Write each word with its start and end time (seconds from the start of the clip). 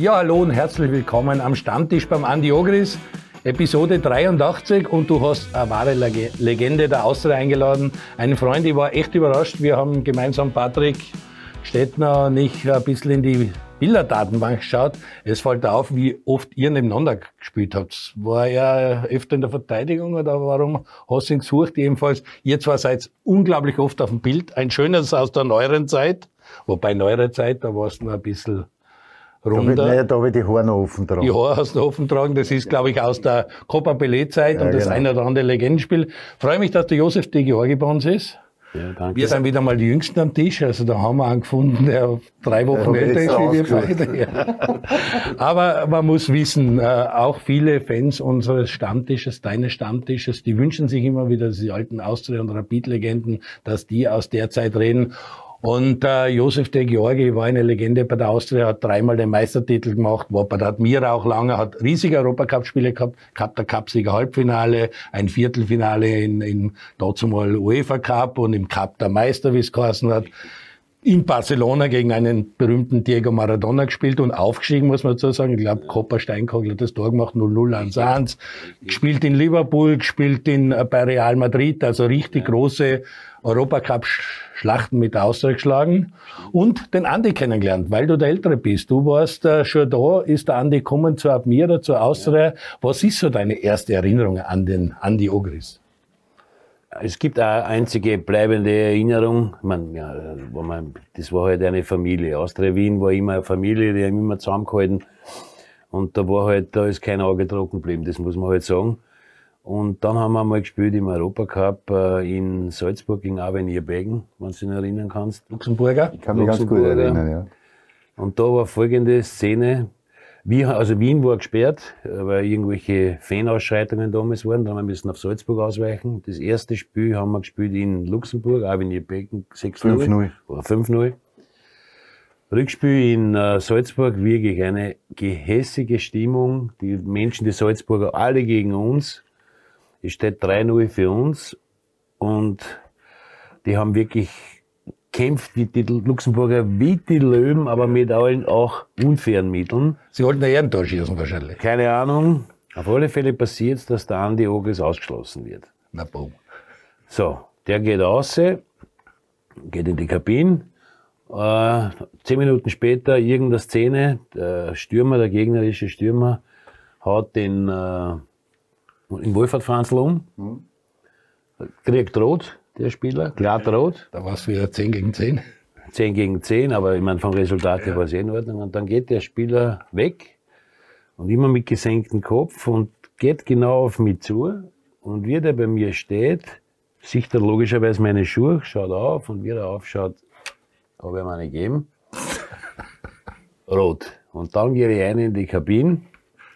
Ja, 0.00 0.16
hallo 0.16 0.36
und 0.40 0.50
herzlich 0.50 0.90
willkommen 0.90 1.42
am 1.42 1.54
Stammtisch 1.54 2.08
beim 2.08 2.24
Andi 2.24 2.52
Ogris. 2.52 2.98
Episode 3.44 3.98
83 3.98 4.90
und 4.90 5.10
du 5.10 5.20
hast 5.20 5.54
eine 5.54 5.68
wahre 5.68 5.92
Legende 5.92 6.88
der 6.88 7.04
Austria 7.04 7.36
eingeladen. 7.36 7.92
Einen 8.16 8.38
Freund, 8.38 8.64
ich 8.64 8.74
war 8.74 8.94
echt 8.94 9.14
überrascht. 9.14 9.60
Wir 9.60 9.76
haben 9.76 10.02
gemeinsam 10.02 10.52
Patrick 10.52 10.96
Stettner 11.64 12.28
und 12.28 12.38
ich 12.38 12.72
ein 12.72 12.82
bisschen 12.82 13.10
in 13.10 13.22
die 13.22 13.52
Bilderdatenbank 13.78 14.60
geschaut. 14.60 14.92
Es 15.24 15.42
fällt 15.42 15.66
auf, 15.66 15.94
wie 15.94 16.22
oft 16.24 16.56
ihr 16.56 16.70
nebeneinander 16.70 17.18
gespielt 17.38 17.74
habt. 17.74 18.14
War 18.16 18.46
er 18.46 19.04
öfter 19.10 19.34
in 19.34 19.42
der 19.42 19.50
Verteidigung 19.50 20.14
oder 20.14 20.40
warum 20.40 20.86
hast 21.10 21.28
du 21.28 21.34
ihn 21.34 21.40
gesucht? 21.40 21.76
Jedenfalls, 21.76 22.22
ihr 22.42 22.58
zwei 22.58 22.78
seid 22.78 23.10
unglaublich 23.22 23.78
oft 23.78 24.00
auf 24.00 24.08
dem 24.08 24.20
Bild. 24.20 24.56
Ein 24.56 24.70
schönes 24.70 25.12
aus 25.12 25.30
der 25.30 25.44
neueren 25.44 25.88
Zeit. 25.88 26.30
Wobei 26.64 26.94
neuere 26.94 27.32
Zeit, 27.32 27.64
da 27.64 27.74
warst 27.74 28.00
du 28.00 28.06
noch 28.06 28.14
ein 28.14 28.22
bisschen 28.22 28.64
runter. 29.44 29.74
Da, 29.74 29.86
naja, 29.86 30.04
da 30.04 30.16
habe 30.16 30.28
ich 30.28 30.32
die 30.32 30.44
Haare 30.44 30.64
noch 30.64 30.82
offen 30.82 31.06
tragen. 31.06 31.22
Die 31.22 31.32
Haare 31.32 31.56
hast 31.56 31.74
du 31.74 31.82
offen 31.82 32.08
tragen. 32.08 32.34
Das 32.34 32.50
ist, 32.50 32.68
glaube 32.68 32.90
ich, 32.90 33.00
aus 33.00 33.20
der 33.20 33.48
Copa 33.66 33.92
Pelé-Zeit 33.92 34.60
ja, 34.60 34.66
und 34.66 34.74
das 34.74 34.84
genau. 34.84 34.96
eine 34.96 35.10
oder 35.12 35.22
andere 35.22 35.44
Legendenspiel. 35.44 36.08
Freue 36.38 36.58
mich, 36.58 36.70
dass 36.70 36.86
der 36.86 36.98
Josef 36.98 37.30
de 37.30 37.42
Georgi 37.42 37.76
bei 37.76 37.86
uns 37.86 38.04
ist. 38.04 38.38
Ja, 38.72 38.92
danke. 38.92 39.16
Wir 39.16 39.26
sind 39.26 39.42
wieder 39.44 39.60
mal 39.60 39.76
die 39.76 39.86
Jüngsten 39.86 40.20
am 40.20 40.32
Tisch, 40.32 40.62
also 40.62 40.84
da 40.84 40.96
haben 40.98 41.16
wir 41.16 41.26
einen 41.26 41.40
gefunden, 41.40 41.86
der 41.86 42.20
drei 42.42 42.68
Wochen 42.68 42.94
ja, 42.94 43.00
älter 43.00 43.20
ist 43.20 43.30
wie 43.30 43.68
wir 43.68 43.80
beide. 43.80 44.16
Ja. 44.16 44.80
Aber 45.38 45.88
man 45.88 46.06
muss 46.06 46.32
wissen, 46.32 46.78
äh, 46.78 46.84
auch 46.84 47.40
viele 47.40 47.80
Fans 47.80 48.20
unseres 48.20 48.70
Stammtisches, 48.70 49.40
deines 49.40 49.72
Stammtisches, 49.72 50.44
die 50.44 50.56
wünschen 50.56 50.86
sich 50.86 51.04
immer 51.04 51.28
wieder, 51.28 51.50
die 51.50 51.72
alten 51.72 52.00
Austria- 52.00 52.40
und 52.40 52.50
Rapid-Legenden, 52.50 53.42
dass 53.64 53.88
die 53.88 54.08
aus 54.08 54.28
der 54.28 54.50
Zeit 54.50 54.76
reden. 54.76 55.14
Und 55.62 56.04
äh, 56.04 56.28
Josef 56.28 56.70
de 56.70 56.86
Georgi 56.86 57.34
war 57.34 57.44
eine 57.44 57.62
Legende 57.62 58.06
bei 58.06 58.16
der 58.16 58.30
Austria, 58.30 58.66
hat 58.66 58.82
dreimal 58.82 59.18
den 59.18 59.28
Meistertitel 59.28 59.94
gemacht, 59.94 60.28
war 60.30 60.44
bei 60.46 60.56
der 60.56 60.68
Admira 60.68 61.12
auch 61.12 61.26
lange, 61.26 61.58
hat 61.58 61.82
riesige 61.82 62.16
Europacup-Spiele 62.16 62.94
gehabt, 62.94 63.16
gehabt 63.34 63.58
der 63.58 63.66
Cupsieger 63.66 64.14
Halbfinale, 64.14 64.90
ein 65.12 65.28
Viertelfinale 65.28 66.22
in, 66.22 66.40
in 66.40 66.72
dazu 66.96 67.28
mal 67.28 67.56
UEFA 67.56 67.98
Cup 67.98 68.38
und 68.38 68.54
im 68.54 68.68
Cup 68.68 68.98
der 68.98 69.10
Meister, 69.10 69.52
wie 69.52 69.58
es 69.58 69.70
geheißen 69.70 70.10
hat 70.10 70.24
in 71.02 71.24
Barcelona 71.24 71.88
gegen 71.88 72.12
einen 72.12 72.54
berühmten 72.56 73.04
Diego 73.04 73.32
Maradona 73.32 73.86
gespielt 73.86 74.20
und 74.20 74.32
aufgestiegen, 74.32 74.86
muss 74.86 75.02
man 75.02 75.14
dazu 75.14 75.32
sagen. 75.32 75.54
Ich 75.54 75.60
glaube, 75.60 75.86
Kopper 75.86 76.20
Steinkogel 76.20 76.72
hat 76.72 76.82
das 76.82 76.92
Tor 76.92 77.10
gemacht, 77.10 77.34
0-0 77.34 77.74
1 77.74 77.98
1 77.98 78.38
Gespielt 78.82 79.24
in 79.24 79.34
Liverpool, 79.34 79.96
gespielt 79.96 80.46
in, 80.46 80.72
äh, 80.72 80.84
bei 80.84 81.04
Real 81.04 81.36
Madrid, 81.36 81.82
also 81.82 82.04
richtig 82.04 82.44
große 82.44 83.02
Europacup-Schlachten 83.42 84.98
mit 84.98 85.16
Austria 85.16 85.52
geschlagen 85.52 86.12
und 86.52 86.92
den 86.92 87.06
Andi 87.06 87.32
kennengelernt, 87.32 87.90
weil 87.90 88.06
du 88.06 88.18
der 88.18 88.28
Ältere 88.28 88.58
bist. 88.58 88.90
Du 88.90 89.06
warst 89.06 89.46
äh, 89.46 89.64
schon 89.64 89.88
da, 89.88 90.20
ist 90.20 90.48
der 90.48 90.56
Andi 90.56 90.78
gekommen 90.78 91.16
zur 91.16 91.32
Admira, 91.32 91.80
zur 91.80 92.02
Austria. 92.02 92.52
Was 92.82 93.02
ist 93.02 93.20
so 93.20 93.30
deine 93.30 93.54
erste 93.54 93.94
Erinnerung 93.94 94.38
an 94.38 94.66
den 94.66 94.94
Andi 95.00 95.30
Ogris? 95.30 95.79
Es 96.98 97.20
gibt 97.20 97.38
eine 97.38 97.64
einzige 97.64 98.18
bleibende 98.18 98.72
Erinnerung. 98.72 99.56
Meine, 99.62 99.92
ja, 99.92 100.36
wo 100.50 100.62
man, 100.62 100.94
das 101.14 101.32
war 101.32 101.46
halt 101.46 101.62
eine 101.62 101.84
Familie. 101.84 102.38
Austria 102.38 102.74
Wien 102.74 103.00
war 103.00 103.12
immer 103.12 103.34
eine 103.34 103.42
Familie, 103.44 103.94
die 103.94 104.04
haben 104.04 104.18
immer 104.18 104.38
zusammengehalten. 104.38 105.04
Und 105.90 106.16
da 106.16 106.26
war 106.26 106.46
halt, 106.46 106.74
da 106.74 106.86
ist 106.86 107.00
kein 107.00 107.20
Auge 107.20 107.46
trocken 107.46 107.80
geblieben, 107.80 108.04
das 108.04 108.18
muss 108.18 108.36
man 108.36 108.50
halt 108.50 108.64
sagen. 108.64 108.98
Und 109.62 110.02
dann 110.02 110.18
haben 110.18 110.32
wir 110.32 110.42
mal 110.42 110.60
gespielt 110.60 110.94
im 110.94 111.06
Europacup 111.06 111.90
äh, 111.90 112.36
in 112.36 112.70
Salzburg 112.70 113.22
gegen 113.22 113.38
Avenir 113.38 113.82
Begen, 113.82 114.24
wenn 114.38 114.50
du 114.50 114.56
dich 114.56 114.68
erinnern 114.68 115.08
kannst. 115.08 115.48
Luxemburger? 115.48 116.12
Ich 116.14 116.20
kann 116.20 116.36
mich 116.38 116.46
ganz 116.46 116.66
gut 116.66 116.78
erinnern, 116.78 117.30
ja. 117.30 117.46
Und 118.16 118.38
da 118.38 118.44
war 118.44 118.66
folgende 118.66 119.22
Szene. 119.22 119.90
Wie, 120.50 120.64
also 120.64 120.98
Wien 120.98 121.22
war 121.22 121.36
gesperrt, 121.36 121.94
weil 122.02 122.44
irgendwelche 122.44 123.18
Fanausschreitungen 123.20 124.10
damals 124.10 124.44
waren. 124.44 124.64
Dann 124.64 124.76
haben 124.76 124.86
wir 124.86 124.90
müssen 124.90 125.08
auf 125.08 125.16
Salzburg 125.16 125.60
ausweichen. 125.60 126.22
Das 126.26 126.40
erste 126.40 126.74
Spiel 126.74 127.14
haben 127.14 127.30
wir 127.30 127.38
gespielt 127.38 127.72
in 127.72 128.04
Luxemburg, 128.04 128.64
Avenir 128.64 129.00
Begen 129.00 129.46
6-0. 129.54 130.08
5-0. 130.08 130.30
Oder 130.48 130.62
5-0. 130.62 131.12
Rückspiel 132.50 133.12
in 133.14 133.36
äh, 133.36 133.60
Salzburg, 133.60 134.16
wirklich 134.24 134.60
eine 134.64 134.96
gehässige 135.10 136.00
Stimmung. 136.00 136.72
Die 136.80 136.96
Menschen, 136.96 137.44
die 137.44 137.52
Salzburger, 137.52 138.16
alle 138.16 138.42
gegen 138.42 138.74
uns. 138.74 139.22
Es 140.02 140.14
steht 140.14 140.42
3-0 140.42 140.88
für 140.88 141.12
uns 141.12 141.56
und 142.18 142.80
die 143.66 143.76
haben 143.76 143.94
wirklich 143.94 144.30
kämpft 145.12 145.56
wie 145.56 145.66
die 145.66 145.82
Luxemburger 145.82 146.64
wie 146.78 146.96
die 146.96 147.18
Löwen, 147.18 147.68
aber 147.68 147.86
mit 147.86 148.12
allen 148.12 148.46
auch 148.46 148.86
unfairen 149.02 149.50
Mitteln. 149.50 149.96
Sie 150.10 150.24
wollten 150.24 150.42
ein 150.44 150.50
Ehrentor 150.50 150.84
schießen 150.84 151.18
wahrscheinlich. 151.18 151.58
Keine 151.58 151.92
Ahnung. 151.92 152.44
Auf 152.74 152.88
alle 152.88 153.08
Fälle 153.08 153.32
passiert 153.32 153.78
es, 153.78 153.86
dass 153.86 154.06
der 154.06 154.18
Andi 154.18 154.46
Ogres 154.46 154.80
ausgeschlossen 154.80 155.44
wird. 155.44 155.64
Na 155.92 156.04
boom. 156.04 156.32
So, 157.08 157.40
der 157.66 157.80
geht 157.80 158.00
raus, 158.00 158.36
geht 158.36 159.88
in 159.88 159.96
die 159.96 160.06
Kabine. 160.06 160.60
Äh, 161.28 161.90
zehn 162.22 162.38
Minuten 162.38 162.70
später 162.70 163.18
irgendeine 163.18 163.58
Szene, 163.58 164.20
der 164.34 164.74
Stürmer, 164.76 165.18
der 165.18 165.28
gegnerische 165.28 165.88
Stürmer, 165.88 166.42
haut 167.04 167.34
den 167.34 167.68
äh, 167.68 168.12
im 169.10 169.34
Wolfhard 169.34 169.64
Franzl 169.64 169.98
um, 169.98 170.26
mhm. 170.36 170.64
kriegt 171.84 172.16
rot, 172.16 172.59
der 172.80 172.90
Spieler, 172.90 173.30
glatt 173.30 173.68
rot. 173.68 174.08
Da 174.12 174.24
war 174.24 174.34
es 174.34 174.48
wieder 174.48 174.70
10 174.70 174.92
gegen 174.92 175.14
10. 175.14 175.40
10 175.92 176.14
gegen 176.14 176.42
10, 176.42 176.72
aber 176.72 176.94
ich 176.94 177.02
meine, 177.02 177.18
vom 177.18 177.32
Resultat 177.34 177.84
her 177.84 177.96
war 177.96 178.04
es 178.04 178.12
eh 178.12 178.20
in 178.20 178.30
Ordnung. 178.30 178.62
Und 178.62 178.74
dann 178.74 178.86
geht 178.86 179.10
der 179.10 179.20
Spieler 179.20 179.86
weg 179.92 180.38
und 181.16 181.28
immer 181.28 181.48
mit 181.48 181.66
gesenktem 181.66 182.20
Kopf 182.20 182.66
und 182.66 182.90
geht 183.18 183.44
genau 183.44 183.84
auf 183.84 183.98
mich 183.98 184.20
zu. 184.20 184.70
Und 185.00 185.26
wie 185.26 185.40
der 185.40 185.52
bei 185.52 185.66
mir 185.66 185.92
steht, 185.92 186.44
sieht 187.00 187.32
er 187.34 187.40
logischerweise 187.40 188.00
meine 188.02 188.24
Schuhe, 188.24 188.60
schaut 188.62 188.90
auf 188.90 189.28
und 189.28 189.44
wie 189.44 189.50
er 189.50 189.66
aufschaut, 189.66 190.16
habe 190.98 191.18
ich 191.18 191.24
ihm 191.24 191.28
eine 191.28 191.50
gegeben. 191.50 191.88
Rot. 193.68 194.06
Und 194.32 194.54
dann 194.54 194.74
gehe 194.74 194.90
ich 194.90 195.02
ein 195.02 195.18
in 195.18 195.34
die 195.34 195.46
Kabine, 195.46 196.02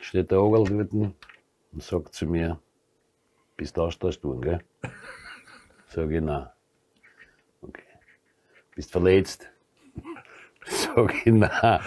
steht 0.01 0.31
der 0.31 0.43
Ogel 0.43 0.65
dort 0.65 0.93
und 0.93 1.15
sagt 1.83 2.15
zu 2.15 2.27
mir, 2.27 2.59
bist 3.57 3.77
du 3.77 3.83
Austauschtouren, 3.83 4.41
gell? 4.41 4.61
Sag 5.95 6.11
ich, 6.11 6.21
nein. 6.21 6.47
Okay. 7.63 7.83
Bist 8.75 8.91
verletzt? 8.91 9.49
Sag 10.67 11.15
ich, 11.25 11.33
nein. 11.33 11.81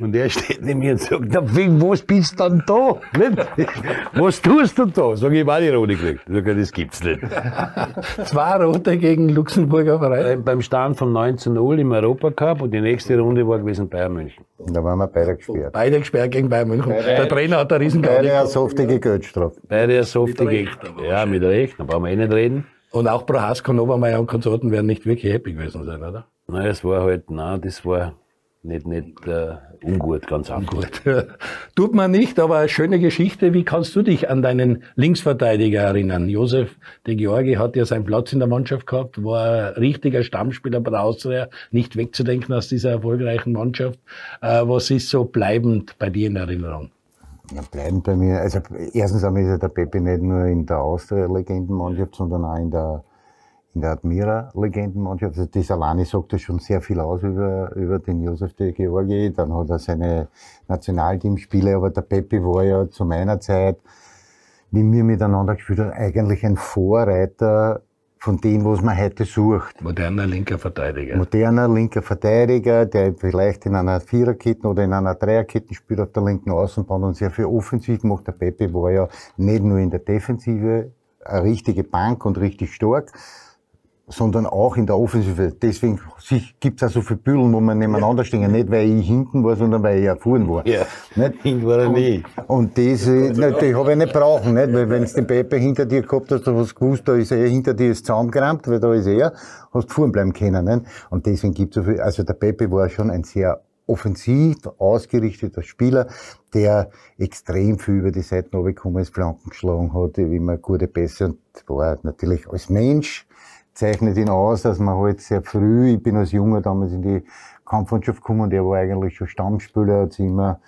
Und 0.00 0.16
er 0.16 0.28
steht 0.30 0.62
neben 0.62 0.80
mir 0.80 0.92
und 0.92 1.00
sagt, 1.00 1.26
na, 1.28 1.40
was 1.44 2.02
bist 2.02 2.32
du 2.32 2.36
dann 2.38 2.64
da? 2.66 3.00
Was 4.14 4.42
tust 4.42 4.76
du 4.76 4.86
da? 4.86 5.14
Sag 5.16 5.30
ich, 5.30 5.42
ich 5.42 5.46
habe 5.46 5.62
die 5.62 5.68
Rote 5.68 5.94
gekriegt. 5.94 6.22
Sag 6.26 6.44
ich, 6.44 6.56
das 6.56 6.72
gibt's 6.72 7.04
nicht. 7.04 7.20
Zwei 8.24 8.56
Rote 8.64 8.96
gegen 8.98 9.28
Luxemburger 9.28 10.00
Verein? 10.00 10.42
Beim 10.42 10.60
Stand 10.60 10.96
von 10.96 11.12
19-0 11.12 11.78
im 11.78 11.92
Europacup 11.92 12.62
und 12.62 12.72
die 12.72 12.80
nächste 12.80 13.16
Runde 13.16 13.46
war 13.46 13.60
gewesen 13.60 13.88
Bayern 13.88 14.14
München. 14.14 14.44
Und 14.58 14.74
da 14.74 14.82
waren 14.82 14.98
wir 14.98 15.06
beide 15.06 15.36
gesperrt. 15.36 15.72
Beide 15.72 16.00
gesperrt 16.00 16.32
gegen 16.32 16.48
Bayern 16.48 16.66
München. 16.66 16.90
Beide, 16.90 17.04
Der 17.04 17.28
Trainer 17.28 17.58
hat 17.58 17.72
eine 17.72 17.84
riesen 17.84 18.02
Beide 18.02 18.36
eine 18.36 18.48
softige 18.48 18.98
Geldstrafe. 18.98 19.60
Beide 19.68 19.92
eine 19.92 20.04
softige, 20.04 20.68
ja, 21.06 21.24
mit 21.26 21.44
Recht, 21.44 21.78
da 21.78 21.84
brauchen 21.84 22.04
wir 22.04 22.10
eh 22.10 22.16
nicht 22.16 22.32
reden. 22.32 22.66
Und 22.92 23.08
auch 23.08 23.26
Prohaska, 23.26 23.72
Obermeier 23.72 24.20
und 24.20 24.26
Konsorten 24.26 24.70
werden 24.70 24.86
nicht 24.86 25.06
wirklich 25.06 25.32
happy 25.32 25.54
gewesen 25.54 25.84
sein, 25.84 26.02
oder? 26.02 26.26
Nein, 26.46 26.66
es 26.66 26.84
war 26.84 27.02
halt, 27.02 27.30
nein, 27.30 27.60
das 27.62 27.84
war 27.86 28.14
nicht, 28.62 28.86
nicht 28.86 29.26
äh, 29.26 29.56
ungut, 29.82 30.26
ganz 30.26 30.50
ungut. 30.50 31.02
Tut 31.74 31.94
man 31.94 32.10
nicht, 32.10 32.38
aber 32.38 32.58
eine 32.58 32.68
schöne 32.68 33.00
Geschichte. 33.00 33.54
Wie 33.54 33.64
kannst 33.64 33.96
du 33.96 34.02
dich 34.02 34.30
an 34.30 34.42
deinen 34.42 34.84
Linksverteidiger 34.94 35.80
erinnern? 35.80 36.28
Josef 36.28 36.76
de 37.06 37.16
Georgi 37.16 37.54
hat 37.54 37.76
ja 37.76 37.84
seinen 37.84 38.04
Platz 38.04 38.32
in 38.32 38.38
der 38.38 38.48
Mannschaft 38.48 38.86
gehabt, 38.86 39.24
war 39.24 39.68
ein 39.68 39.74
richtiger 39.74 40.22
Stammspieler 40.22 40.80
bei 40.80 40.90
der 40.90 41.02
Austria, 41.02 41.48
nicht 41.70 41.96
wegzudenken 41.96 42.54
aus 42.54 42.68
dieser 42.68 42.90
erfolgreichen 42.90 43.52
Mannschaft. 43.52 43.98
Äh, 44.40 44.62
was 44.64 44.90
ist 44.90 45.08
so 45.08 45.24
bleibend 45.24 45.98
bei 45.98 46.10
dir 46.10 46.28
in 46.28 46.36
Erinnerung? 46.36 46.90
Ja, 47.54 47.60
bleibend 47.70 48.04
bei 48.04 48.16
mir, 48.16 48.40
also 48.40 48.60
erstens 48.94 49.24
einmal 49.24 49.42
ist 49.42 49.48
ja 49.48 49.58
der 49.58 49.68
Pepe 49.68 50.00
nicht 50.00 50.22
nur 50.22 50.46
in 50.46 50.64
der 50.64 50.80
Austria-Legendenmannschaft, 50.80 52.14
sondern 52.14 52.44
auch 52.46 52.56
in 52.56 52.70
der 52.70 53.04
in 53.74 53.80
der 53.80 53.92
Admira-Legendenmannschaft. 53.92 55.38
Also 55.38 55.50
das 55.50 55.70
alleine 55.70 56.04
sagt 56.04 56.32
ja 56.32 56.38
schon 56.38 56.58
sehr 56.58 56.82
viel 56.82 57.00
aus 57.00 57.22
über, 57.22 57.74
über 57.74 57.98
den 57.98 58.22
Josef 58.22 58.54
de 58.54 58.72
Georgi. 58.72 59.32
Dann 59.32 59.54
hat 59.54 59.70
er 59.70 59.78
seine 59.78 60.28
Nationalteamspiele, 60.68 61.76
aber 61.76 61.90
der 61.90 62.02
Peppi 62.02 62.42
war 62.44 62.62
ja 62.64 62.90
zu 62.90 63.04
meiner 63.04 63.40
Zeit, 63.40 63.78
wie 64.70 64.90
wir 64.90 65.04
miteinander 65.04 65.54
gespielt 65.54 65.78
haben, 65.80 65.92
eigentlich 65.92 66.44
ein 66.44 66.56
Vorreiter 66.56 67.82
von 68.22 68.36
dem, 68.36 68.64
was 68.64 68.80
man 68.80 68.96
heute 68.96 69.24
sucht. 69.24 69.82
Moderner 69.82 70.28
linker 70.28 70.56
Verteidiger. 70.56 71.16
Moderner 71.16 71.66
linker 71.66 72.02
Verteidiger, 72.02 72.86
der 72.86 73.14
vielleicht 73.14 73.66
in 73.66 73.74
einer 73.74 74.00
Viererkette 74.00 74.64
oder 74.68 74.84
in 74.84 74.92
einer 74.92 75.16
Dreierkette 75.16 75.74
spielt 75.74 75.98
auf 75.98 76.12
der 76.12 76.22
linken 76.22 76.52
Außenbahn 76.52 77.02
und 77.02 77.16
sehr 77.16 77.32
viel 77.32 77.46
offensiv 77.46 78.04
macht. 78.04 78.28
Der 78.28 78.32
Peppi 78.32 78.72
war 78.72 78.92
ja 78.92 79.08
nicht 79.36 79.64
nur 79.64 79.78
in 79.78 79.90
der 79.90 79.98
Defensive 79.98 80.92
eine 81.24 81.42
richtige 81.42 81.82
Bank 81.82 82.24
und 82.24 82.38
richtig 82.38 82.72
stark, 82.72 83.10
sondern 84.12 84.46
auch 84.46 84.76
in 84.76 84.86
der 84.86 84.98
Offensive. 84.98 85.52
Deswegen 85.60 86.00
gibt 86.60 86.82
es 86.82 86.88
auch 86.88 86.94
so 86.94 87.00
viele 87.02 87.18
Bühlen, 87.18 87.52
wo 87.52 87.60
man 87.60 87.78
nebeneinander 87.78 88.24
stehen. 88.24 88.50
Nicht, 88.52 88.70
weil 88.70 88.98
ich 88.98 89.06
hinten 89.06 89.42
war, 89.42 89.56
sondern 89.56 89.82
weil 89.82 90.00
ich 90.00 90.06
erfahren 90.06 90.48
war. 90.48 90.66
Ja, 90.66 90.86
hinten 91.14 91.66
war 91.66 91.78
er 91.78 91.88
nie. 91.88 92.22
Und 92.46 92.76
das, 92.76 93.06
äh, 93.06 93.32
das 93.32 93.74
habe 93.74 93.92
ich 93.92 93.98
nicht 93.98 94.12
brauchen, 94.12 94.54
nicht? 94.54 94.72
weil 94.72 94.88
wenn 94.88 95.04
du 95.04 95.12
den 95.12 95.26
Pepe 95.26 95.56
hinter 95.56 95.86
dir 95.86 96.02
gehabt 96.02 96.30
hast, 96.30 96.46
du 96.46 96.56
hast 96.56 96.74
gewusst, 96.74 97.06
da 97.06 97.14
ist 97.14 97.32
er 97.32 97.46
hinter 97.48 97.74
dir 97.74 97.90
ist 97.90 98.06
zusammengerammt, 98.06 98.68
weil 98.68 98.80
da 98.80 98.92
ist 98.92 99.06
er, 99.06 99.32
hast 99.72 99.88
du 99.88 99.94
vorn 99.94 100.12
bleiben 100.12 100.32
können. 100.32 100.64
Nicht? 100.64 100.86
Und 101.10 101.26
deswegen 101.26 101.54
gibt 101.54 101.76
es 101.76 101.84
so 101.84 101.90
viel, 101.90 102.00
also 102.00 102.22
der 102.22 102.34
Pepe 102.34 102.70
war 102.70 102.88
schon 102.88 103.10
ein 103.10 103.24
sehr 103.24 103.60
offensiv 103.86 104.58
ausgerichteter 104.78 105.62
Spieler, 105.62 106.06
der 106.54 106.90
extrem 107.18 107.78
viel 107.78 107.96
über 107.96 108.12
die 108.12 108.22
Seiten 108.22 108.56
runtergekommen 108.56 109.02
ist, 109.02 109.14
Flanken 109.14 109.50
geschlagen 109.50 109.92
hat, 109.92 110.18
immer 110.18 110.56
gute 110.56 110.86
Pässe 110.86 111.26
und 111.26 111.38
war 111.66 111.98
natürlich 112.02 112.48
als 112.48 112.70
Mensch 112.70 113.26
zeichnet 113.74 114.16
ihn 114.16 114.28
aus, 114.28 114.62
dass 114.62 114.78
man 114.78 114.96
halt 114.96 115.20
sehr 115.20 115.42
früh, 115.42 115.94
ich 115.94 116.02
bin 116.02 116.16
als 116.16 116.32
Junger 116.32 116.60
damals 116.60 116.92
in 116.92 117.02
die 117.02 117.24
Kampfmannschaft 117.64 118.20
gekommen 118.20 118.42
und 118.42 118.52
er 118.52 118.64
war 118.66 118.78
eigentlich 118.78 119.16
schon 119.16 119.28
Stammspieler, 119.28 120.02
hat 120.02 120.12
sich 120.12 120.26
immer 120.26 120.60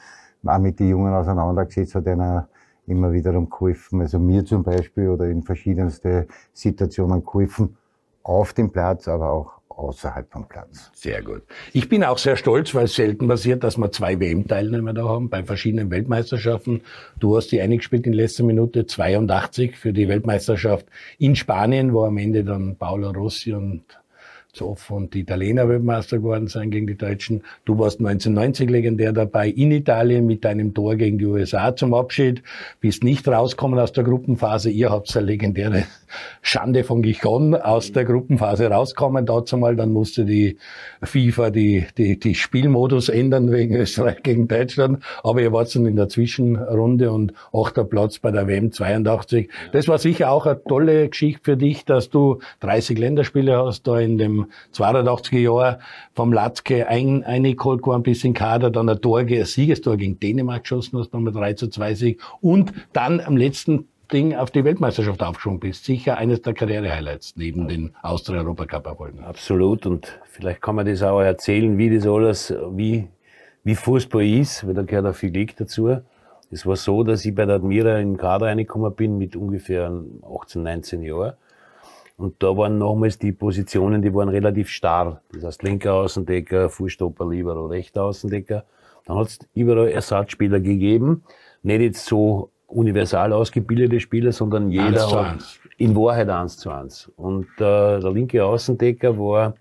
auch 0.44 0.58
mit 0.58 0.78
den 0.78 0.88
Jungen 0.88 1.12
auseinandergesetzt, 1.12 1.94
hat 1.94 2.06
einer 2.06 2.48
immer 2.86 3.12
wiederum 3.12 3.48
geholfen, 3.48 4.00
also 4.00 4.18
mir 4.18 4.44
zum 4.44 4.62
Beispiel 4.62 5.08
oder 5.08 5.26
in 5.26 5.42
verschiedenste 5.42 6.26
Situationen 6.52 7.24
geholfen, 7.24 7.76
auf 8.24 8.52
dem 8.54 8.72
Platz, 8.72 9.06
aber 9.06 9.30
auch 9.30 9.52
außerhalb 9.68 10.30
vom 10.30 10.48
Platz. 10.48 10.90
Sehr 10.94 11.22
gut. 11.22 11.42
Ich 11.72 11.88
bin 11.88 12.04
auch 12.04 12.18
sehr 12.18 12.36
stolz, 12.36 12.74
weil 12.74 12.84
es 12.84 12.94
selten 12.94 13.28
passiert, 13.28 13.64
dass 13.64 13.76
wir 13.76 13.90
zwei 13.92 14.18
WM-Teilnehmer 14.18 14.92
da 14.92 15.04
haben 15.04 15.28
bei 15.28 15.44
verschiedenen 15.44 15.90
Weltmeisterschaften. 15.90 16.82
Du 17.18 17.36
hast 17.36 17.48
die 17.48 17.60
eingespielt 17.60 18.06
in 18.06 18.12
letzter 18.12 18.44
Minute 18.44 18.86
82 18.86 19.76
für 19.76 19.92
die 19.92 20.08
Weltmeisterschaft 20.08 20.86
in 21.18 21.36
Spanien, 21.36 21.92
wo 21.92 22.04
am 22.04 22.16
Ende 22.18 22.44
dann 22.44 22.76
Paolo 22.76 23.10
Rossi 23.10 23.52
und 23.52 23.82
Zoff 24.54 24.90
und 24.90 25.14
die 25.14 25.20
Italiener 25.20 25.68
Weltmeister 25.68 26.18
geworden 26.18 26.46
sein 26.46 26.70
gegen 26.70 26.86
die 26.86 26.96
Deutschen. 26.96 27.42
Du 27.64 27.76
warst 27.78 27.98
1990 27.98 28.70
legendär 28.70 29.12
dabei 29.12 29.48
in 29.48 29.72
Italien 29.72 30.26
mit 30.26 30.44
deinem 30.44 30.72
Tor 30.72 30.94
gegen 30.94 31.18
die 31.18 31.26
USA 31.26 31.74
zum 31.74 31.92
Abschied. 31.92 32.42
Bist 32.80 33.02
nicht 33.02 33.26
rausgekommen 33.26 33.78
aus 33.78 33.92
der 33.92 34.04
Gruppenphase. 34.04 34.70
Ihr 34.70 34.90
habt 34.90 35.14
eine 35.16 35.26
legendäre 35.26 35.84
Schande 36.42 36.84
von 36.84 37.02
Gijon 37.02 37.54
aus 37.54 37.92
der 37.92 38.04
Gruppenphase 38.04 38.66
rauskommen. 38.68 39.26
Dazu 39.26 39.56
mal, 39.56 39.76
dann 39.76 39.92
musste 39.92 40.24
die 40.24 40.58
FIFA 41.02 41.50
die, 41.50 41.86
die, 41.96 42.18
die 42.18 42.34
Spielmodus 42.34 43.08
ändern 43.08 43.50
wegen 43.50 43.74
Österreich 43.76 44.22
gegen 44.22 44.48
Deutschland. 44.48 45.02
Aber 45.22 45.40
ihr 45.40 45.52
wart 45.52 45.74
dann 45.74 45.86
in 45.86 45.96
der 45.96 46.08
Zwischenrunde 46.08 47.10
und 47.10 47.32
achter 47.52 47.84
Platz 47.84 48.18
bei 48.18 48.30
der 48.30 48.46
WM 48.46 48.72
82. 48.72 49.50
Das 49.72 49.88
war 49.88 49.98
sicher 49.98 50.30
auch 50.30 50.46
eine 50.46 50.62
tolle 50.62 51.08
Geschichte 51.08 51.40
für 51.42 51.56
dich, 51.56 51.84
dass 51.84 52.10
du 52.10 52.38
30 52.60 52.98
Länderspiele 52.98 53.56
hast 53.56 53.86
da 53.86 53.98
in 53.98 54.18
dem 54.18 54.46
82er 54.74 55.38
Jahr 55.38 55.78
vom 56.14 56.32
Latzke 56.32 56.88
ein, 56.88 57.24
eingeholt 57.24 57.84
worden 57.86 58.02
bis 58.02 58.24
in 58.24 58.34
Kader, 58.34 58.70
dann 58.70 58.88
ein 58.88 59.00
Tor, 59.00 59.20
ein 59.20 59.44
Siegestor 59.44 59.96
gegen 59.96 60.18
Dänemark 60.20 60.62
geschossen 60.62 60.98
hast, 60.98 61.12
nochmal 61.12 61.32
3 61.32 61.54
zu 61.54 61.68
2 61.68 61.94
Sieg 61.94 62.22
und 62.40 62.72
dann 62.92 63.20
am 63.20 63.36
letzten 63.36 63.88
Ding 64.12 64.34
auf 64.34 64.50
die 64.50 64.64
Weltmeisterschaft 64.64 65.22
aufgeschwungen 65.22 65.60
bist. 65.60 65.84
Sicher 65.84 66.16
eines 66.16 66.42
der 66.42 66.54
Karriere-Highlights 66.54 67.34
neben 67.36 67.68
den 67.68 67.94
Austria-Europacup-Erfolgen. 68.02 69.24
Absolut. 69.24 69.86
Und 69.86 70.20
vielleicht 70.24 70.62
kann 70.62 70.76
man 70.76 70.86
das 70.86 71.02
auch 71.02 71.20
erzählen, 71.20 71.78
wie 71.78 71.94
das 71.94 72.06
alles, 72.06 72.54
wie, 72.72 73.08
wie 73.62 73.74
Fußball 73.74 74.24
ist, 74.24 74.66
weil 74.66 74.74
da 74.74 74.82
gehört 74.82 75.06
auch 75.06 75.14
viel 75.14 75.30
Glück 75.30 75.56
dazu. 75.56 75.98
Es 76.50 76.66
war 76.66 76.76
so, 76.76 77.02
dass 77.02 77.24
ich 77.24 77.34
bei 77.34 77.46
der 77.46 77.56
Admira 77.56 77.96
den 77.96 78.16
Kader 78.16 78.46
reingekommen 78.46 78.94
bin 78.94 79.18
mit 79.18 79.34
ungefähr 79.34 79.90
18, 80.22 80.62
19 80.62 81.02
Jahren. 81.02 81.34
Und 82.16 82.42
da 82.42 82.56
waren 82.56 82.78
nochmals 82.78 83.18
die 83.18 83.32
Positionen, 83.32 84.00
die 84.00 84.14
waren 84.14 84.28
relativ 84.28 84.68
starr. 84.68 85.20
Das 85.32 85.42
heißt, 85.42 85.62
linker 85.64 85.94
Außendecker, 85.94 86.70
Fußstopper, 86.70 87.28
Libero, 87.28 87.66
rechter 87.66 88.04
Außendecker. 88.04 88.64
Dann 89.04 89.16
hat 89.16 89.26
es 89.26 89.38
überall 89.54 89.88
Ersatzspieler 89.88 90.60
gegeben. 90.60 91.24
Nicht 91.62 91.80
jetzt 91.80 92.06
so 92.06 92.50
universal 92.66 93.32
ausgebildete 93.32 94.00
Spieler, 94.00 94.32
sondern 94.32 94.70
jeder 94.70 95.10
hat 95.10 95.60
in 95.76 95.94
Wahrheit 95.94 96.28
eins 96.28 96.56
zu 96.56 96.70
eins. 96.70 97.10
Und 97.16 97.46
äh, 97.58 98.00
der 98.00 98.10
linke 98.10 98.44
Außendecker 98.44 99.18
war 99.18 99.54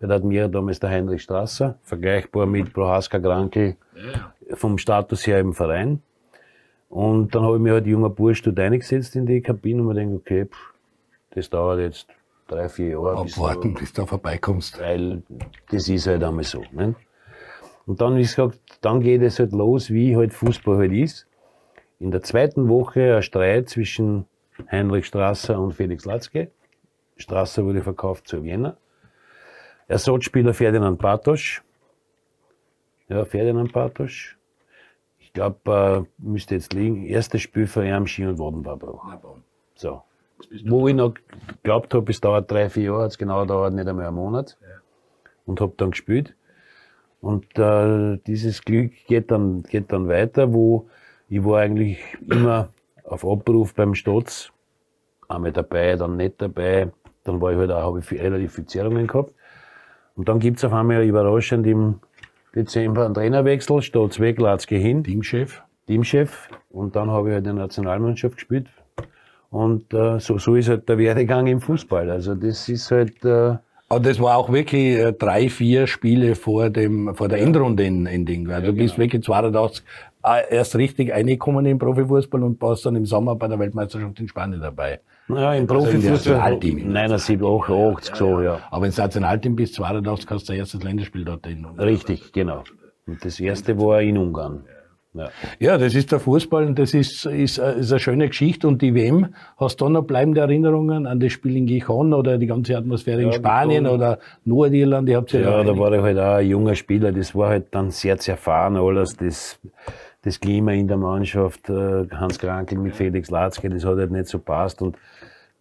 bei 0.00 0.06
der 0.06 0.16
Admira 0.16 0.48
damals 0.48 0.80
der 0.80 0.90
Heinrich 0.90 1.22
Strasser, 1.22 1.78
vergleichbar 1.82 2.46
mit 2.46 2.72
Prohaska 2.72 3.18
Krankel 3.18 3.76
ja. 3.96 4.56
vom 4.56 4.78
Status 4.78 5.26
her 5.26 5.40
im 5.40 5.54
Verein. 5.54 6.02
Und 6.88 7.34
dann 7.34 7.42
habe 7.42 7.56
ich 7.56 7.62
mir 7.62 7.72
halt 7.72 7.86
junger 7.86 8.10
Bursch 8.10 8.42
dort 8.42 8.58
eingesetzt 8.60 9.16
in 9.16 9.26
die 9.26 9.40
Kabine 9.40 9.82
und 9.82 9.88
mir 9.88 9.94
gedacht, 9.94 10.20
okay, 10.20 10.44
pff, 10.44 10.74
das 11.30 11.50
dauert 11.50 11.80
jetzt 11.80 12.06
drei, 12.46 12.68
vier 12.68 12.90
Jahre. 12.90 13.18
Abwarten, 13.18 13.74
bis, 13.74 13.92
du 13.92 14.02
da 14.02 14.06
vorbeikommst. 14.06 14.80
Weil 14.80 15.22
das 15.70 15.88
ist 15.88 16.06
halt 16.06 16.22
einmal 16.22 16.44
so. 16.44 16.62
Ne? 16.72 16.94
Und 17.86 18.00
dann, 18.00 18.16
wie 18.16 18.22
gesagt, 18.22 18.60
dann 18.80 19.00
geht 19.00 19.22
es 19.22 19.38
halt 19.38 19.52
los, 19.52 19.90
wie 19.90 20.16
halt 20.16 20.32
Fußball 20.32 20.78
halt 20.78 20.92
ist. 20.92 21.26
In 22.04 22.10
der 22.10 22.20
zweiten 22.20 22.68
Woche 22.68 23.16
ein 23.16 23.22
Streit 23.22 23.70
zwischen 23.70 24.26
Heinrich 24.70 25.06
Strasser 25.06 25.58
und 25.58 25.72
Felix 25.72 26.04
Latzke. 26.04 26.50
Strasser 27.16 27.64
wurde 27.64 27.80
verkauft 27.80 28.28
zu 28.28 28.44
Vienna. 28.44 28.76
Ersatzspieler 29.88 30.52
Ferdinand 30.52 30.98
Bartosch. 30.98 31.62
Ja, 33.08 33.24
Ferdinand 33.24 33.72
Bartosch. 33.72 34.36
Ich 35.18 35.32
glaube, 35.32 36.06
äh, 36.06 36.22
müsste 36.22 36.56
jetzt 36.56 36.74
liegen. 36.74 37.06
Erstes 37.06 37.40
Spiel 37.40 37.66
für 37.66 37.86
ihn 37.86 38.06
Ski- 38.06 38.26
und 38.26 38.38
Wadenbarbruch. 38.38 39.02
So. 39.74 40.02
Wo 40.66 40.86
ich 40.86 40.94
noch 40.94 41.14
geglaubt 41.62 41.94
habe, 41.94 42.12
es 42.12 42.20
dauert 42.20 42.50
drei, 42.50 42.68
vier 42.68 42.82
Jahre, 42.82 43.04
hat 43.04 43.12
es 43.12 43.18
genau 43.18 43.46
dauert 43.46 43.72
nicht 43.72 43.88
einmal 43.88 44.08
einen 44.08 44.16
Monat. 44.16 44.58
Und 45.46 45.58
habe 45.62 45.72
dann 45.78 45.92
gespielt. 45.92 46.34
Und 47.22 47.58
äh, 47.58 48.18
dieses 48.26 48.60
Glück 48.60 48.92
geht 49.06 49.30
dann, 49.30 49.62
geht 49.62 49.90
dann 49.90 50.06
weiter, 50.06 50.52
wo 50.52 50.86
ich 51.34 51.44
war 51.44 51.60
eigentlich 51.60 51.98
immer 52.30 52.68
auf 53.02 53.24
Abruf 53.24 53.74
beim 53.74 53.94
Stotz. 53.94 54.52
Einmal 55.28 55.50
dabei, 55.50 55.96
dann 55.96 56.16
nicht 56.16 56.40
dabei. 56.40 56.92
Dann 57.24 57.40
war 57.40 57.50
ich 57.50 57.58
halt 57.58 57.72
auch, 57.72 57.82
habe 57.82 57.98
ich 57.98 58.12
relativ 58.12 58.54
viele 58.54 58.66
Zerrungen 58.68 59.06
gehabt. 59.08 59.32
Und 60.14 60.28
dann 60.28 60.38
gibt's 60.38 60.64
auf 60.64 60.72
einmal 60.72 61.02
überraschend 61.02 61.66
im 61.66 61.98
Dezember 62.54 63.04
einen 63.04 63.14
Trainerwechsel, 63.14 63.82
Stotz 63.82 64.20
weg, 64.20 64.38
Latzke 64.38 64.76
hin. 64.76 65.02
Teamchef. 65.02 65.62
Teamchef. 65.88 66.48
Und 66.70 66.94
dann 66.94 67.10
habe 67.10 67.30
ich 67.30 67.34
halt 67.34 67.46
in 67.46 67.56
der 67.56 67.64
Nationalmannschaft 67.64 68.36
gespielt. 68.36 68.68
Und 69.50 69.92
äh, 69.92 70.20
so, 70.20 70.38
so 70.38 70.54
ist 70.54 70.68
halt 70.68 70.88
der 70.88 70.98
Werdegang 70.98 71.48
im 71.48 71.60
Fußball. 71.60 72.10
Also 72.10 72.36
das 72.36 72.68
ist 72.68 72.92
halt... 72.92 73.24
Äh, 73.24 73.56
aber 73.88 74.00
das 74.00 74.20
war 74.20 74.36
auch 74.36 74.52
wirklich 74.52 74.98
äh, 74.98 75.12
drei, 75.12 75.48
vier 75.48 75.86
Spiele 75.86 76.36
vor 76.36 76.70
dem 76.70 77.14
vor 77.14 77.28
der 77.28 77.40
Endrunde 77.40 77.84
in, 77.84 78.06
in 78.06 78.24
Ding. 78.24 78.48
Also 78.48 78.66
ja, 78.66 78.72
du 78.72 78.76
bist 78.76 78.94
genau. 78.94 79.04
wirklich 79.04 79.24
82 79.24 79.84
äh, 79.84 80.13
erst 80.50 80.76
richtig 80.76 81.12
reingekommen 81.12 81.66
im 81.66 81.78
Profifußball 81.78 82.42
und 82.42 82.60
warst 82.62 82.86
dann 82.86 82.96
im 82.96 83.04
Sommer 83.04 83.36
bei 83.36 83.48
der 83.48 83.58
Weltmeisterschaft 83.58 84.18
in 84.20 84.28
Spanien 84.28 84.60
dabei. 84.60 85.00
Ja, 85.28 85.54
im 85.54 85.62
also 85.62 85.74
Profifußball. 85.74 86.12
Nationalteam. 86.12 86.92
79, 86.92 87.42
88, 87.42 88.14
so, 88.14 88.40
ja. 88.40 88.60
Aber 88.70 88.86
ins 88.86 88.96
Nationalteam 88.96 89.56
bist 89.56 89.74
82 89.74 90.30
hast 90.30 90.48
du 90.48 90.52
dein 90.52 90.58
erstes 90.58 90.82
Länderspiel 90.82 91.24
dort 91.24 91.46
in 91.46 91.64
Ungarn. 91.64 91.88
Richtig, 91.88 92.32
genau. 92.32 92.64
Und 93.06 93.24
das 93.24 93.38
erste 93.38 93.78
war 93.78 94.00
in 94.00 94.18
Ungarn. 94.18 94.64
Ja. 95.14 95.28
ja, 95.60 95.78
das 95.78 95.94
ist 95.94 96.10
der 96.10 96.18
Fußball 96.18 96.66
und 96.66 96.76
das 96.76 96.92
ist, 96.92 97.24
ist, 97.24 97.58
ist 97.58 97.92
eine 97.92 98.00
schöne 98.00 98.26
Geschichte. 98.26 98.66
Und 98.66 98.82
die 98.82 98.94
WM, 98.94 99.28
hast 99.56 99.80
du 99.80 99.84
da 99.84 99.90
noch 99.90 100.02
bleibende 100.02 100.40
Erinnerungen 100.40 101.06
an 101.06 101.20
das 101.20 101.30
Spiel 101.30 101.56
in 101.56 101.66
Gijon 101.66 102.12
oder 102.12 102.36
die 102.36 102.48
ganze 102.48 102.76
Atmosphäre 102.76 103.20
ja, 103.20 103.28
in 103.28 103.32
Spanien 103.32 103.86
oder 103.86 104.18
Nordirland? 104.44 105.08
ja, 105.08 105.22
ja 105.30 105.62
da 105.62 105.78
war 105.78 105.92
ich 105.92 106.02
halt 106.02 106.18
auch 106.18 106.34
ein 106.36 106.48
junger 106.48 106.74
Spieler. 106.74 107.12
Das 107.12 107.32
war 107.32 107.50
halt 107.50 107.68
dann 107.70 107.92
sehr 107.92 108.18
zerfahren 108.18 108.76
alles. 108.76 109.16
Das, 109.16 109.60
das 110.24 110.40
Klima 110.40 110.72
in 110.72 110.88
der 110.88 110.96
Mannschaft, 110.96 111.68
äh, 111.68 112.08
Hans 112.10 112.38
Krankel 112.38 112.78
mit 112.78 112.96
Felix 112.96 113.30
Latzke, 113.30 113.68
das 113.68 113.84
hat 113.84 113.98
halt 113.98 114.10
nicht 114.10 114.28
so 114.28 114.38
passt. 114.38 114.82
Und 114.82 114.96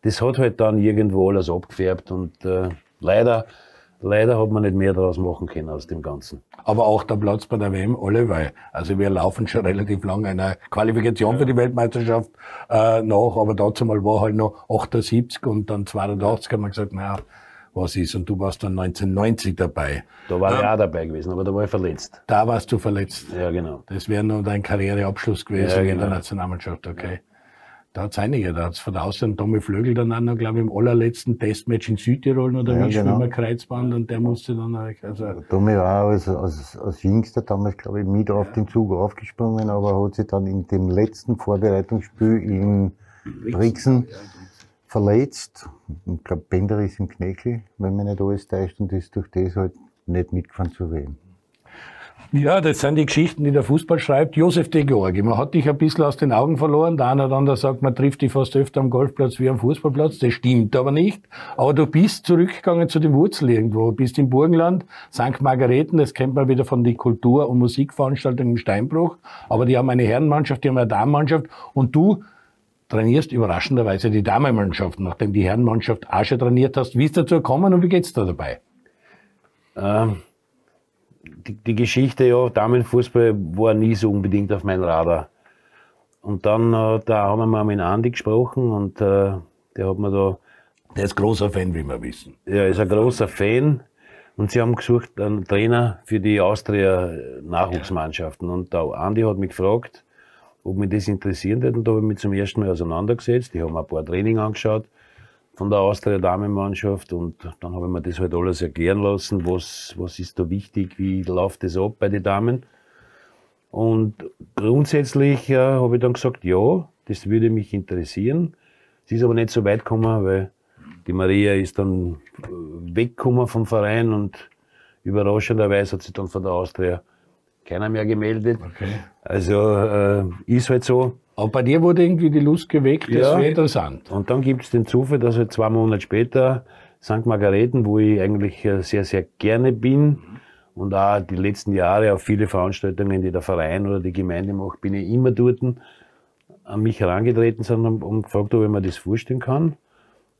das 0.01 0.21
hat 0.21 0.37
halt 0.37 0.59
dann 0.59 0.77
irgendwo 0.77 1.29
alles 1.29 1.49
abgefärbt. 1.49 2.11
Und 2.11 2.43
äh, 2.45 2.69
leider 2.99 3.45
Leider 4.03 4.37
hat 4.37 4.51
man 4.51 4.63
nicht 4.63 4.75
mehr 4.75 4.91
daraus 4.91 5.17
machen 5.17 5.47
können 5.47 5.69
aus 5.69 5.87
dem 5.87 6.01
Ganzen. 6.01 6.43
Aber 6.65 6.85
auch 6.85 7.05
der 7.05 7.15
Platz 7.15 7.45
bei 7.45 7.55
der 7.55 7.71
WM, 7.71 7.95
alle, 7.95 8.27
weil, 8.27 8.51
also 8.73 8.99
wir 8.99 9.09
laufen 9.09 9.47
schon 9.47 9.65
relativ 9.65 10.03
lange 10.03 10.27
einer 10.27 10.55
Qualifikation 10.69 11.37
für 11.37 11.45
die 11.45 11.55
Weltmeisterschaft 11.55 12.29
äh, 12.69 13.01
nach, 13.01 13.37
aber 13.37 13.53
dazu 13.55 13.85
mal 13.85 14.03
war 14.03 14.19
halt 14.19 14.35
noch 14.35 14.67
78 14.67 15.45
und 15.45 15.69
dann 15.69 15.85
82 15.85 16.51
haben 16.51 16.61
wir 16.63 16.69
gesagt, 16.69 16.91
naja, 16.91 17.15
was 17.73 17.95
ist? 17.95 18.15
Und 18.15 18.29
du 18.29 18.39
warst 18.39 18.63
dann 18.63 18.77
1990 18.77 19.55
dabei. 19.55 20.03
Da 20.29 20.39
war 20.39 20.51
ähm, 20.51 20.59
ich 20.59 20.65
auch 20.65 20.77
dabei 20.77 21.05
gewesen, 21.05 21.31
aber 21.31 21.43
da 21.43 21.53
war 21.53 21.63
ich 21.63 21.69
verletzt. 21.69 22.21
Da 22.27 22.47
warst 22.47 22.71
du 22.71 22.77
verletzt. 22.77 23.27
Ja, 23.37 23.51
genau. 23.51 23.83
Das 23.87 24.07
wäre 24.09 24.23
nur 24.23 24.43
dein 24.43 24.61
Karriereabschluss 24.61 25.45
gewesen 25.45 25.69
ja, 25.69 25.81
genau. 25.81 25.93
in 25.93 25.99
der 25.99 26.09
Nationalmannschaft, 26.09 26.87
okay. 26.87 27.13
Ja. 27.13 27.19
Da 27.93 28.01
hat's 28.03 28.17
einige. 28.17 28.53
Da 28.53 28.65
hat's 28.65 28.79
von 28.79 28.97
außen 28.97 29.37
Tommy 29.37 29.61
Flögel 29.61 29.93
dann 29.93 30.11
auch 30.11 30.19
noch, 30.19 30.35
glaube 30.35 30.57
ich, 30.57 30.65
im 30.65 30.75
allerletzten 30.75 31.37
Testmatch 31.37 31.89
in 31.89 31.97
Südtirol 31.97 32.55
oder 32.55 32.75
ja, 32.75 32.87
wie 32.87 32.91
genau. 32.91 33.11
Schwimmer 33.11 33.27
Kreuzband 33.27 33.93
und 33.93 34.09
der 34.09 34.19
musste 34.19 34.55
dann 34.55 34.75
also. 34.75 35.33
Tommy 35.47 35.75
war 35.75 36.07
als, 36.07 36.27
als, 36.27 36.75
als 36.75 37.03
Jüngster 37.03 37.43
damals, 37.43 37.77
glaube 37.77 38.01
ich, 38.01 38.07
mit 38.07 38.31
auf 38.31 38.51
den 38.53 38.67
Zug 38.67 38.91
aufgesprungen, 38.91 39.69
aber 39.69 40.03
hat 40.03 40.15
sich 40.15 40.25
dann 40.25 40.47
in 40.47 40.65
dem 40.67 40.89
letzten 40.89 41.37
Vorbereitungsspiel 41.37 42.41
in 42.41 42.91
Brixen 43.51 44.07
verletzt. 44.93 45.67
Ich 46.05 46.23
glaube, 46.23 46.43
Bender 46.47 46.79
ist 46.79 46.99
im 46.99 47.09
Knöchel, 47.09 47.63
wenn 47.79 47.95
man 47.95 48.05
nicht 48.05 48.21
alles 48.21 48.47
täuscht, 48.47 48.79
und 48.79 48.93
ist 48.93 49.15
durch 49.15 49.27
das 49.31 49.55
halt 49.55 49.73
nicht 50.05 50.31
mitgefahren 50.31 50.71
zu 50.71 50.91
werden. 50.91 51.17
Ja, 52.31 52.61
das 52.61 52.79
sind 52.79 52.95
die 52.95 53.05
Geschichten, 53.05 53.43
die 53.43 53.51
der 53.51 53.63
Fußball 53.63 53.99
schreibt. 53.99 54.35
Josef 54.35 54.69
de 54.69 54.83
Georgi, 54.83 55.21
man 55.21 55.37
hat 55.37 55.53
dich 55.55 55.67
ein 55.67 55.77
bisschen 55.77 56.03
aus 56.03 56.17
den 56.17 56.31
Augen 56.31 56.57
verloren. 56.57 56.97
Der 56.97 57.07
eine 57.07 57.25
oder 57.25 57.35
andere 57.35 57.57
sagt, 57.57 57.81
man 57.81 57.95
trifft 57.95 58.21
dich 58.21 58.31
fast 58.31 58.55
öfter 58.55 58.81
am 58.81 58.89
Golfplatz 58.89 59.39
wie 59.39 59.49
am 59.49 59.59
Fußballplatz. 59.59 60.19
Das 60.19 60.33
stimmt 60.33 60.75
aber 60.75 60.91
nicht. 60.91 61.23
Aber 61.57 61.73
du 61.73 61.85
bist 61.85 62.25
zurückgegangen 62.25 62.87
zu 62.87 62.99
den 62.99 63.13
Wurzeln 63.13 63.51
irgendwo. 63.51 63.91
Du 63.91 63.97
bist 63.97 64.17
im 64.17 64.29
Burgenland, 64.29 64.85
St. 65.11 65.41
Margareten, 65.41 65.97
das 65.97 66.13
kennt 66.13 66.35
man 66.35 66.47
wieder 66.47 66.65
von 66.65 66.83
den 66.83 66.97
Kultur- 66.97 67.49
und 67.49 67.59
Musikveranstaltungen 67.59 68.53
im 68.53 68.57
Steinbruch. 68.57 69.17
Aber 69.49 69.65
die 69.65 69.77
haben 69.77 69.89
eine 69.89 70.03
Herrenmannschaft, 70.03 70.63
die 70.63 70.69
haben 70.69 70.77
eine 70.77 70.87
Damenmannschaft. 70.87 71.45
Und 71.73 71.95
du 71.95 72.23
trainierst 72.89 73.31
überraschenderweise 73.31 74.11
die 74.11 74.23
Damenmannschaft, 74.23 74.99
nachdem 74.99 75.33
die 75.33 75.43
Herrenmannschaft 75.43 76.09
auch 76.09 76.23
schon 76.23 76.39
trainiert 76.39 76.77
hast. 76.77 76.97
Wie 76.97 77.05
ist 77.05 77.17
dazu 77.17 77.35
gekommen 77.35 77.73
und 77.73 77.81
wie 77.81 77.89
geht's 77.89 78.13
da 78.13 78.25
dabei? 78.25 78.61
Ähm 79.75 80.17
die, 81.23 81.55
die 81.55 81.75
Geschichte, 81.75 82.25
ja, 82.25 82.49
Damenfußball 82.49 83.33
war 83.55 83.73
nie 83.73 83.95
so 83.95 84.11
unbedingt 84.11 84.51
auf 84.51 84.63
meinem 84.63 84.83
Radar. 84.83 85.29
Und 86.21 86.45
dann, 86.45 86.73
äh, 86.73 86.99
da 87.05 87.23
haben 87.23 87.39
wir 87.39 87.45
mal 87.45 87.63
mit 87.63 87.79
Andi 87.79 88.11
gesprochen 88.11 88.71
und 88.71 89.01
äh, 89.01 89.33
der 89.75 89.89
hat 89.89 89.97
mir 89.97 90.11
da. 90.11 90.37
Der 90.95 91.05
ist 91.05 91.15
großer 91.15 91.49
Fan, 91.49 91.73
wie 91.73 91.83
wir 91.83 92.01
wissen. 92.01 92.35
Ja, 92.45 92.65
ist 92.65 92.79
ein 92.79 92.87
großer 92.87 93.27
Fan. 93.27 93.83
Und 94.35 94.51
sie 94.51 94.61
haben 94.61 94.75
gesucht 94.75 95.19
einen 95.19 95.43
Trainer 95.45 95.99
für 96.05 96.19
die 96.19 96.39
Austria 96.39 97.11
Nachwuchsmannschaften. 97.41 98.49
Und 98.49 98.73
der 98.73 98.81
Andi 98.93 99.21
hat 99.21 99.37
mich 99.37 99.49
gefragt, 99.49 100.03
ob 100.63 100.77
mich 100.77 100.89
das 100.89 101.07
interessieren 101.07 101.61
würde. 101.61 101.77
Und 101.79 101.87
da 101.87 101.91
habe 101.91 102.01
ich 102.01 102.07
mich 102.07 102.17
zum 102.19 102.33
ersten 102.33 102.61
Mal 102.61 102.69
auseinandergesetzt. 102.69 103.53
Ich 103.53 103.61
habe 103.61 103.71
mir 103.71 103.79
ein 103.79 103.87
paar 103.87 104.05
Training 104.05 104.39
angeschaut 104.39 104.85
von 105.55 105.69
der 105.69 105.79
Austria 105.79 106.17
Damenmannschaft 106.17 107.13
und 107.13 107.35
dann 107.59 107.75
habe 107.75 107.85
ich 107.85 107.91
mir 107.91 108.01
das 108.01 108.19
halt 108.19 108.33
alles 108.33 108.61
erklären 108.61 109.03
lassen, 109.03 109.45
was, 109.45 109.93
was 109.97 110.17
ist 110.17 110.39
da 110.39 110.49
wichtig, 110.49 110.97
wie 110.97 111.21
läuft 111.21 111.63
das 111.63 111.77
ab 111.77 111.97
bei 111.99 112.09
den 112.09 112.23
Damen. 112.23 112.65
Und 113.69 114.15
grundsätzlich 114.55 115.49
äh, 115.49 115.57
habe 115.57 115.95
ich 115.95 116.01
dann 116.01 116.13
gesagt, 116.13 116.43
ja, 116.43 116.89
das 117.05 117.27
würde 117.27 117.49
mich 117.49 117.73
interessieren. 117.73 118.55
Es 119.05 119.11
ist 119.11 119.23
aber 119.23 119.33
nicht 119.33 119.49
so 119.49 119.63
weit 119.63 119.79
gekommen, 119.79 120.23
weil 120.23 120.51
die 121.07 121.13
Maria 121.13 121.53
ist 121.53 121.77
dann 121.77 122.17
äh, 122.41 122.47
weggekommen 122.95 123.47
vom 123.47 123.65
Verein 123.65 124.13
und 124.13 124.49
überraschenderweise 125.03 125.93
hat 125.93 126.03
sich 126.03 126.13
dann 126.13 126.27
von 126.27 126.43
der 126.43 126.51
Austria 126.51 127.03
keiner 127.65 127.89
mehr 127.89 128.05
gemeldet. 128.05 128.59
Okay. 128.61 128.89
Also 129.21 129.77
äh, 129.77 130.23
ist 130.45 130.69
halt 130.69 130.83
so. 130.83 131.17
Aber 131.35 131.49
bei 131.49 131.63
dir 131.63 131.81
wurde 131.81 132.03
irgendwie 132.03 132.29
die 132.29 132.39
Lust 132.39 132.69
geweckt, 132.69 133.09
das 133.09 133.21
ja. 133.21 133.37
wäre 133.37 133.49
interessant. 133.49 134.11
Und 134.11 134.29
dann 134.29 134.41
gibt 134.41 134.63
es 134.63 134.69
den 134.69 134.85
Zufall, 134.85 135.19
dass 135.19 135.37
halt 135.37 135.51
zwei 135.51 135.69
Monate 135.69 136.01
später 136.01 136.65
St. 137.01 137.25
Margareten, 137.25 137.85
wo 137.85 137.99
ich 137.99 138.21
eigentlich 138.21 138.63
äh, 138.65 138.81
sehr, 138.81 139.03
sehr 139.03 139.25
gerne 139.39 139.71
bin 139.71 140.19
und 140.75 140.93
auch 140.93 141.19
die 141.21 141.35
letzten 141.35 141.73
Jahre 141.73 142.13
auf 142.13 142.21
viele 142.21 142.47
Veranstaltungen, 142.47 143.21
die 143.21 143.31
der 143.31 143.41
Verein 143.41 143.87
oder 143.87 143.99
die 143.99 144.13
Gemeinde 144.13 144.53
macht, 144.53 144.81
bin 144.81 144.93
ich 144.93 145.09
immer 145.09 145.31
dort 145.31 145.59
an 146.63 146.81
mich 146.81 146.99
herangetreten 146.99 147.63
sind 147.63 147.85
und 147.85 148.23
gefragt, 148.23 148.53
ob 148.53 148.63
ich 148.63 148.69
mir 148.69 148.81
das 148.81 148.97
vorstellen 148.97 149.39
kann. 149.39 149.75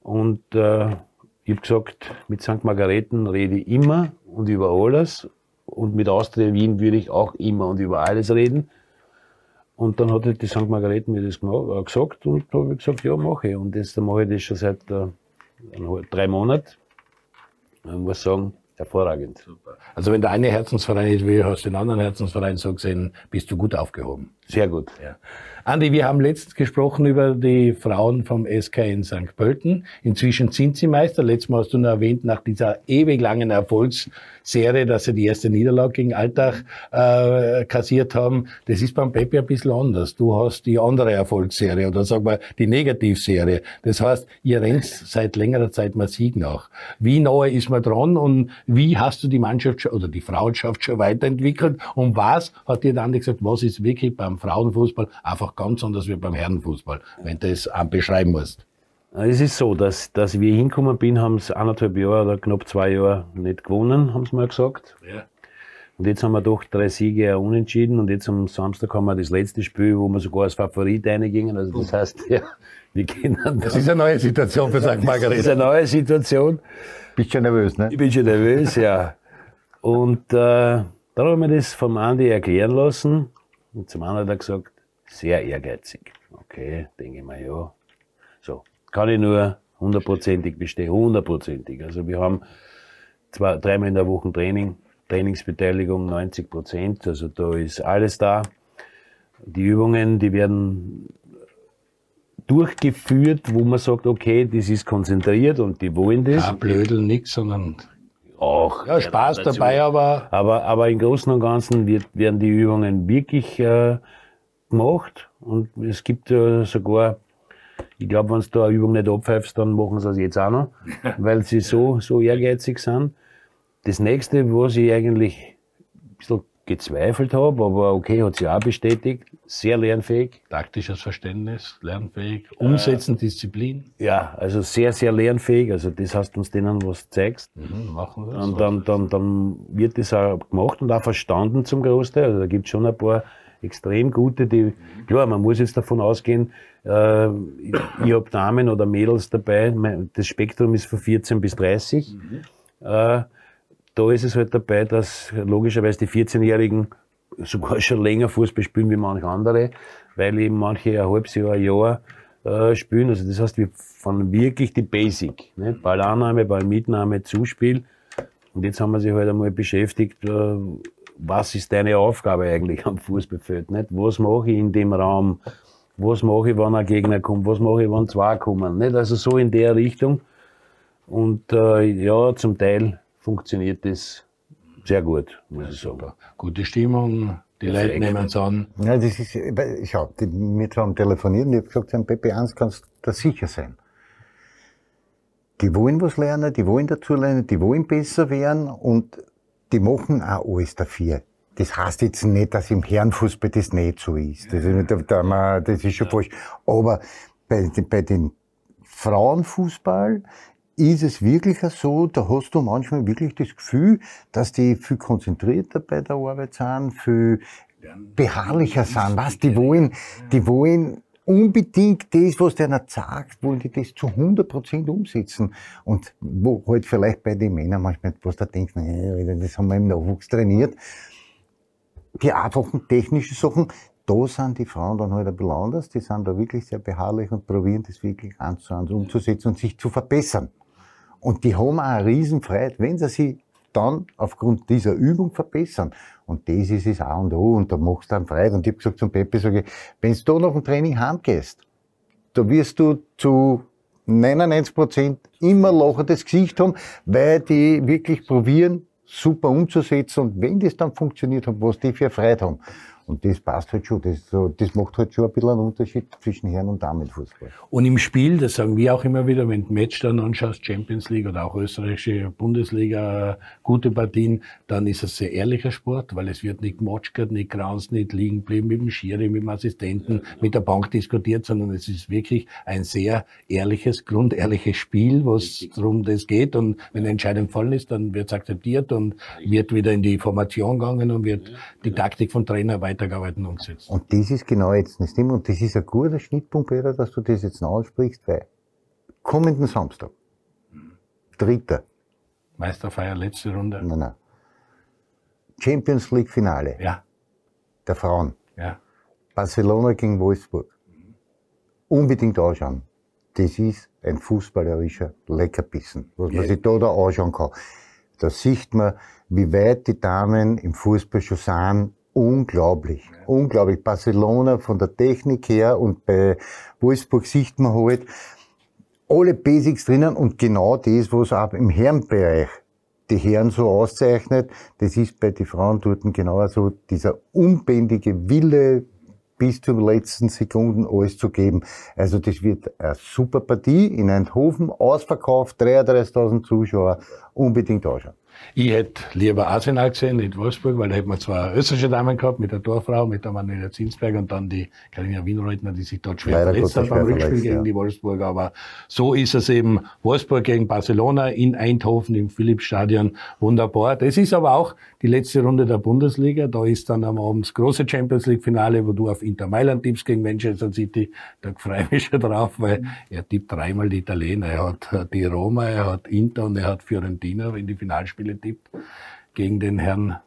Und 0.02 0.42
äh, 0.56 0.96
ich 1.44 1.52
habe 1.52 1.62
gesagt, 1.62 2.12
mit 2.28 2.42
St. 2.42 2.64
Margareten 2.64 3.28
rede 3.28 3.58
ich 3.58 3.68
immer 3.68 4.14
und 4.26 4.48
über 4.50 4.70
alles. 4.72 5.30
Und 5.66 5.96
mit 5.96 6.10
Austria 6.10 6.54
Wien 6.54 6.80
würde 6.80 6.98
ich 6.98 7.10
auch 7.10 7.36
immer 7.36 7.68
und 7.68 7.80
über 7.80 8.02
alles 8.02 8.32
reden. 8.32 8.70
Und 9.76 10.00
dann 10.00 10.12
hat 10.12 10.26
halt 10.26 10.42
die 10.42 10.48
St. 10.48 10.70
Margareten 10.70 11.14
mir 11.14 11.22
das 11.22 11.38
äh, 11.42 11.84
gesagt 11.84 12.26
und 12.26 12.46
da 12.52 12.60
habe 12.60 12.74
ich 12.74 12.80
gesagt, 12.80 13.04
ja, 13.04 13.18
mache 13.18 13.50
ich. 13.50 13.56
Und 13.56 13.76
jetzt 13.76 13.98
mache 13.98 14.24
ich 14.24 14.30
das 14.30 14.44
schon 14.44 14.58
seit 14.58 14.90
äh, 14.92 15.08
drei 16.12 16.28
Monaten. 16.28 16.70
Ich 17.86 17.92
muss 17.92 18.22
sagen, 18.22 18.54
hervorragend. 18.76 19.40
Super. 19.40 19.78
Also 19.96 20.12
wenn 20.12 20.22
der 20.22 20.32
eine 20.32 20.50
Herzensverein 20.50 21.12
ist, 21.12 21.28
wie 21.28 21.44
hast 21.44 21.66
du 21.66 21.70
den 21.70 21.76
anderen 21.76 22.00
Herzensverein 22.00 22.58
so 22.58 22.74
gesehen, 22.74 23.14
bist 23.30 23.50
du 23.52 23.58
gut 23.58 23.76
aufgehoben. 23.76 24.36
Sehr 24.48 24.68
gut. 24.68 24.92
Ja. 25.02 25.16
Andi, 25.66 25.94
wir 25.94 26.06
haben 26.06 26.20
letztens 26.20 26.56
gesprochen 26.56 27.06
über 27.06 27.36
die 27.36 27.72
Frauen 27.72 28.26
vom 28.26 28.46
SK 28.46 28.80
in 28.80 29.06
St. 29.06 29.34
Pölten. 29.38 29.86
Inzwischen 30.04 30.52
sind 30.52 30.76
sie 30.76 30.88
Meister. 30.88 31.24
Letztes 31.24 31.48
Mal 31.48 31.60
hast 31.60 31.74
du 31.74 31.78
nur 31.78 31.90
erwähnt, 31.90 32.26
nach 32.26 32.42
dieser 32.42 32.80
ewig 32.86 33.22
langen 33.22 33.50
Erfolgsserie, 33.50 34.86
dass 34.86 35.06
sie 35.06 35.14
die 35.14 35.26
erste 35.26 35.50
Niederlage 35.50 35.94
gegen 35.94 36.14
Alltag 36.14 36.66
äh, 36.92 37.64
kassiert 37.64 38.14
haben. 38.14 38.48
Das 38.66 38.82
ist 38.82 38.94
beim 38.94 39.14
Pepe 39.14 39.40
ein 39.40 39.46
bisschen 39.46 39.72
anders. 39.72 40.16
Du 40.16 40.36
hast 40.36 40.66
die 40.66 40.78
andere 40.78 41.14
Erfolgsserie 41.14 41.88
oder 41.88 42.04
sagen 42.04 42.26
wir 42.26 42.42
die 42.60 42.68
Negativserie. 42.68 43.62
Das 43.84 44.02
heißt, 44.02 44.28
ihr 44.44 44.62
rennt 44.62 44.84
seit 44.84 45.38
längerer 45.38 45.72
Zeit 45.72 45.96
mal 45.96 46.10
Sieg 46.10 46.36
nach. 46.36 46.70
Wie 47.00 47.22
nahe 47.22 47.50
ist 47.50 47.70
man 47.70 47.82
dran 47.82 48.18
und 48.18 48.52
wie 48.68 48.98
hast 48.98 49.24
du 49.24 49.30
die 49.30 49.40
Mannschaft 49.40 49.86
oder 49.86 50.10
die 50.10 50.20
Frauenschaft 50.20 50.84
schon 50.84 51.00
weiterentwickelt? 51.00 51.80
Und 51.96 52.18
was 52.18 52.52
hat 52.68 52.84
dir 52.84 52.94
dann 52.94 53.14
gesagt, 53.14 53.40
was 53.42 53.64
ist 53.64 53.82
wirklich 53.82 54.18
beim 54.18 54.38
Frauenfußball 54.38 55.08
einfach 55.24 55.53
einfach 55.54 55.56
ganz 55.56 55.84
anders 55.84 56.08
wie 56.08 56.16
beim 56.16 56.34
Herrenfußball, 56.34 57.02
wenn 57.24 57.40
du 57.40 57.50
das 57.50 57.70
beschreiben 57.90 58.32
musst. 58.32 58.66
Es 59.16 59.42
ist 59.42 59.58
so, 59.58 59.76
dass, 59.76 60.12
dass 60.12 60.40
wir 60.40 60.56
hinkommen 60.56 60.98
bin, 60.98 61.22
haben 61.22 61.36
es 61.36 61.52
anderthalb 61.52 61.96
Jahre 61.98 62.24
oder 62.24 62.38
knapp 62.38 62.68
zwei 62.68 62.90
Jahre 62.90 63.26
nicht 63.36 63.64
gewonnen, 63.64 64.14
haben 64.14 64.26
sie 64.26 64.36
mal 64.36 64.48
gesagt. 64.48 64.96
Ja. 65.08 65.26
Und 66.00 66.08
jetzt 66.08 66.24
haben 66.24 66.32
wir 66.32 66.42
doch 66.42 66.64
drei 66.64 66.90
Siege 66.90 67.38
unentschieden 67.38 68.00
und 68.00 68.10
jetzt 68.10 68.28
am 68.28 68.48
Samstag 68.48 68.92
haben 68.96 69.06
wir 69.06 69.16
das 69.16 69.30
letzte 69.30 69.62
Spiel, 69.62 69.96
wo 69.98 70.08
wir 70.10 70.20
sogar 70.20 70.46
als 70.46 70.56
Favorit 70.56 71.06
reingingen. 71.06 71.56
Also 71.56 71.80
das 71.80 71.94
heißt, 71.94 72.24
ja, 72.30 72.42
wir 72.94 73.04
gehen 73.04 73.38
dann. 73.44 73.60
Das 73.60 73.76
ist 73.76 73.88
eine 73.88 74.00
neue 74.00 74.18
Situation 74.18 74.72
für 74.72 74.82
St. 74.82 75.04
Margarete. 75.04 75.30
Das 75.30 75.40
ist 75.40 75.48
eine 75.48 75.64
neue 75.64 75.86
Situation. 75.86 76.60
Bist 77.16 77.32
schon 77.32 77.44
nervös, 77.44 77.78
ne? 77.78 77.90
Ich 77.92 77.98
bin 77.98 78.12
schon 78.12 78.24
nervös, 78.24 78.76
ja. 78.76 79.14
Und 79.82 80.34
äh, 80.34 80.36
dann 80.36 80.90
haben 81.16 81.42
wir 81.42 81.48
das 81.50 81.76
vom 81.76 81.96
Andi 81.98 82.28
erklären 82.28 82.72
lassen. 82.72 83.30
Und 83.76 83.88
zum 83.92 84.02
anderen 84.02 84.28
hat 84.28 84.34
er 84.34 84.38
gesagt, 84.38 84.73
sehr 85.18 85.44
ehrgeizig. 85.44 86.12
Okay, 86.32 86.88
denke 87.00 87.20
ich 87.20 87.24
mal, 87.24 87.42
ja. 87.42 87.72
So, 88.42 88.64
kann 88.92 89.10
ich 89.10 89.20
nur 89.20 89.58
hundertprozentig 89.80 90.58
bestehen, 90.58 90.92
hundertprozentig. 90.92 91.84
Also 91.84 92.08
wir 92.08 92.20
haben 92.20 92.42
zwei, 93.32 93.58
dreimal 93.58 93.90
in 93.90 93.96
der 93.96 94.08
Woche 94.08 94.32
Training, 94.32 94.76
Trainingsbeteiligung 95.10 96.06
90 96.08 96.50
Prozent, 96.50 97.08
also 97.08 97.28
da 97.28 97.56
ist 97.56 97.82
alles 97.82 98.18
da. 98.18 98.42
Die 99.46 99.62
Übungen, 99.62 100.20
die 100.20 100.32
werden 100.32 101.10
durchgeführt, 102.48 103.54
wo 103.54 103.64
man 103.64 103.80
sagt, 103.80 104.08
okay, 104.08 104.46
das 104.46 104.70
ist 104.70 104.86
konzentriert 104.86 105.60
und 105.60 105.82
die 105.82 105.96
wollen 105.96 106.24
das. 106.24 106.46
Kein 106.46 106.60
Blödel, 106.60 107.02
nix, 107.02 107.34
sondern 107.34 107.78
auch. 108.38 108.86
Ja, 108.86 109.00
Spaß 109.00 109.44
dabei, 109.44 109.82
aber. 109.82 110.28
Aber, 110.32 110.64
aber 110.64 110.90
im 110.90 111.00
Großen 111.00 111.32
und 111.32 111.40
Ganzen 111.40 111.88
wird, 111.88 112.06
werden 112.14 112.40
die 112.40 112.50
Übungen 112.50 113.08
wirklich 113.08 113.60
äh, 113.60 113.98
gemacht 114.74 115.30
und 115.40 115.70
es 115.84 116.04
gibt 116.04 116.30
ja 116.32 116.66
sogar, 116.66 117.18
ich 118.00 118.10
glaube, 118.10 118.34
wenn 118.34 118.42
du 118.42 118.48
da 118.50 118.66
eine 118.66 118.76
Übung 118.76 118.94
nicht 118.94 119.08
abpfeifst, 119.08 119.58
dann 119.58 119.74
machen 119.74 120.00
sie 120.00 120.08
das 120.08 120.18
jetzt 120.18 120.38
auch 120.38 120.50
noch, 120.50 120.68
weil 121.18 121.44
sie 121.44 121.60
so, 121.60 122.00
so 122.00 122.22
ehrgeizig 122.22 122.80
sind. 122.80 123.14
Das 123.84 124.00
nächste, 124.00 124.52
was 124.52 124.76
ich 124.76 124.92
eigentlich 124.92 125.56
ein 125.94 126.16
bisschen 126.18 126.42
gezweifelt 126.66 127.34
habe, 127.34 127.66
aber 127.66 127.94
okay, 127.94 128.24
hat 128.24 128.38
sie 128.38 128.48
auch 128.48 128.60
bestätigt, 128.60 129.26
sehr 129.46 129.78
lernfähig. 129.78 130.42
Taktisches 130.50 131.02
Verständnis, 131.02 131.78
lernfähig, 131.82 132.46
Umsetzen, 132.58 133.16
äh, 133.16 133.20
Disziplin. 133.20 133.84
Ja, 134.00 134.34
also 134.38 134.62
sehr, 134.62 134.94
sehr 134.94 135.12
lernfähig. 135.12 135.72
Also 135.72 135.90
das 135.90 136.16
heißt, 136.16 136.38
uns 136.38 136.50
denen 136.50 136.82
was 136.84 137.10
zeigst. 137.10 137.52
Mhm, 137.56 137.94
machen 137.94 138.28
wir 138.28 138.34
das. 138.36 138.48
Und 138.48 138.60
dann, 138.60 138.84
dann, 138.86 139.10
dann 139.10 139.56
wird 139.68 139.98
das 139.98 140.14
auch 140.14 140.40
gemacht 140.50 140.82
und 140.82 140.92
auch 140.92 141.04
verstanden 141.04 141.66
zum 141.66 141.84
Großteil. 141.84 142.24
Also 142.24 142.40
da 142.40 142.48
gibt 142.48 142.66
es 142.66 142.72
schon 142.72 142.86
ein 142.86 142.98
paar 142.98 143.24
extrem 143.64 144.12
gute, 144.12 144.48
die, 144.48 144.74
klar, 145.08 145.26
man 145.26 145.42
muss 145.42 145.60
jetzt 145.60 145.78
davon 145.78 146.02
ausgehen, 146.02 146.52
äh, 146.86 147.28
ich, 147.28 147.74
ich 148.06 148.14
habe 148.14 148.30
Damen 148.30 148.70
oder 148.70 148.86
Mädels 148.86 149.30
dabei, 149.30 149.74
das 150.14 150.28
Spektrum 150.28 150.74
ist 150.74 150.86
von 150.86 151.00
14 151.00 151.42
bis 151.42 151.56
30. 151.56 152.14
Mhm. 152.14 152.42
Äh, 152.86 153.24
da 153.96 154.12
ist 154.12 154.24
es 154.24 154.36
halt 154.36 154.54
dabei, 154.54 154.86
dass 154.86 155.32
logischerweise 155.34 156.00
die 156.00 156.08
14-Jährigen 156.08 156.88
sogar 157.40 157.80
schon 157.82 158.02
länger 158.02 158.30
Fußball 158.30 158.64
spielen 158.64 158.90
wie 158.90 158.96
manche 158.96 159.28
andere, 159.28 159.72
weil 160.16 160.38
eben 160.40 160.58
manche 160.58 161.02
ein 161.02 161.10
halbes 161.10 161.36
Jahr, 161.36 161.54
ein 161.54 161.64
Jahr 161.64 162.02
äh, 162.44 162.76
spielen. 162.76 163.10
Also 163.10 163.26
das 163.26 163.40
heißt, 163.40 163.58
wir 163.58 163.70
fahren 163.74 164.32
wirklich 164.32 164.74
die 164.74 164.82
Basic. 164.82 165.52
Ne? 165.56 165.74
Ballannahme, 165.74 166.46
Ballmitnahme, 166.46 167.24
Zuspiel. 167.24 167.84
Und 168.54 168.64
jetzt 168.64 168.80
haben 168.80 168.92
wir 168.92 169.00
sich 169.00 169.12
halt 169.12 169.30
einmal 169.30 169.52
beschäftigt, 169.52 170.24
äh, 170.26 170.58
was 171.18 171.56
ist 171.56 171.72
deine 171.72 171.98
Aufgabe 171.98 172.46
eigentlich 172.46 172.86
am 172.86 172.98
Fußballfeld? 172.98 173.72
Nicht? 173.72 173.88
Was 173.92 174.20
mache 174.20 174.52
ich 174.52 174.58
in 174.58 174.72
dem 174.72 174.94
Raum? 174.94 175.40
Was 175.98 176.24
mache 176.24 176.52
ich, 176.52 176.58
wenn 176.58 176.76
ein 176.76 176.86
Gegner 176.86 177.20
kommt? 177.20 177.46
Was 177.46 177.60
mache 177.60 177.84
ich, 177.84 177.92
wenn 177.92 178.08
zwei 178.08 178.38
kommen? 178.38 178.78
Nicht? 178.78 178.96
Also 178.96 179.16
so 179.16 179.38
in 179.38 179.52
der 179.52 179.76
Richtung. 179.76 180.22
Und 181.08 181.52
äh, 181.54 181.82
ja, 181.84 182.36
zum 182.36 182.58
Teil 182.58 183.00
funktioniert 183.20 183.86
das 183.86 184.26
sehr 184.86 185.02
gut, 185.02 185.42
muss 185.50 185.70
ich 185.70 185.82
sagen. 185.82 186.14
Gute 186.38 186.66
Stimmung, 186.66 187.40
die 187.62 187.68
Leute 187.68 188.00
nehmen 188.00 188.26
es 188.26 188.36
an. 188.36 188.68
Ja, 188.78 188.98
das 188.98 189.20
ist, 189.20 189.38
schau, 189.90 190.10
die, 190.20 190.26
wir 190.28 190.70
haben 190.76 190.96
telefoniert 190.96 191.46
und 191.46 191.54
ich 191.54 191.76
habe 191.76 191.86
gesagt, 191.86 192.08
Pepe 192.08 192.36
1 192.36 192.56
kannst 192.56 192.86
du 193.02 193.12
sicher 193.12 193.48
sein. 193.48 193.78
die 195.62 195.74
wollen 195.74 196.02
was 196.02 196.18
lernen, 196.18 196.52
die 196.54 196.66
wollen 196.66 196.88
dazu 196.88 197.16
lernen, 197.16 197.48
die 197.48 197.60
wollen 197.62 197.88
besser 197.88 198.30
werden 198.30 198.68
und 198.68 199.18
die 199.74 199.80
machen 199.80 200.22
auch 200.22 200.46
alles 200.46 200.76
dafür. 200.76 201.22
Das 201.56 201.76
heißt 201.76 202.02
jetzt 202.02 202.24
nicht, 202.24 202.54
dass 202.54 202.72
im 202.72 202.84
Herrenfußball 202.84 203.50
das 203.50 203.74
nicht 203.74 204.00
so 204.00 204.16
ist. 204.16 204.52
Das 204.52 204.64
ist, 204.64 204.90
das 204.90 205.84
ist 205.84 205.94
schon 205.94 206.10
falsch. 206.10 206.30
Aber 206.66 207.00
bei, 207.48 207.70
bei 207.90 208.02
den 208.02 208.32
Frauenfußball 208.84 210.24
ist 210.76 211.04
es 211.04 211.22
wirklich 211.22 211.60
so, 211.60 212.08
da 212.08 212.28
hast 212.28 212.52
du 212.56 212.62
manchmal 212.62 213.06
wirklich 213.06 213.36
das 213.36 213.56
Gefühl, 213.56 214.00
dass 214.32 214.52
die 214.52 214.76
viel 214.76 214.98
konzentrierter 214.98 215.80
bei 215.80 216.02
der 216.02 216.16
Arbeit 216.16 216.56
sind, 216.56 216.94
viel 216.94 217.42
beharrlicher 218.16 218.86
sind. 218.86 219.16
Was, 219.16 219.38
die 219.38 219.56
wollen, 219.56 219.94
die 220.32 220.48
wollen 220.48 221.04
unbedingt 221.26 222.14
das, 222.14 222.40
was 222.40 222.56
der 222.56 222.84
sagt, 222.88 223.42
wollen 223.42 223.60
die 223.60 223.72
das 223.72 223.94
zu 223.94 224.08
100% 224.08 224.90
umsetzen. 224.90 225.54
Und 225.84 226.14
wo 226.20 226.64
halt 226.68 226.86
vielleicht 226.86 227.24
bei 227.24 227.36
den 227.36 227.54
Männern 227.54 227.82
manchmal, 227.82 228.14
was 228.24 228.36
da 228.36 228.46
denkt, 228.46 228.76
naja, 228.76 229.36
das 229.36 229.58
haben 229.58 229.68
wir 229.68 229.76
im 229.76 229.88
Nachwuchs 229.88 230.28
trainiert. 230.28 230.76
Die 232.22 232.32
einfachen 232.32 232.88
technischen 232.88 233.36
Sachen, 233.36 233.68
da 234.06 234.28
sind 234.28 234.58
die 234.58 234.66
Frauen 234.66 234.98
dann 234.98 235.14
halt 235.14 235.28
ein 235.28 235.36
bisschen 235.36 235.52
anders. 235.52 235.90
Die 235.90 236.02
sind 236.02 236.28
da 236.28 236.38
wirklich 236.38 236.66
sehr 236.66 236.80
beharrlich 236.80 237.32
und 237.32 237.48
probieren 237.48 237.84
das 237.84 238.04
wirklich 238.04 238.40
eins 238.40 238.64
zu 238.64 238.74
eins 238.74 238.92
umzusetzen 238.92 239.50
und 239.50 239.58
sich 239.58 239.78
zu 239.78 239.90
verbessern. 239.90 240.50
Und 241.20 241.46
die 241.46 241.56
haben 241.56 241.80
auch 241.80 241.84
eine 241.84 242.06
Riesenfreiheit, 242.06 242.80
wenn 242.80 242.98
sie 242.98 243.08
sich 243.08 243.43
dann 243.74 244.08
aufgrund 244.18 244.70
dieser 244.70 244.94
Übung 244.94 245.32
verbessern. 245.32 245.92
Und 246.26 246.48
das 246.48 246.70
ist 246.70 246.88
es 246.88 247.02
A 247.02 247.16
und 247.16 247.34
O. 247.34 247.56
Und 247.56 247.72
da 247.72 247.78
machst 247.78 248.12
du 248.12 248.16
dann 248.16 248.28
Freude. 248.28 248.56
Und 248.56 248.66
ich 248.66 248.72
habe 248.72 248.78
gesagt 248.78 249.00
zum 249.00 249.12
Pepe, 249.12 249.40
sage 249.40 249.64
wenn 250.02 250.14
du 250.14 250.40
nach 250.40 250.54
dem 250.54 250.64
Training 250.64 251.00
heimgehst, 251.00 251.60
da 252.34 252.48
wirst 252.48 252.80
du 252.80 253.04
zu 253.18 253.64
99 254.06 254.74
Prozent 254.74 255.20
immer 255.40 255.72
lachendes 255.72 256.26
Gesicht 256.26 256.60
haben, 256.60 256.76
weil 257.06 257.40
die 257.40 257.86
wirklich 257.86 258.26
probieren, 258.26 258.88
super 259.06 259.50
umzusetzen. 259.50 260.22
Und 260.22 260.42
wenn 260.42 260.60
das 260.60 260.76
dann 260.76 260.94
funktioniert 260.94 261.48
hat, 261.48 261.56
was 261.60 261.80
die 261.80 261.94
für 261.94 262.10
Freude 262.10 262.46
haben. 262.46 262.60
Und 263.06 263.26
das 263.26 263.40
passt 263.40 263.74
halt 263.74 263.86
schon. 263.86 264.02
Das, 264.02 264.30
so, 264.30 264.48
das 264.48 264.76
macht 264.76 264.98
halt 264.98 265.14
schon 265.14 265.26
ein 265.26 265.34
bisschen 265.34 265.50
einen 265.50 265.60
Unterschied 265.60 266.06
zwischen 266.22 266.50
Herren 266.50 266.70
und 266.70 266.82
Damenfußball. 266.82 267.52
Und 267.70 267.86
im 267.86 267.98
Spiel, 267.98 268.38
das 268.38 268.56
sagen 268.56 268.78
wir 268.78 268.96
auch 268.96 269.04
immer 269.04 269.28
wieder, 269.28 269.48
wenn 269.50 269.68
du 269.68 269.74
Match 269.74 270.00
dann 270.00 270.20
anschaust, 270.20 270.66
Champions 270.66 271.10
League 271.10 271.28
oder 271.28 271.44
auch 271.44 271.56
österreichische 271.56 272.32
Bundesliga, 272.38 273.38
gute 273.62 273.92
Partien, 273.92 274.44
dann 274.68 274.88
ist 274.88 275.04
es 275.04 275.18
sehr 275.18 275.34
ehrlicher 275.34 275.72
Sport, 275.72 276.16
weil 276.16 276.30
es 276.30 276.44
wird 276.44 276.62
nicht 276.62 276.78
gemotschert, 276.78 277.32
nicht 277.32 277.50
graunst, 277.50 277.92
nicht 277.92 278.14
liegen 278.14 278.38
geblieben 278.38 278.68
mit 278.68 278.80
dem 278.80 278.90
Schiri, 278.90 279.28
mit 279.28 279.42
dem 279.42 279.50
Assistenten, 279.50 280.22
mit 280.40 280.56
der 280.56 280.62
Bank 280.62 280.92
diskutiert, 280.92 281.46
sondern 281.46 281.72
es 281.72 281.90
ist 281.90 282.10
wirklich 282.10 282.48
ein 282.66 282.86
sehr 282.86 283.26
ehrliches, 283.50 284.06
grundehrliches 284.06 284.78
Spiel, 284.78 285.26
was 285.26 285.68
darum 285.76 286.04
das 286.04 286.26
geht. 286.26 286.56
Und 286.56 286.78
wenn 286.94 287.02
eine 287.02 287.10
Entscheidung 287.10 287.48
gefallen 287.48 287.74
ist, 287.74 287.92
dann 287.92 288.14
wird 288.14 288.32
es 288.32 288.34
akzeptiert 288.34 288.94
und 288.94 289.16
wird 289.46 289.74
wieder 289.74 289.92
in 289.92 290.02
die 290.02 290.18
Formation 290.18 290.80
gegangen 290.80 291.12
und 291.12 291.26
wird 291.26 291.52
die 291.84 291.92
Taktik 291.92 292.32
vom 292.32 292.46
Trainer 292.46 292.80
weiter 292.80 292.93
weitergearbeitet 292.94 293.38
und 293.38 293.46
umgesetzt. 293.46 293.90
Und 293.90 294.12
das 294.12 294.32
ist 294.32 294.48
genau 294.48 294.74
jetzt 294.74 295.00
das 295.00 295.14
Thema. 295.14 295.34
Und 295.34 295.48
das 295.50 295.62
ist 295.62 295.76
ein 295.76 295.86
guter 295.86 296.20
Schnittpunkt, 296.20 296.70
Peter, 296.70 296.94
dass 296.94 297.12
du 297.12 297.22
das 297.22 297.44
jetzt 297.44 297.62
noch 297.62 297.78
ansprichst, 297.78 298.28
weil 298.28 298.48
kommenden 299.22 299.68
Samstag, 299.68 300.12
dritter. 301.38 301.84
Meisterfeier, 302.58 303.16
letzte 303.16 303.54
Runde. 303.54 303.82
Nein, 303.84 304.00
nein. 304.00 304.14
Champions 305.60 306.12
League 306.12 306.30
Finale. 306.30 306.78
Ja. 306.80 307.04
Der 307.88 307.96
Frauen. 307.96 308.36
Ja. 308.56 308.80
Barcelona 309.34 309.94
gegen 309.94 310.20
Wolfsburg. 310.20 310.68
Unbedingt 311.88 312.38
anschauen. 312.38 312.84
Das 313.34 313.58
ist 313.58 313.90
ein 314.04 314.18
fußballerischer 314.18 315.14
Leckerbissen, 315.28 316.12
was 316.18 316.32
man 316.32 316.44
ja. 316.44 316.48
sich 316.48 316.62
da, 316.62 316.78
da 316.78 316.94
anschauen 316.94 317.32
kann. 317.32 317.50
Da 318.20 318.30
sieht 318.30 318.74
man, 318.74 318.94
wie 319.30 319.52
weit 319.52 319.88
die 319.88 320.00
Damen 320.00 320.58
im 320.60 320.74
Fußball 320.74 321.22
schon 321.22 321.38
sind, 321.38 321.94
unglaublich. 322.14 323.04
Unglaublich. 323.26 323.84
Barcelona 323.84 324.58
von 324.58 324.80
der 324.80 324.96
Technik 324.96 325.50
her 325.50 325.80
und 325.80 326.06
bei 326.06 326.38
Wolfsburg 326.80 327.26
sieht 327.26 327.60
man 327.60 327.74
halt 327.74 328.06
alle 329.10 329.34
Basics 329.34 329.86
drinnen 329.86 330.16
und 330.16 330.38
genau 330.38 330.78
das, 330.78 331.12
was 331.12 331.34
auch 331.34 331.54
im 331.54 331.70
Herrenbereich 331.70 332.50
die 333.10 333.18
Herren 333.18 333.52
so 333.52 333.68
auszeichnet, 333.70 334.50
das 334.78 334.98
ist 334.98 335.20
bei 335.20 335.32
den 335.32 335.46
Frauen 335.46 335.82
dort 335.82 336.02
genau 336.14 336.48
so 336.48 336.72
dieser 336.90 337.18
unbändige 337.32 338.30
Wille, 338.30 338.86
bis 339.38 339.60
zur 339.60 339.82
letzten 339.82 340.30
Sekunden 340.30 340.88
alles 340.88 341.18
zu 341.18 341.30
geben. 341.30 341.64
Also 341.96 342.20
das 342.20 342.44
wird 342.44 342.72
eine 342.80 342.96
super 342.96 343.42
Partie 343.42 343.88
in 343.88 344.10
Eindhoven, 344.10 344.70
ausverkauft, 344.70 345.62
33.000 345.62 346.44
Zuschauer, 346.44 347.00
unbedingt 347.34 347.86
anschauen. 347.86 348.14
Ich 348.56 348.70
hätte 348.70 349.04
lieber 349.14 349.48
Arsenal 349.48 349.90
gesehen, 349.90 350.18
nicht 350.18 350.38
Wolfsburg, 350.38 350.78
weil 350.78 350.90
da 350.90 350.96
hätten 350.96 351.10
wir 351.10 351.20
zwei 351.20 351.54
österreichische 351.54 351.90
Damen 351.90 352.18
gehabt, 352.18 352.40
mit 352.40 352.52
der 352.52 352.62
Torfrau, 352.62 353.08
mit 353.08 353.26
der 353.26 353.32
Manuela 353.32 353.72
Zinsberg 353.72 354.16
und 354.16 354.32
dann 354.32 354.50
die 354.50 354.70
Karina 354.92 355.26
Wienreutner, 355.26 355.72
die 355.72 355.84
sich 355.84 356.02
dort 356.02 356.22
schwer 356.22 356.40
Leider 356.40 356.54
verletzt 356.54 356.78
hat 356.78 356.90
beim 356.90 357.06
Rückspiel 357.06 357.42
gegen 357.42 357.56
ja. 357.56 357.62
die 357.62 357.74
Wolfsburg. 357.74 358.22
Aber 358.22 358.54
so 358.88 359.14
ist 359.14 359.34
es 359.34 359.50
eben 359.50 359.82
Wolfsburg 360.04 360.44
gegen 360.44 360.68
Barcelona 360.68 361.30
in 361.30 361.56
Eindhoven 361.56 362.16
im 362.16 362.30
Philippsstadion. 362.30 363.18
Wunderbar. 363.40 363.96
Das 363.96 364.18
ist 364.18 364.34
aber 364.34 364.54
auch 364.54 364.76
die 365.02 365.08
letzte 365.08 365.42
Runde 365.42 365.66
der 365.66 365.78
Bundesliga. 365.78 366.48
Da 366.48 366.66
ist 366.66 366.90
dann 366.90 367.04
am 367.04 367.20
Abend 367.20 367.46
das 367.46 367.54
große 367.54 367.86
Champions 367.88 368.26
League 368.26 368.44
Finale, 368.44 368.86
wo 368.86 368.94
du 368.94 369.10
auf 369.10 369.22
Inter 369.22 369.48
Mailand 369.48 369.84
tippst 369.84 370.06
gegen 370.06 370.22
Manchester 370.22 370.72
City. 370.72 371.12
Da 371.42 371.54
freue 371.58 371.84
ich 371.84 371.92
mich 371.92 372.04
schon 372.06 372.20
drauf, 372.20 372.54
weil 372.58 372.84
er 373.10 373.28
tippt 373.28 373.52
dreimal 373.52 373.90
die 373.90 374.00
Italiener. 374.00 374.48
Er 374.48 374.68
hat 374.68 375.14
die 375.14 375.26
Roma, 375.26 375.66
er 375.66 375.86
hat 375.92 376.08
Inter 376.08 376.46
und 376.46 376.58
er 376.58 376.68
hat 376.68 376.84
Fiorentina 376.84 377.56
in 377.56 377.68
die 377.68 377.76
Finalspiele 377.76 378.23
tippt 378.24 378.70
gegen 379.34 379.60
den 379.60 379.80
Herrn 379.80 380.18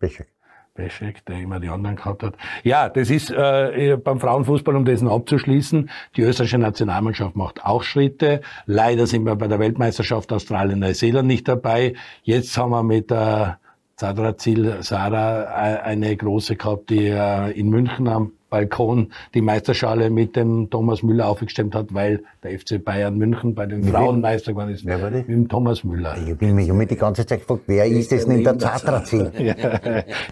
Beschek. 0.00 0.28
Beschek, 0.74 1.24
der 1.26 1.38
immer 1.38 1.60
die 1.60 1.68
anderen 1.68 1.94
gehabt 1.94 2.24
hat. 2.24 2.34
Ja, 2.64 2.88
das 2.88 3.08
ist 3.08 3.30
äh, 3.30 3.96
beim 4.02 4.18
Frauenfußball, 4.18 4.74
um 4.74 4.84
das 4.84 5.02
noch 5.02 5.14
abzuschließen, 5.14 5.88
die 6.16 6.22
österreichische 6.22 6.58
Nationalmannschaft 6.58 7.36
macht 7.36 7.64
auch 7.64 7.84
Schritte. 7.84 8.40
Leider 8.66 9.06
sind 9.06 9.24
wir 9.24 9.36
bei 9.36 9.46
der 9.46 9.60
Weltmeisterschaft 9.60 10.32
Australien-Neuseeland 10.32 11.28
nicht 11.28 11.46
dabei. 11.46 11.94
Jetzt 12.24 12.56
haben 12.58 12.70
wir 12.70 12.82
mit 12.82 13.10
der 13.10 13.60
Zadrazil 13.96 14.78
Sarah 14.80 15.44
äh, 15.44 15.80
eine 15.82 16.16
große 16.16 16.56
gehabt, 16.56 16.90
die 16.90 17.06
äh, 17.06 17.52
in 17.52 17.68
München 17.68 18.08
am 18.08 18.32
Balkon 18.54 19.08
die 19.34 19.40
Meisterschale 19.40 20.10
mit 20.10 20.36
dem 20.36 20.70
Thomas 20.70 21.02
Müller 21.02 21.26
aufgestemmt 21.28 21.74
hat, 21.74 21.92
weil 21.92 22.22
der 22.44 22.56
FC 22.56 22.84
Bayern 22.84 23.18
München 23.18 23.56
bei 23.56 23.66
den 23.66 23.82
Frauen 23.82 24.20
Meister 24.20 24.52
geworden 24.52 24.70
ist. 24.70 24.86
Wer 24.86 25.02
war 25.02 25.10
das? 25.10 25.26
Mit 25.26 25.36
dem 25.36 25.48
Thomas 25.48 25.82
Müller. 25.82 26.14
Ich 26.24 26.38
bin 26.38 26.54
mich 26.54 26.70
um 26.70 26.78
die 26.86 26.94
ganze 26.94 27.26
Zeit 27.26 27.40
gefragt, 27.40 27.62
wer 27.66 27.84
ist 27.86 28.12
das 28.12 28.26
denn 28.26 28.38
in 28.38 28.44
der 28.44 28.56
Zatrazil? 28.56 29.32
ja. 29.38 29.54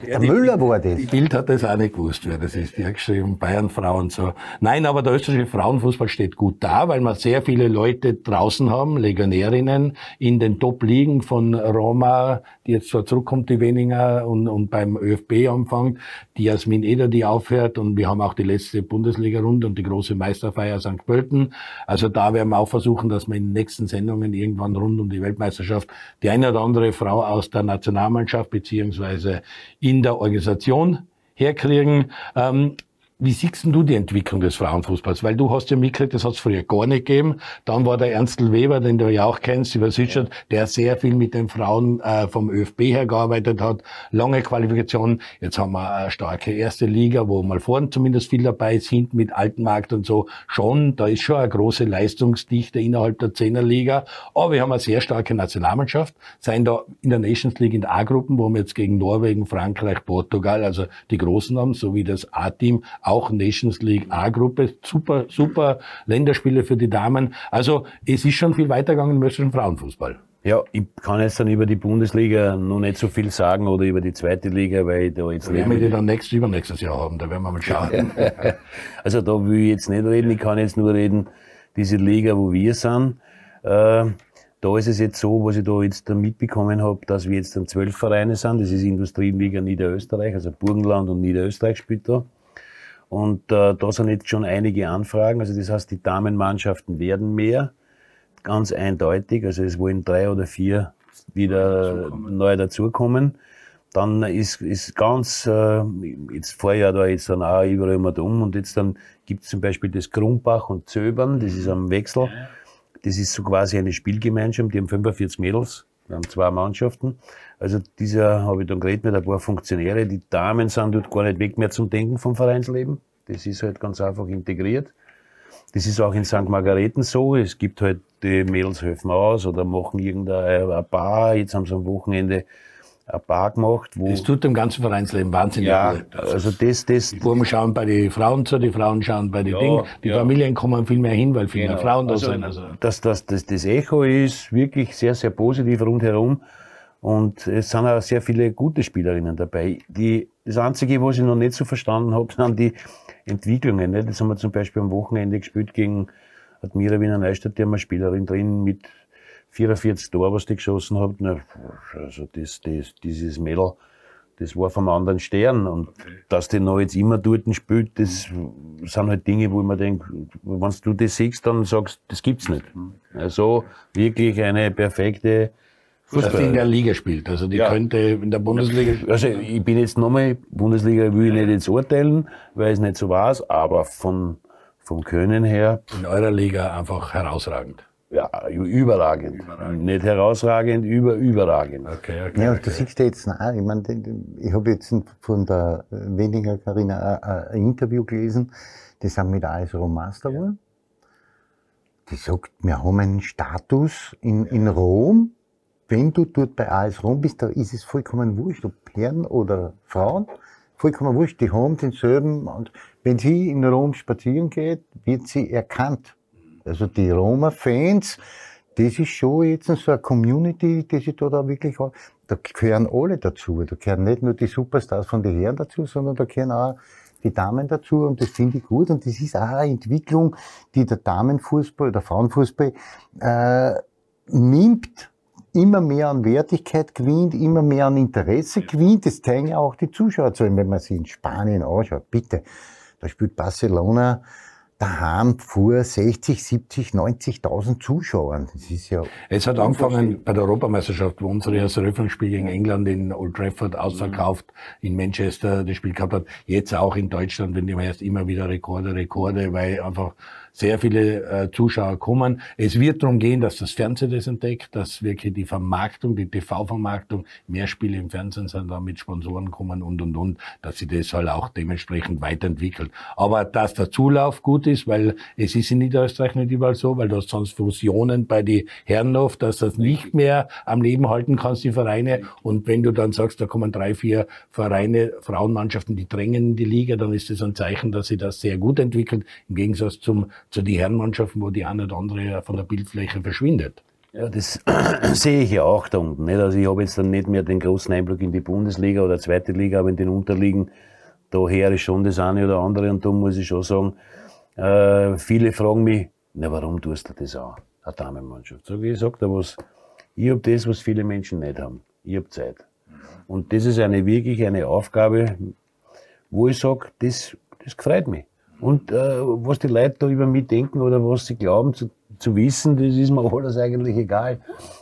Der 0.07 0.21
Müller 0.21 0.61
war 0.61 0.79
das. 0.79 0.99
Die 0.99 1.07
Bild 1.07 1.35
hat 1.35 1.49
das 1.49 1.65
auch 1.65 1.77
nicht 1.77 1.95
gewusst, 1.95 2.29
wer 2.29 2.39
das 2.39 2.55
ist. 2.55 2.77
Die 2.77 2.87
hat 2.87 2.95
geschrieben, 2.95 3.39
Bayern 3.39 3.69
Frauen 3.69 4.09
so. 4.09 4.35
Nein, 4.61 4.87
aber 4.87 5.03
der 5.03 5.15
österreichische 5.15 5.51
Frauenfußball 5.51 6.09
steht 6.09 6.37
gut 6.37 6.59
da, 6.61 6.87
weil 6.87 7.01
wir 7.01 7.17
sehr 7.17 7.43
viele 7.43 7.67
Leute 7.67 8.15
draußen 8.15 8.71
haben, 8.71 8.99
Legionärinnen 8.99 9.97
in 10.21 10.39
den 10.39 10.61
Top-Ligen 10.61 11.23
von 11.23 11.55
Roma, 11.55 12.43
die 12.69 12.73
jetzt 12.73 12.91
zwar 12.91 13.05
zurückkommt, 13.05 13.51
die 13.51 13.59
Weninger 13.59 14.29
und, 14.29 14.47
und 14.47 14.71
beim 14.71 14.97
ÖFB 14.97 15.49
anfängt, 15.49 15.99
die 16.37 16.45
Jasmin 16.45 16.85
Eder, 16.85 17.09
die 17.09 17.25
aufhört 17.25 17.79
und 17.79 17.97
wir 17.97 18.09
haben 18.09 18.12
auch 18.21 18.35
die 18.35 18.43
letzte 18.43 18.83
Bundesliga-Runde 18.83 19.67
und 19.67 19.79
die 19.79 19.83
große 19.83 20.15
Meisterfeier 20.15 20.81
St. 20.81 21.05
Pölten. 21.07 21.55
Also 21.87 22.09
da 22.09 22.35
werden 22.35 22.51
wir 22.51 22.59
auch 22.59 22.69
versuchen, 22.69 23.09
dass 23.09 23.29
wir 23.29 23.37
in 23.37 23.47
den 23.47 23.53
nächsten 23.53 23.87
Sendungen 23.87 24.35
irgendwann 24.35 24.77
rund 24.77 25.01
um 25.01 25.09
die 25.09 25.23
Weltmeisterschaft 25.23 25.89
die 26.23 26.31
eine 26.31 26.51
oder 26.51 26.61
andere 26.61 26.93
Frau 26.93 27.25
aus 27.25 27.51
der 27.51 27.63
Nationalmannschaft 27.63 28.51
beziehungsweise 28.51 29.43
in 29.81 30.03
der 30.03 30.19
Organisation 30.19 31.07
herkriegen. 31.35 32.11
Ähm, 32.37 32.77
wie 33.25 33.31
siehst 33.31 33.65
du 33.65 33.85
die 33.85 33.95
Entwicklung 33.95 34.41
des 34.41 34.57
Frauenfußballs? 34.57 35.23
Weil 35.23 35.37
du 35.37 35.49
hast 35.49 35.71
ja 35.71 35.77
mitgekriegt, 35.77 36.13
das 36.13 36.25
hat 36.25 36.33
es 36.33 36.41
früher 36.41 36.65
gar 36.65 36.89
nicht 36.89 37.07
gegeben. 37.07 37.37
Dann 37.65 37.87
war 37.87 37.97
der 37.97 38.13
Ernstl 38.13 38.51
Weber, 38.51 38.81
den 38.81 38.99
du 38.99 39.09
ja 39.09 39.27
auch 39.27 39.39
kennst, 39.39 39.77
über 39.77 39.93
Südstadt, 39.93 40.29
der 40.51 40.67
sehr 40.67 40.97
viel 40.97 41.15
mit 41.15 41.33
den 41.33 41.49
Frauen 41.49 42.01
äh, 42.01 42.27
vom 42.27 42.51
ÖFB 42.51 42.81
her 42.81 43.07
gearbeitet 43.07 43.61
hat. 43.61 43.85
Lange 44.11 44.43
Qualifikation. 44.43 45.23
Jetzt 45.41 45.57
haben 45.57 45.71
wir 45.71 45.95
eine 45.95 46.11
starke 46.11 46.51
erste 46.51 46.87
Liga, 46.87 47.29
wo 47.29 47.45
mal 47.45 47.61
vorne 47.61 47.91
zumindest 47.91 48.29
viel 48.29 48.43
dabei 48.43 48.79
sind 48.79 49.15
mit 49.15 49.33
Altenmarkt 49.33 49.93
und 49.93 50.05
so. 50.05 50.27
Schon, 50.49 50.97
da 50.97 51.07
ist 51.07 51.23
schon 51.23 51.37
eine 51.37 51.49
große 51.49 51.85
Leistungsdichte 51.85 52.81
innerhalb 52.81 53.21
der 53.21 53.35
Zehnerliga. 53.35 54.05
Aber 54.35 54.51
wir 54.51 54.63
haben 54.63 54.73
eine 54.73 54.81
sehr 54.81 55.01
starke 55.01 55.37
Nationalmannschaft. 55.37 56.17
Seien 56.41 56.65
da 56.65 56.81
in 57.03 57.11
der 57.11 57.21
Nations 57.21 57.57
League 57.61 57.75
in 57.75 57.85
A-Gruppen, 57.85 58.37
wo 58.37 58.49
wir 58.49 58.59
jetzt 58.59 58.75
gegen 58.75 58.99
Norwegen, 58.99 59.47
Frankreich, 59.47 60.05
Portugal, 60.05 60.65
also 60.65 60.87
die 61.13 61.19
Großen 61.19 61.57
haben, 61.57 61.75
so 61.75 61.95
wie 61.95 62.03
das 62.03 62.33
A-Team, 62.33 62.83
auch 63.13 63.31
Nations 63.31 63.81
League 63.83 64.07
A-Gruppe, 64.09 64.75
super, 64.83 65.27
super 65.29 65.79
Länderspiele 66.07 66.65
für 66.65 66.77
die 66.77 66.89
Damen. 66.89 67.35
Also 67.51 67.87
es 68.07 68.25
ist 68.25 68.35
schon 68.35 68.55
viel 68.55 68.69
weitergegangen 68.69 69.17
im 69.17 69.23
österreichischen 69.23 69.53
Frauenfußball. 69.53 70.19
Ja, 70.45 70.63
ich 70.73 70.85
kann 71.01 71.21
jetzt 71.21 71.39
dann 71.39 71.47
über 71.47 71.67
die 71.67 71.77
Bundesliga 71.77 72.57
noch 72.57 72.81
nicht 72.81 72.99
so 72.99 73.07
viel 73.07 73.31
sagen 73.31 73.69
oder 73.69 73.85
über 73.85 74.01
die 74.01 74.13
zweite 74.13 74.49
Liga, 74.49 74.85
weil 74.85 75.03
ich 75.03 75.15
da 75.15 75.31
jetzt 75.31 75.53
werden 75.53 75.71
wir 75.71 75.79
die 75.79 75.89
dann 75.89 76.05
nächstes, 76.05 76.33
übernächstes 76.33 76.81
Jahr 76.81 76.99
haben, 76.99 77.17
da 77.19 77.31
werden 77.31 77.45
wir 77.45 77.53
mal 77.53 77.63
schauen. 77.63 78.11
also 79.05 79.21
da 79.21 79.33
will 79.33 79.61
ich 79.61 79.69
jetzt 79.69 79.89
nicht 79.89 80.05
reden, 80.05 80.31
ich 80.33 80.39
kann 80.39 80.59
jetzt 80.59 80.77
nur 80.77 80.93
reden, 80.93 81.29
diese 81.77 81.97
Liga, 81.97 82.37
wo 82.37 82.53
wir 82.53 82.75
sind. 82.75 83.19
Äh, 83.63 84.07
Da 84.63 84.79
ist 84.79 84.87
es 84.87 85.01
jetzt 85.01 85.19
so, 85.19 85.45
was 85.45 85.57
ich 85.57 85.65
da 85.65 85.83
jetzt 85.83 86.09
mitbekommen 86.09 86.83
habe, 86.83 87.01
dass 87.07 87.29
wir 87.29 87.37
jetzt 87.37 87.57
dann 87.57 87.67
zwölf 87.67 87.97
Vereine 87.97 88.37
sind. 88.37 88.61
Das 88.61 88.71
ist 88.71 88.85
Industrieliga 88.85 89.61
Niederösterreich, 89.61 90.35
also 90.35 90.53
Burgenland 90.53 91.09
und 91.11 91.21
Niederösterreich 91.21 91.79
spielt 91.79 92.09
da. 92.09 92.25
Und 93.13 93.53
äh, 93.53 93.75
da 93.75 93.93
sind 93.93 94.09
jetzt 94.09 94.27
schon 94.27 94.43
einige 94.43 94.89
Anfragen. 94.89 95.41
Also 95.41 95.55
das 95.55 95.69
heißt, 95.69 95.91
die 95.91 96.03
Damenmannschaften 96.03 96.99
werden 96.99 97.35
mehr, 97.35 97.75
ganz 98.43 98.73
eindeutig. 98.73 99.45
Also 99.45 99.65
es 99.65 99.79
wollen 99.79 100.03
drei 100.03 100.31
oder 100.31 100.47
vier 100.47 100.95
wieder 101.35 102.09
neu 102.09 102.57
dazukommen. 102.57 103.37
Dann 103.93 104.23
ist, 104.23 104.63
ist 104.63 104.97
ganz, 104.97 105.45
äh, 105.45 105.83
jetzt 106.33 106.53
vorher 106.59 106.95
da 106.95 107.05
jetzt 107.05 107.29
dann 107.29 107.43
auch 107.43 107.65
überall 107.65 107.97
immer 107.97 108.19
um 108.19 108.41
und 108.41 108.55
jetzt 108.55 108.79
dann 108.79 108.97
gibt 109.27 109.43
es 109.43 109.51
zum 109.51 109.61
Beispiel 109.61 109.91
das 109.91 110.11
Grumbach 110.11 110.71
und 110.71 110.89
Zöbern, 110.89 111.39
das 111.39 111.53
ist 111.53 111.69
am 111.69 111.91
Wechsel. 111.91 112.31
Das 113.03 113.19
ist 113.19 113.35
so 113.35 113.43
quasi 113.43 113.77
eine 113.77 113.93
Spielgemeinschaft, 113.93 114.73
die 114.73 114.79
haben 114.79 114.89
45 114.89 115.39
Mädels, 115.39 115.85
wir 116.09 116.17
haben 116.17 116.29
zwei 116.29 116.51
Mannschaften. 116.51 117.19
Also 117.59 117.81
dieser 117.99 118.43
habe 118.43 118.63
ich 118.63 118.69
dann 118.69 118.81
geredet 118.81 119.05
mit 119.05 119.15
ein 119.15 119.23
paar 119.23 119.39
Funktionäre, 119.41 120.07
die 120.07 120.21
Damen 120.29 120.69
sind 120.69 120.95
dort 120.95 121.11
gar 121.11 121.23
nicht 121.23 121.39
weg 121.39 121.59
mehr 121.59 121.71
zum 121.71 121.91
Denken 121.91 122.19
vom 122.19 122.35
Vereinsleben. 122.35 123.01
Das 123.27 123.47
ist 123.47 123.63
halt 123.63 123.81
ganz 123.81 124.01
einfach 124.01 124.27
integriert. 124.27 124.93
Das 125.75 125.87
ist 125.87 126.01
auch 126.01 126.13
in 126.13 126.25
St. 126.25 126.49
Margareten 126.49 127.03
so. 127.03 127.37
Es 127.37 127.57
gibt 127.57 127.81
halt 127.81 128.01
die 128.23 128.45
Mädels 128.45 128.83
helfen 128.83 129.11
aus 129.11 129.47
oder 129.47 129.65
machen 129.65 130.01
irgendeine 130.01 130.83
Bar. 130.83 131.35
Jetzt 131.35 131.55
haben 131.55 131.67
sie 131.67 131.75
am 131.75 131.87
Wochenende 131.87 132.45
ein 133.07 133.21
Bar 133.27 133.51
gemacht. 133.51 133.91
Wo 133.97 134.09
das 134.09 134.23
tut 134.23 134.45
dem 134.45 134.55
ganzen 134.55 134.83
Vereinsleben 134.83 135.33
wahnsinnig 135.33 135.69
ja, 135.69 135.93
gut. 135.93 136.17
Also 136.17 136.51
das, 136.51 136.87
das, 136.87 137.11
die 137.11 137.19
Buben 137.19 137.45
schauen 137.45 137.75
bei 137.75 137.85
den 137.85 138.11
Frauen 138.11 138.47
zu, 138.47 138.59
die 138.59 138.71
Frauen 138.71 139.03
schauen 139.03 139.31
bei 139.31 139.43
den 139.43 139.55
ja, 139.55 139.61
Dingen. 139.61 139.85
Die 140.03 140.09
ja. 140.09 140.19
Familien 140.19 140.55
kommen 140.55 140.87
viel 140.87 140.99
mehr 140.99 141.13
hin, 141.13 141.35
weil 141.35 141.49
viel 141.49 141.63
genau. 141.63 141.75
mehr 141.75 141.83
Frauen 141.83 142.09
da 142.09 142.15
also, 142.15 142.31
sind. 142.31 142.45
Also. 142.45 142.63
Das, 142.81 143.01
das, 143.01 143.27
das, 143.27 143.45
das 143.45 143.65
Echo 143.65 144.03
ist 144.03 144.53
wirklich 144.53 144.97
sehr, 144.97 145.15
sehr 145.15 145.31
positiv 145.31 145.83
rundherum. 145.83 146.43
Und 147.01 147.49
es 147.49 147.71
sind 147.71 147.85
auch 147.85 148.01
sehr 148.01 148.23
viele 148.23 148.53
gute 148.53 148.85
Spielerinnen 148.85 149.37
dabei. 149.37 149.79
Die, 149.89 150.29
das 150.45 150.57
Einzige, 150.57 151.03
was 151.03 151.19
ich 151.19 151.25
noch 151.25 151.35
nicht 151.35 151.55
so 151.55 151.65
verstanden 151.65 152.15
habe, 152.15 152.33
sind 152.33 152.59
die 152.59 152.75
Entwicklungen. 153.25 153.91
Ne? 153.91 154.05
Das 154.05 154.21
haben 154.21 154.29
wir 154.29 154.37
zum 154.37 154.53
Beispiel 154.53 154.83
am 154.83 154.91
Wochenende 154.93 155.41
gespielt 155.41 155.75
gegen 155.75 156.07
Admira 156.63 157.01
Wiener 157.01 157.19
Neustadt, 157.19 157.59
die 157.59 157.63
haben 157.63 157.71
eine 157.71 157.79
Spielerin 157.79 158.25
drin 158.25 158.63
mit 158.63 158.87
44 159.53 160.11
Tor, 160.11 160.33
was 160.33 160.47
die 160.47 160.57
geschossen 160.57 160.99
hat. 160.99 161.13
Na, 161.19 161.41
also 161.95 162.29
das, 162.33 162.61
das, 162.61 162.95
dieses 163.03 163.39
Mädel, 163.39 163.73
das 164.39 164.57
war 164.57 164.71
vom 164.71 164.89
anderen 164.89 165.19
Stern. 165.19 165.67
Und 165.67 165.89
dass 166.29 166.49
die 166.49 166.59
noch 166.59 166.81
jetzt 166.81 166.97
immer 166.97 167.19
dort 167.19 167.43
spielt, 167.55 167.99
das 167.99 168.29
sind 168.85 169.09
halt 169.09 169.27
Dinge, 169.27 169.51
wo 169.53 169.63
man 169.63 169.79
denkt, 169.79 170.05
wenn 170.43 170.75
du 170.83 170.93
das 170.95 171.17
siehst, 171.17 171.47
dann 171.47 171.65
sagst 171.65 172.01
das 172.09 172.23
gibt's 172.23 172.49
nicht. 172.49 172.65
Also 173.15 173.65
wirklich 173.95 174.43
eine 174.43 174.71
perfekte 174.71 175.53
Fußball. 176.05 176.41
Die 176.41 176.47
in 176.47 176.55
der 176.55 176.65
Liga 176.65 176.95
spielt. 176.95 177.29
Also 177.29 177.47
die 177.47 177.59
ja. 177.59 177.69
könnte 177.69 177.99
in 177.99 178.31
der 178.31 178.39
Bundesliga 178.39 178.95
spielen. 178.95 179.11
Also 179.11 179.29
ich 179.29 179.63
bin 179.63 179.79
jetzt 179.79 179.99
nochmal, 179.99 180.37
Bundesliga 180.51 181.13
will 181.13 181.29
ich 181.29 181.33
nicht 181.35 181.49
jetzt 181.49 181.69
urteilen, 181.69 182.29
weil 182.55 182.73
es 182.73 182.81
nicht 182.81 182.97
so 182.97 183.11
war, 183.11 183.37
aber 183.49 183.85
von, 183.85 184.39
vom 184.79 185.05
Können 185.05 185.45
her. 185.45 185.83
In 185.99 186.07
eurer 186.07 186.31
Liga 186.31 186.77
einfach 186.77 187.13
herausragend. 187.13 187.85
Ja, 188.13 188.29
überragend. 188.47 189.37
überragend. 189.43 189.85
Nicht 189.85 190.03
herausragend, 190.03 190.85
über 190.85 191.15
überragend. 191.15 191.89
Okay, 191.89 192.29
okay, 192.29 192.43
ja, 192.43 192.51
und 192.51 192.59
okay. 192.59 192.65
du 192.65 192.71
siehst 192.71 192.99
ja 192.99 193.07
jetzt, 193.07 193.27
nein, 193.27 193.57
ich 193.57 193.65
meine, 193.65 193.83
ich 194.39 194.53
habe 194.53 194.71
jetzt 194.71 194.95
von 195.21 195.47
der 195.47 195.87
weniger 195.91 196.59
Karina 196.59 197.17
ein 197.51 197.63
Interview 197.63 198.05
gelesen, 198.05 198.53
die 199.01 199.09
sind 199.09 199.31
mit 199.31 199.45
AS 199.47 199.75
Rom 199.75 199.95
Master 199.95 200.31
geworden. 200.31 200.59
Die 202.11 202.17
sagt, 202.17 202.53
wir 202.61 202.85
haben 202.85 203.01
einen 203.01 203.23
Status 203.23 204.15
in, 204.21 204.45
in 204.45 204.69
Rom. 204.69 205.31
Wenn 205.89 206.13
du 206.13 206.27
dort 206.27 206.55
bei 206.55 206.71
AS 206.71 207.03
Rom 207.03 207.23
bist, 207.23 207.41
da 207.41 207.47
ist 207.47 207.73
es 207.73 207.83
vollkommen 207.83 208.37
wurscht, 208.37 208.67
ob 208.67 208.75
Herren 208.93 209.25
oder 209.25 209.73
Frauen. 209.85 210.27
Vollkommen 210.77 211.15
wurscht, 211.15 211.41
die 211.41 211.51
haben 211.51 211.79
denselben. 211.79 212.47
Und 212.47 212.73
wenn 213.05 213.19
sie 213.19 213.49
in 213.49 213.65
Rom 213.65 213.95
spazieren 213.95 214.51
geht, 214.51 214.85
wird 215.05 215.29
sie 215.29 215.51
erkannt 215.51 216.15
also 216.65 216.87
die 216.87 217.11
Roma-Fans, 217.11 218.19
das 218.77 218.99
ist 218.99 219.09
schon 219.09 219.45
jetzt 219.45 219.67
so 219.67 219.93
eine 219.93 220.01
Community, 220.01 220.87
die 220.87 220.99
sich 220.99 221.17
da, 221.17 221.29
da 221.29 221.47
wirklich. 221.47 221.77
Da 222.27 222.39
gehören 222.43 222.89
alle 222.91 223.19
dazu. 223.19 223.63
Da 223.65 223.77
gehören 223.77 224.05
nicht 224.05 224.23
nur 224.23 224.35
die 224.35 224.47
Superstars 224.47 225.07
von 225.07 225.23
den 225.23 225.39
Herren 225.39 225.57
dazu, 225.57 225.85
sondern 225.85 226.15
da 226.15 226.25
gehören 226.25 226.53
auch 226.53 226.77
die 227.23 227.33
Damen 227.33 227.69
dazu 227.69 228.07
und 228.07 228.21
das 228.21 228.31
finde 228.31 228.59
ich 228.59 228.65
gut. 228.65 228.91
Und 228.91 229.07
das 229.07 229.21
ist 229.21 229.37
auch 229.37 229.43
eine 229.43 229.71
Entwicklung, 229.71 230.37
die 230.75 230.87
der 230.87 230.97
Damenfußball 230.99 231.89
oder 231.89 232.01
Frauenfußball 232.01 232.73
äh, 233.21 233.75
nimmt, 234.29 235.11
immer 235.53 235.81
mehr 235.81 236.09
an 236.09 236.25
Wertigkeit 236.25 236.95
gewinnt, 236.95 237.35
immer 237.35 237.63
mehr 237.63 237.87
an 237.87 237.97
Interesse 237.97 238.63
gewinnt. 238.63 239.05
Das 239.07 239.21
zeigen 239.21 239.49
ja 239.49 239.59
auch 239.59 239.77
die 239.77 239.91
Zuschauerzahlen, 239.91 240.57
wenn 240.57 240.69
man 240.69 240.81
sie 240.81 240.97
in 240.97 241.07
Spanien 241.07 241.63
anschaut. 241.63 242.11
Bitte, 242.11 242.43
da 243.01 243.09
spielt 243.09 243.37
Barcelona 243.37 244.23
daheim 244.83 245.39
vor 245.39 245.85
60, 245.85 246.43
70, 246.43 246.91
90.000 246.91 247.81
Zuschauern. 247.81 248.49
Das 248.53 248.69
ist 248.69 248.91
ja. 248.91 249.05
Es 249.29 249.47
hat 249.47 249.61
angefangen 249.61 250.25
bei 250.25 250.33
der 250.33 250.43
Europameisterschaft, 250.43 251.23
wo 251.23 251.29
unsere 251.29 251.57
erste 251.57 251.83
Eröffnungsspiel 251.83 252.31
gegen 252.31 252.49
England 252.49 252.89
in 252.89 253.13
Old 253.13 253.37
Trafford 253.37 253.77
ausverkauft, 253.77 254.47
mhm. 254.81 254.89
in 254.89 254.97
Manchester 254.97 255.63
das 255.63 255.77
Spiel 255.77 255.93
gehabt 255.93 256.13
hat. 256.13 256.27
Jetzt 256.47 256.75
auch 256.75 256.97
in 256.97 257.11
Deutschland, 257.11 257.55
wenn 257.55 257.69
die 257.69 257.75
erst 257.75 258.03
immer 258.03 258.27
wieder 258.27 258.49
Rekorde, 258.49 258.95
Rekorde, 258.95 259.53
weil 259.53 259.81
einfach 259.81 260.15
sehr 260.53 260.79
viele 260.79 261.25
äh, 261.25 261.51
Zuschauer 261.51 261.99
kommen. 261.99 262.43
Es 262.57 262.79
wird 262.79 263.03
darum 263.03 263.19
gehen, 263.19 263.41
dass 263.41 263.57
das 263.57 263.73
Fernsehen 263.73 264.11
das 264.11 264.27
entdeckt, 264.27 264.69
dass 264.77 265.03
wirklich 265.03 265.33
die 265.33 265.47
Vermarktung, 265.47 266.15
die 266.15 266.27
TV-Vermarktung, 266.27 267.25
mehr 267.49 267.67
Spiele 267.67 267.97
im 267.97 268.11
Fernsehen 268.11 268.49
sind, 268.49 268.71
da 268.71 268.79
mit 268.79 268.99
Sponsoren 268.99 269.51
kommen 269.51 269.83
und, 269.83 270.03
und, 270.03 270.17
und, 270.17 270.39
dass 270.61 270.79
sie 270.79 270.87
das 270.87 271.13
halt 271.13 271.29
auch 271.29 271.49
dementsprechend 271.49 272.21
weiterentwickelt. 272.21 272.91
Aber 273.17 273.45
dass 273.45 273.75
der 273.75 273.91
Zulauf 273.91 274.43
gut 274.43 274.67
ist, 274.67 274.87
weil 274.87 275.17
es 275.37 275.57
ist 275.57 275.71
in 275.71 275.79
Niederösterreich 275.79 276.35
nicht 276.35 276.51
überall 276.51 276.75
so, 276.75 276.97
weil 276.99 277.09
du 277.09 277.17
hast 277.17 277.31
sonst 277.31 277.57
Fusionen 277.57 278.27
bei 278.27 278.43
die 278.43 278.69
Herren 278.85 279.17
oft, 279.17 279.43
dass 279.43 279.59
das 279.59 279.79
nicht 279.79 280.13
mehr 280.15 280.49
am 280.67 280.83
Leben 280.83 281.09
halten 281.09 281.37
kannst, 281.37 281.65
die 281.65 281.73
Vereine. 281.73 282.23
Und 282.43 282.67
wenn 282.67 282.83
du 282.83 282.93
dann 282.93 283.13
sagst, 283.13 283.41
da 283.41 283.47
kommen 283.47 283.73
drei, 283.73 283.95
vier 283.95 284.27
Vereine, 284.51 285.13
Frauenmannschaften, 285.21 285.97
die 285.97 286.09
drängen 286.09 286.51
in 286.51 286.57
die 286.57 286.65
Liga, 286.65 286.97
dann 286.97 287.13
ist 287.15 287.31
das 287.31 287.43
ein 287.43 287.55
Zeichen, 287.55 287.91
dass 287.91 288.09
sie 288.09 288.19
das 288.19 288.41
sehr 288.41 288.59
gut 288.59 288.79
entwickelt, 288.79 289.25
im 289.49 289.55
Gegensatz 289.55 289.99
zum 290.01 290.27
zu 290.53 290.63
den 290.63 290.77
Herrenmannschaften, 290.77 291.43
wo 291.43 291.51
die 291.51 291.65
eine 291.65 291.85
oder 291.85 291.97
andere 291.97 292.43
von 292.43 292.57
der 292.57 292.63
Bildfläche 292.63 293.21
verschwindet. 293.21 293.83
Ja, 294.13 294.29
das 294.29 294.61
sehe 295.15 295.43
ich 295.43 295.51
ja 295.51 295.65
auch 295.65 295.89
da 295.89 295.99
unten. 295.99 296.27
Nicht? 296.27 296.39
Also 296.39 296.59
ich 296.59 296.69
habe 296.69 296.83
jetzt 296.83 296.99
dann 296.99 297.11
nicht 297.11 297.27
mehr 297.27 297.43
den 297.43 297.59
großen 297.59 297.93
Einblick 297.93 298.21
in 298.21 298.31
die 298.31 298.41
Bundesliga 298.41 299.03
oder 299.03 299.19
zweite 299.19 299.53
Liga, 299.53 299.81
aber 299.81 299.89
in 299.89 299.97
den 299.97 300.11
Unterliegen, 300.11 300.71
daher 301.31 301.73
ist 301.73 301.81
schon 301.81 302.05
das 302.05 302.19
eine 302.19 302.45
oder 302.45 302.59
andere 302.59 302.91
und 302.91 303.05
da 303.05 303.11
muss 303.11 303.39
ich 303.39 303.47
schon 303.47 303.63
sagen, 303.63 303.95
äh, 304.57 305.17
viele 305.17 305.53
fragen 305.53 305.83
mich, 305.83 306.09
na 306.35 306.53
warum 306.53 306.81
tust 306.81 307.09
du 307.09 307.15
das 307.15 307.35
auch, 307.35 307.57
eine 307.85 307.95
Damenmannschaft? 307.97 308.67
Sag 308.67 308.83
ich, 308.83 308.99
sag 308.99 309.19
da 309.19 309.31
was, 309.31 309.57
ich 310.15 310.29
habe 310.29 310.41
das, 310.41 310.67
was 310.67 310.81
viele 310.81 311.05
Menschen 311.05 311.41
nicht 311.41 311.59
haben. 311.59 311.81
Ich 312.05 312.17
habe 312.17 312.29
Zeit. 312.29 312.57
Und 313.27 313.51
das 313.55 313.65
ist 313.65 313.79
eine 313.79 314.05
wirklich 314.05 314.45
eine 314.45 314.67
Aufgabe, 314.67 315.37
wo 316.31 316.49
ich 316.49 316.59
sage, 316.59 316.89
das, 316.99 317.35
das 317.65 317.73
freut 317.73 318.07
mich. 318.09 318.27
Und 318.63 318.93
äh, 318.93 318.95
was 319.21 319.59
die 319.59 319.67
Leute 319.67 319.97
da 319.99 320.09
über 320.09 320.27
mich 320.27 320.47
denken 320.47 320.81
oder 320.81 321.05
was 321.05 321.27
sie 321.27 321.35
glauben 321.35 321.75
zu, 321.75 321.91
zu 322.19 322.37
wissen, 322.37 322.77
das 322.77 322.95
ist 322.95 323.11
mir 323.11 323.31
alles 323.37 323.57
eigentlich 323.59 323.97
egal. 323.97 324.41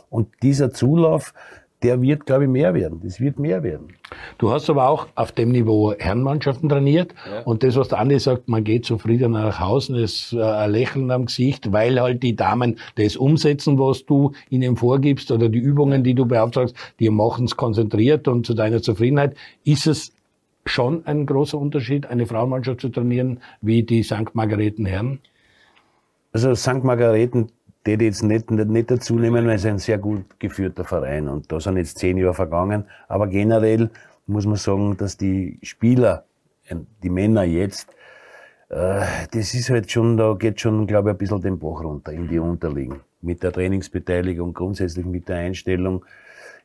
Und 0.09 0.27
dieser 0.43 0.71
Zulauf, 0.71 1.33
der 1.81 1.99
wird, 1.99 2.27
glaube 2.27 2.43
ich, 2.43 2.49
mehr 2.49 2.75
werden. 2.75 3.01
Das 3.03 3.19
wird 3.19 3.39
mehr 3.39 3.63
werden. 3.63 3.87
Du 4.37 4.51
hast 4.51 4.69
aber 4.69 4.87
auch 4.87 5.07
auf 5.15 5.31
dem 5.31 5.49
Niveau 5.49 5.95
Herrenmannschaften 5.97 6.69
trainiert. 6.69 7.15
Ja. 7.27 7.41
Und 7.41 7.63
das, 7.63 7.75
was 7.75 7.87
der 7.87 7.97
Andi 7.97 8.19
sagt, 8.19 8.47
man 8.47 8.63
geht 8.63 8.85
zufrieden 8.85 9.31
nach 9.31 9.59
Hause, 9.59 9.99
ist 9.99 10.33
äh, 10.33 10.43
ein 10.43 10.71
Lächeln 10.71 11.09
am 11.09 11.25
Gesicht, 11.25 11.71
weil 11.71 11.99
halt 11.99 12.21
die 12.21 12.35
Damen 12.35 12.77
das 12.97 13.17
umsetzen, 13.17 13.79
was 13.79 14.05
du 14.05 14.33
ihnen 14.51 14.75
vorgibst 14.77 15.31
oder 15.31 15.49
die 15.49 15.57
Übungen, 15.57 16.03
die 16.03 16.13
du 16.13 16.27
beauftragst, 16.27 16.75
die 16.99 17.09
machen 17.09 17.45
es 17.45 17.57
konzentriert 17.57 18.27
und 18.27 18.45
zu 18.45 18.53
deiner 18.53 18.83
Zufriedenheit. 18.83 19.35
Ist 19.63 19.87
es 19.87 20.13
schon 20.65 21.05
ein 21.05 21.25
großer 21.25 21.57
Unterschied, 21.57 22.05
eine 22.05 22.25
Frauenmannschaft 22.25 22.81
zu 22.81 22.89
trainieren 22.89 23.39
wie 23.61 23.83
die 23.83 24.03
St. 24.03 24.33
Margareten 24.33 24.85
Herren? 24.85 25.19
Also 26.33 26.55
St. 26.55 26.83
Margareten 26.83 27.51
die 27.85 27.93
jetzt 27.93 28.23
nicht, 28.23 28.51
nicht, 28.51 28.67
nicht 28.67 28.91
dazu 28.91 29.15
nehmen, 29.15 29.45
weil 29.47 29.55
es 29.55 29.65
ein 29.65 29.79
sehr 29.79 29.97
gut 29.97 30.39
geführter 30.39 30.83
Verein 30.83 31.27
und 31.27 31.51
da 31.51 31.59
sind 31.59 31.77
jetzt 31.77 31.97
zehn 31.97 32.17
Jahre 32.17 32.33
vergangen. 32.33 32.85
Aber 33.07 33.27
generell 33.27 33.89
muss 34.27 34.45
man 34.45 34.57
sagen, 34.57 34.97
dass 34.97 35.17
die 35.17 35.57
Spieler, 35.63 36.25
die 37.03 37.09
Männer 37.09 37.43
jetzt, 37.43 37.89
äh, 38.69 39.01
das 39.31 39.53
ist 39.53 39.69
halt 39.69 39.91
schon, 39.91 40.15
da 40.15 40.33
geht 40.33 40.61
schon, 40.61 40.85
glaube 40.85 41.09
ich, 41.09 41.15
ein 41.15 41.17
bisschen 41.17 41.41
den 41.41 41.59
Bach 41.59 41.83
runter 41.83 42.11
in 42.11 42.27
die 42.27 42.39
Unterliegen. 42.39 43.01
mit 43.23 43.43
der 43.43 43.51
Trainingsbeteiligung, 43.51 44.53
grundsätzlich 44.53 45.05
mit 45.05 45.29
der 45.29 45.37
Einstellung. 45.37 46.03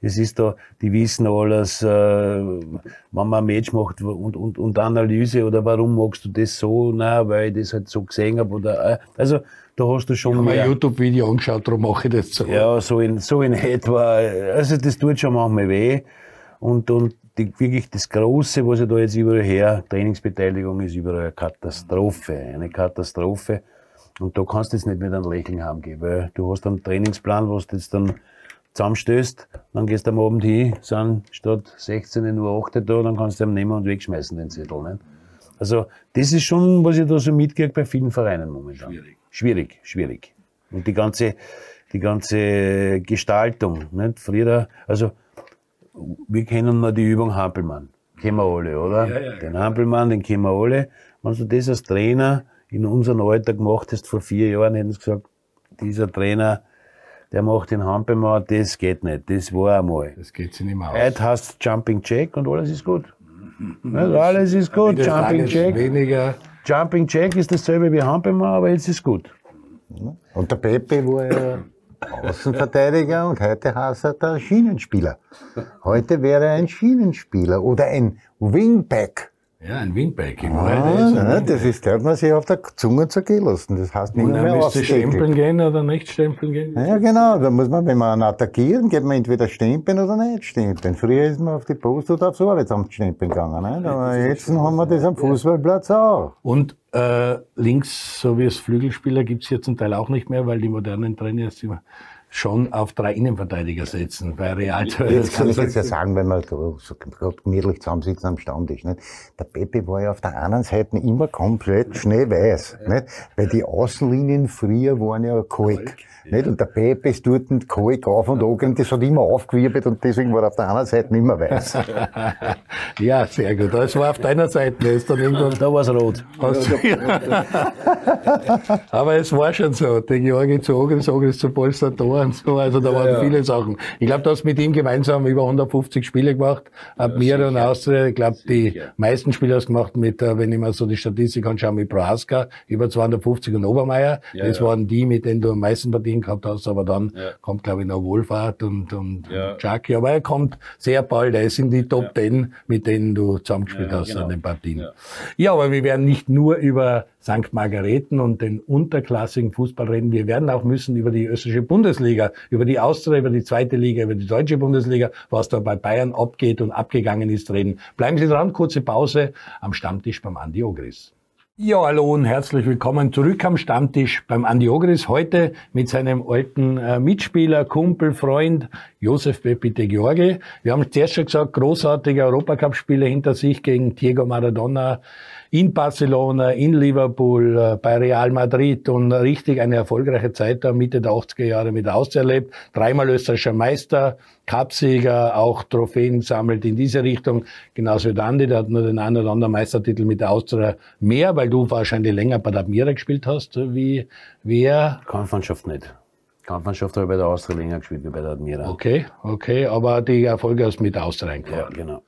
Es 0.00 0.18
ist 0.18 0.38
da, 0.38 0.56
die 0.80 0.92
wissen 0.92 1.26
alles, 1.26 1.82
äh, 1.82 1.86
wenn 1.86 2.80
man 3.12 3.34
ein 3.34 3.46
Match 3.46 3.72
macht 3.72 4.02
und, 4.02 4.36
und, 4.36 4.58
und 4.58 4.78
Analyse 4.78 5.44
oder 5.44 5.64
warum 5.64 5.96
magst 5.96 6.24
du 6.24 6.28
das 6.28 6.58
so, 6.58 6.92
na, 6.92 7.26
weil 7.28 7.48
ich 7.48 7.54
das 7.54 7.72
halt 7.72 7.88
so 7.88 8.02
gesehen 8.02 8.38
habe 8.38 8.54
oder, 8.54 8.92
äh, 8.92 8.98
also, 9.16 9.40
da 9.76 9.84
hast 9.84 10.06
du 10.06 10.14
schon 10.14 10.32
ich 10.32 10.38
habe 10.38 10.62
ein 10.62 10.70
YouTube-Video 10.70 11.28
angeschaut, 11.30 11.68
darum 11.68 11.82
mache 11.82 12.08
ich 12.08 12.14
das 12.14 12.30
so. 12.30 12.46
Ja, 12.46 12.80
so 12.80 13.00
in, 13.00 13.18
so 13.18 13.42
in 13.42 13.52
etwa. 13.52 14.16
Also, 14.16 14.76
das 14.78 14.96
tut 14.96 15.20
schon 15.20 15.34
manchmal 15.34 15.68
weh. 15.68 16.00
Und, 16.60 16.90
und 16.90 17.14
die, 17.36 17.52
wirklich 17.58 17.90
das 17.90 18.08
Große, 18.08 18.66
was 18.66 18.80
ich 18.80 18.88
da 18.88 18.96
jetzt 18.96 19.14
überall 19.16 19.42
her, 19.42 19.84
Trainingsbeteiligung 19.88 20.80
ist 20.80 20.94
überall 20.94 21.20
eine 21.20 21.32
Katastrophe. 21.32 22.32
Eine 22.32 22.70
Katastrophe. 22.70 23.62
Und 24.18 24.38
da 24.38 24.44
kannst 24.44 24.72
du 24.72 24.78
jetzt 24.78 24.86
nicht 24.86 24.98
mit 24.98 25.12
einem 25.12 25.30
Lächeln 25.30 25.62
haben, 25.62 25.82
weil 26.00 26.30
du 26.34 26.50
hast 26.50 26.66
einen 26.66 26.82
Trainingsplan, 26.82 27.50
was 27.50 27.66
du 27.66 27.76
jetzt 27.76 27.92
dann 27.92 28.14
zusammenstößt, 28.76 29.48
dann 29.72 29.86
gehst 29.86 30.06
du 30.06 30.10
am 30.10 30.20
Abend 30.20 30.44
hin, 30.44 30.76
sind 30.82 31.24
statt 31.30 31.74
16 31.78 32.38
Uhr 32.38 32.64
8 32.64 32.76
da, 32.76 33.02
dann 33.02 33.16
kannst 33.16 33.40
du 33.40 33.44
ihn 33.44 33.54
nehmen 33.54 33.72
und 33.72 33.86
wegschmeißen, 33.86 34.36
den 34.36 34.50
Zettel. 34.50 34.82
Nicht? 34.82 34.98
Also, 35.58 35.86
das 36.12 36.32
ist 36.32 36.44
schon, 36.44 36.84
was 36.84 36.98
ich 36.98 37.06
da 37.06 37.18
so 37.18 37.32
mitkriege 37.32 37.72
bei 37.72 37.84
vielen 37.84 38.10
Vereinen 38.10 38.50
momentan. 38.50 38.92
Schwierig. 38.92 39.16
Schwierig, 39.30 39.80
schwierig. 39.82 40.34
Und 40.70 40.86
die 40.86 40.92
ganze, 40.92 41.34
die 41.92 41.98
ganze 41.98 43.00
Gestaltung, 43.00 43.86
nicht? 43.90 44.20
Früher, 44.20 44.68
also, 44.86 45.12
wir 46.28 46.44
kennen 46.44 46.80
nur 46.80 46.92
die 46.92 47.04
Übung 47.04 47.34
Hampelmann. 47.34 47.88
Kennen 48.20 48.36
wir 48.36 48.44
alle, 48.44 48.78
oder? 48.78 49.08
Ja, 49.08 49.20
ja, 49.20 49.36
den 49.36 49.58
Hampelmann, 49.58 50.10
den 50.10 50.22
kennen 50.22 50.42
wir 50.42 50.50
alle. 50.50 50.88
Wenn 51.22 51.34
du 51.34 51.44
das 51.44 51.68
als 51.68 51.82
Trainer 51.82 52.44
in 52.68 52.84
unserem 52.84 53.22
Alter 53.22 53.54
gemacht 53.54 53.92
hast, 53.92 54.06
vor 54.06 54.20
vier 54.20 54.50
Jahren, 54.50 54.74
hätten 54.74 54.92
sie 54.92 54.98
gesagt, 54.98 55.26
dieser 55.80 56.10
Trainer, 56.10 56.62
der 57.32 57.42
macht 57.42 57.70
den 57.70 57.84
Hampelmann, 57.84 58.44
das 58.48 58.78
geht 58.78 59.04
nicht. 59.04 59.28
Das 59.28 59.52
war 59.52 59.78
einmal. 59.78 60.14
Das 60.16 60.32
geht 60.32 60.54
sich 60.54 60.66
nicht 60.66 60.76
mehr 60.76 60.90
aus. 60.90 60.98
Heute 60.98 61.22
hast 61.22 61.64
Jumping 61.64 62.00
Jack 62.04 62.36
und 62.36 62.48
alles 62.48 62.70
ist 62.70 62.84
gut. 62.84 63.04
Mhm. 63.58 63.96
alles 63.96 64.52
ist 64.52 64.72
gut. 64.72 64.98
Jumping 64.98 65.46
Jack. 65.46 65.74
Weniger. 65.74 66.34
Jumping 66.64 67.06
Jack 67.08 67.36
ist 67.36 67.50
dasselbe 67.50 67.90
wie 67.92 68.02
Hampelmann, 68.02 68.54
aber 68.54 68.70
jetzt 68.70 68.88
ist 68.88 69.02
gut. 69.02 69.30
Und 70.34 70.50
der 70.50 70.56
Pepe 70.56 71.06
war 71.06 71.32
ja 71.32 71.58
Außenverteidiger 72.22 73.28
und 73.28 73.40
heute 73.40 73.74
heißt 73.74 74.04
er 74.04 74.14
der 74.14 74.38
Schienenspieler. 74.38 75.18
Heute 75.84 76.22
wäre 76.22 76.44
er 76.44 76.52
ein 76.54 76.68
Schienenspieler 76.68 77.62
oder 77.62 77.86
ein 77.86 78.18
Wingback. 78.38 79.32
Ja, 79.68 79.78
ein 79.78 79.94
Wingback. 79.96 80.44
Ah, 80.44 81.10
nein, 81.12 81.44
das 81.44 81.64
ist, 81.64 81.84
der 81.84 81.94
hat 81.94 82.02
man 82.02 82.14
sich 82.14 82.32
auf 82.32 82.44
der 82.44 82.62
Zunge 82.76 83.08
zergehen 83.08 83.44
lassen. 83.44 83.76
Das 83.76 83.92
heißt 83.92 84.16
nicht 84.16 84.26
mehr, 84.26 84.42
mehr 84.42 84.56
müsste 84.56 84.84
stempeln 84.84 85.34
gehen 85.34 85.60
oder 85.60 85.82
nicht 85.82 86.08
stempeln 86.08 86.52
gehen? 86.52 86.74
Ja, 86.76 86.98
genau. 86.98 87.38
Da 87.38 87.50
muss 87.50 87.68
man, 87.68 87.84
wenn 87.84 87.98
man 87.98 88.22
attackieren, 88.22 88.88
geht 88.88 89.02
man 89.02 89.16
entweder 89.16 89.48
stempeln 89.48 89.98
oder 89.98 90.16
nicht 90.16 90.44
stempeln. 90.44 90.94
Früher 90.94 91.24
ist 91.24 91.40
man 91.40 91.54
auf 91.54 91.64
die 91.64 91.74
Post 91.74 92.10
oder 92.12 92.28
aufs 92.28 92.40
Arbeitsamt 92.40 92.94
stempeln 92.94 93.30
gegangen. 93.30 93.62
Nicht? 93.62 93.86
Aber 93.86 94.16
jetzt 94.16 94.48
haben 94.48 94.76
wir 94.76 94.86
das 94.86 95.02
am 95.02 95.16
Fußballplatz 95.16 95.90
auch. 95.90 96.34
Und 96.42 96.76
äh, 96.92 97.38
links, 97.56 98.20
so 98.20 98.38
wie 98.38 98.44
es 98.44 98.58
Flügelspieler, 98.58 99.24
gibt's 99.24 99.48
hier 99.48 99.60
zum 99.60 99.76
Teil 99.76 99.94
auch 99.94 100.08
nicht 100.08 100.30
mehr, 100.30 100.46
weil 100.46 100.60
die 100.60 100.68
modernen 100.68 101.16
Trainer 101.16 101.50
immer 101.60 101.82
schon 102.28 102.72
auf 102.72 102.92
drei 102.92 103.14
Innenverteidiger 103.14 103.86
setzen. 103.86 104.36
Bei 104.36 104.52
Real 104.52 104.86
ja, 104.86 105.04
Das 105.04 105.32
kann 105.32 105.48
ich 105.48 105.56
jetzt 105.56 105.74
ja 105.74 105.82
sagen, 105.82 106.14
wenn 106.16 106.26
wir 106.26 106.42
so, 106.42 106.78
gemütlich 107.42 107.80
zusammensitzen 107.80 108.28
am 108.28 108.38
Stammtisch. 108.38 108.84
Nicht? 108.84 109.00
Der 109.38 109.44
Pepe 109.44 109.86
war 109.86 110.02
ja 110.02 110.10
auf 110.10 110.20
der 110.20 110.40
anderen 110.40 110.64
Seite 110.64 110.98
immer 110.98 111.28
komplett 111.28 111.96
schneeweiß. 111.96 112.78
Nicht? 112.88 113.06
Weil 113.36 113.48
die 113.48 113.64
Außenlinien 113.64 114.48
früher 114.48 115.00
waren 115.00 115.24
ja 115.24 115.42
kalk. 115.42 115.96
Nicht? 116.30 116.46
Und 116.46 116.60
der 116.60 116.66
Pepe 116.66 117.10
ist 117.10 117.26
dort 117.26 117.50
mit 117.50 117.68
Kalk 117.68 118.06
auf 118.06 118.28
und 118.28 118.42
an 118.42 118.48
und 118.48 118.78
das 118.78 118.90
hat 118.90 119.02
immer 119.02 119.20
aufgewirbelt 119.20 119.86
und 119.86 120.02
deswegen 120.02 120.32
war 120.34 120.42
er 120.42 120.48
auf 120.48 120.56
der 120.56 120.68
anderen 120.68 120.86
Seite 120.86 121.14
mehr 121.14 121.38
weiß. 121.38 121.78
ja, 122.98 123.26
sehr 123.26 123.54
gut. 123.54 123.72
Das 123.72 123.94
war 123.96 124.10
auf 124.10 124.18
deiner 124.18 124.48
Seite. 124.48 124.88
Ist 124.88 125.08
dann 125.08 125.20
irgendwann 125.20 125.54
da 125.58 125.72
war 125.72 125.82
es 125.82 125.88
rot. 125.88 126.24
Aber 128.90 129.16
es 129.16 129.32
war 129.32 129.52
schon 129.52 129.72
so. 129.72 130.00
Den 130.00 130.24
Georgi 130.24 130.60
zu 130.60 130.76
Ogren, 130.76 131.00
Ogren 131.08 131.32
zu 131.32 131.50
Polster 131.50 131.90
da 131.90 132.15
und 132.22 132.34
so. 132.34 132.58
Also 132.58 132.80
da 132.80 132.92
waren 132.92 133.06
ja, 133.06 133.12
ja. 133.14 133.20
viele 133.20 133.44
Sachen. 133.44 133.76
Ich 133.98 134.06
glaube, 134.06 134.22
du 134.22 134.30
hast 134.30 134.44
mit 134.44 134.58
ihm 134.58 134.72
gemeinsam 134.72 135.26
über 135.26 135.42
150 135.42 136.06
Spiele 136.06 136.34
gemacht. 136.34 136.64
Ab 136.96 137.12
ja, 137.12 137.18
mir 137.18 137.46
und 137.48 137.56
Austria. 137.56 138.06
Ich 138.06 138.14
glaube, 138.14 138.36
die 138.48 138.80
meisten 138.96 139.32
Spiele 139.32 139.54
hast 139.54 139.64
du 139.64 139.68
gemacht 139.68 139.96
mit, 139.96 140.22
äh, 140.22 140.38
wenn 140.38 140.52
ich 140.52 140.58
mir 140.58 140.72
so 140.72 140.86
die 140.86 140.96
Statistik 140.96 141.46
anschaue, 141.46 141.72
mit 141.72 141.88
Prohaska, 141.88 142.48
über 142.66 142.88
250 142.88 143.54
und 143.54 143.64
Obermeier. 143.64 144.20
das 144.34 144.60
waren 144.60 144.86
die, 144.86 145.06
mit 145.06 145.24
denen 145.24 145.40
du 145.40 145.52
am 145.52 145.60
meisten 145.60 145.90
Partien 145.90 146.20
gehabt 146.20 146.46
hast, 146.46 146.66
aber 146.68 146.84
dann 146.84 147.12
ja. 147.14 147.30
kommt, 147.40 147.62
glaube 147.62 147.82
ich, 147.82 147.88
noch 147.88 148.02
Wohlfahrt 148.02 148.62
und, 148.62 148.92
und 148.92 149.24
ja. 149.30 149.56
Chucky. 149.56 149.94
Aber 149.94 150.10
er 150.10 150.20
kommt 150.20 150.58
sehr 150.78 151.02
bald, 151.02 151.34
er 151.34 151.42
ist 151.42 151.58
in 151.58 151.70
die 151.70 151.88
Top 151.88 152.04
ja. 152.04 152.10
Ten, 152.10 152.54
mit 152.66 152.86
denen 152.86 153.14
du 153.14 153.38
zusammengespielt 153.38 153.90
ja, 153.90 154.00
hast 154.00 154.08
genau. 154.08 154.22
an 154.22 154.28
den 154.28 154.42
Partien. 154.42 154.78
Ja. 154.78 154.92
ja, 155.36 155.52
aber 155.52 155.70
wir 155.70 155.82
werden 155.82 156.04
nicht 156.04 156.28
nur 156.28 156.56
über 156.56 157.06
St. 157.26 157.52
Margareten 157.52 158.20
und 158.20 158.40
den 158.40 158.60
unterklassigen 158.60 159.52
Fußball 159.52 159.88
reden. 159.88 160.12
Wir 160.12 160.28
werden 160.28 160.48
auch 160.48 160.62
müssen 160.62 160.94
über 160.94 161.10
die 161.10 161.26
österreichische 161.26 161.62
Bundesliga, 161.62 162.30
über 162.50 162.64
die 162.64 162.78
Austria, 162.78 163.18
über 163.18 163.30
die 163.30 163.42
zweite 163.42 163.76
Liga, 163.76 164.04
über 164.04 164.14
die 164.14 164.28
deutsche 164.28 164.58
Bundesliga, 164.58 165.10
was 165.28 165.48
da 165.48 165.58
bei 165.58 165.74
Bayern 165.74 166.12
abgeht 166.12 166.60
und 166.60 166.70
abgegangen 166.70 167.28
ist, 167.28 167.50
reden. 167.50 167.80
Bleiben 167.96 168.16
Sie 168.16 168.28
dran, 168.28 168.52
kurze 168.52 168.80
Pause 168.80 169.32
am 169.60 169.72
Stammtisch 169.72 170.22
beim 170.22 170.36
Andi 170.36 170.62
Ogris. 170.62 171.16
Ja, 171.58 171.80
hallo 171.80 172.12
und 172.12 172.26
herzlich 172.26 172.66
willkommen 172.66 173.14
zurück 173.14 173.42
am 173.46 173.56
Stammtisch 173.56 174.22
beim 174.28 174.44
Andi 174.44 174.68
Ogris. 174.68 175.08
Heute 175.08 175.54
mit 175.72 175.88
seinem 175.88 176.22
alten 176.28 176.76
äh, 176.76 177.00
Mitspieler, 177.00 177.64
Kumpel, 177.64 178.12
Freund 178.12 178.68
Josef 179.00 179.40
Pepite 179.40 179.88
George. 179.88 180.40
Wir 180.62 180.72
haben 180.72 180.92
zuerst 180.92 181.14
schon 181.14 181.24
gesagt, 181.24 181.54
großartige 181.54 182.26
Europacup-Spiele 182.26 183.06
hinter 183.06 183.34
sich 183.34 183.62
gegen 183.62 183.94
Diego 183.94 184.26
Maradona, 184.26 185.00
in 185.50 185.72
Barcelona, 185.72 186.50
in 186.50 186.74
Liverpool, 186.74 187.56
äh, 187.56 187.76
bei 187.76 187.96
Real 187.98 188.30
Madrid 188.30 188.88
und 188.88 189.12
richtig 189.12 189.60
eine 189.60 189.76
erfolgreiche 189.76 190.32
Zeit 190.32 190.64
da 190.64 190.72
Mitte 190.72 191.00
der 191.00 191.12
80er 191.12 191.44
Jahre 191.44 191.72
mit 191.72 191.88
auserlebt. 191.88 192.52
Dreimal 192.72 193.08
österreichischer 193.10 193.52
Meister, 193.52 194.18
Cupsieger, 194.46 195.36
auch 195.36 195.64
Trophäen 195.64 196.20
gesammelt 196.20 196.64
in 196.64 196.76
diese 196.76 197.02
Richtung. 197.02 197.44
Genauso 197.74 198.10
wie 198.10 198.14
der 198.14 198.24
Andi, 198.24 198.46
der 198.46 198.58
hat 198.58 198.68
nur 198.68 198.82
den 198.82 198.98
einen 198.98 199.18
oder 199.18 199.30
anderen 199.30 199.52
Meistertitel 199.52 200.04
mit 200.04 200.20
der 200.20 200.30
Austria 200.30 200.76
mehr, 201.00 201.34
weil 201.36 201.48
du 201.48 201.68
wahrscheinlich 201.70 202.12
länger 202.12 202.38
bei 202.38 202.50
der 202.50 202.60
Admira 202.60 202.92
gespielt 202.92 203.26
hast, 203.26 203.56
wie 203.56 204.06
wer? 204.42 205.00
Kampfmannschaft 205.06 205.66
nicht. 205.66 205.92
Kampfmannschaft 206.46 206.96
habe 206.96 207.06
ich 207.06 207.08
bei 207.08 207.16
der 207.16 207.26
Austria 207.26 207.56
länger 207.56 207.80
gespielt 207.80 208.04
wie 208.04 208.08
bei 208.08 208.20
der 208.20 208.30
Admira. 208.30 208.70
Okay, 208.70 209.06
okay, 209.24 209.66
aber 209.66 210.00
die 210.00 210.24
Erfolge 210.24 210.64
hast 210.64 210.78
du 210.78 210.84
mit 210.84 210.96
Austria 210.96 211.34
Ja, 211.34 211.68
genau. 211.68 212.02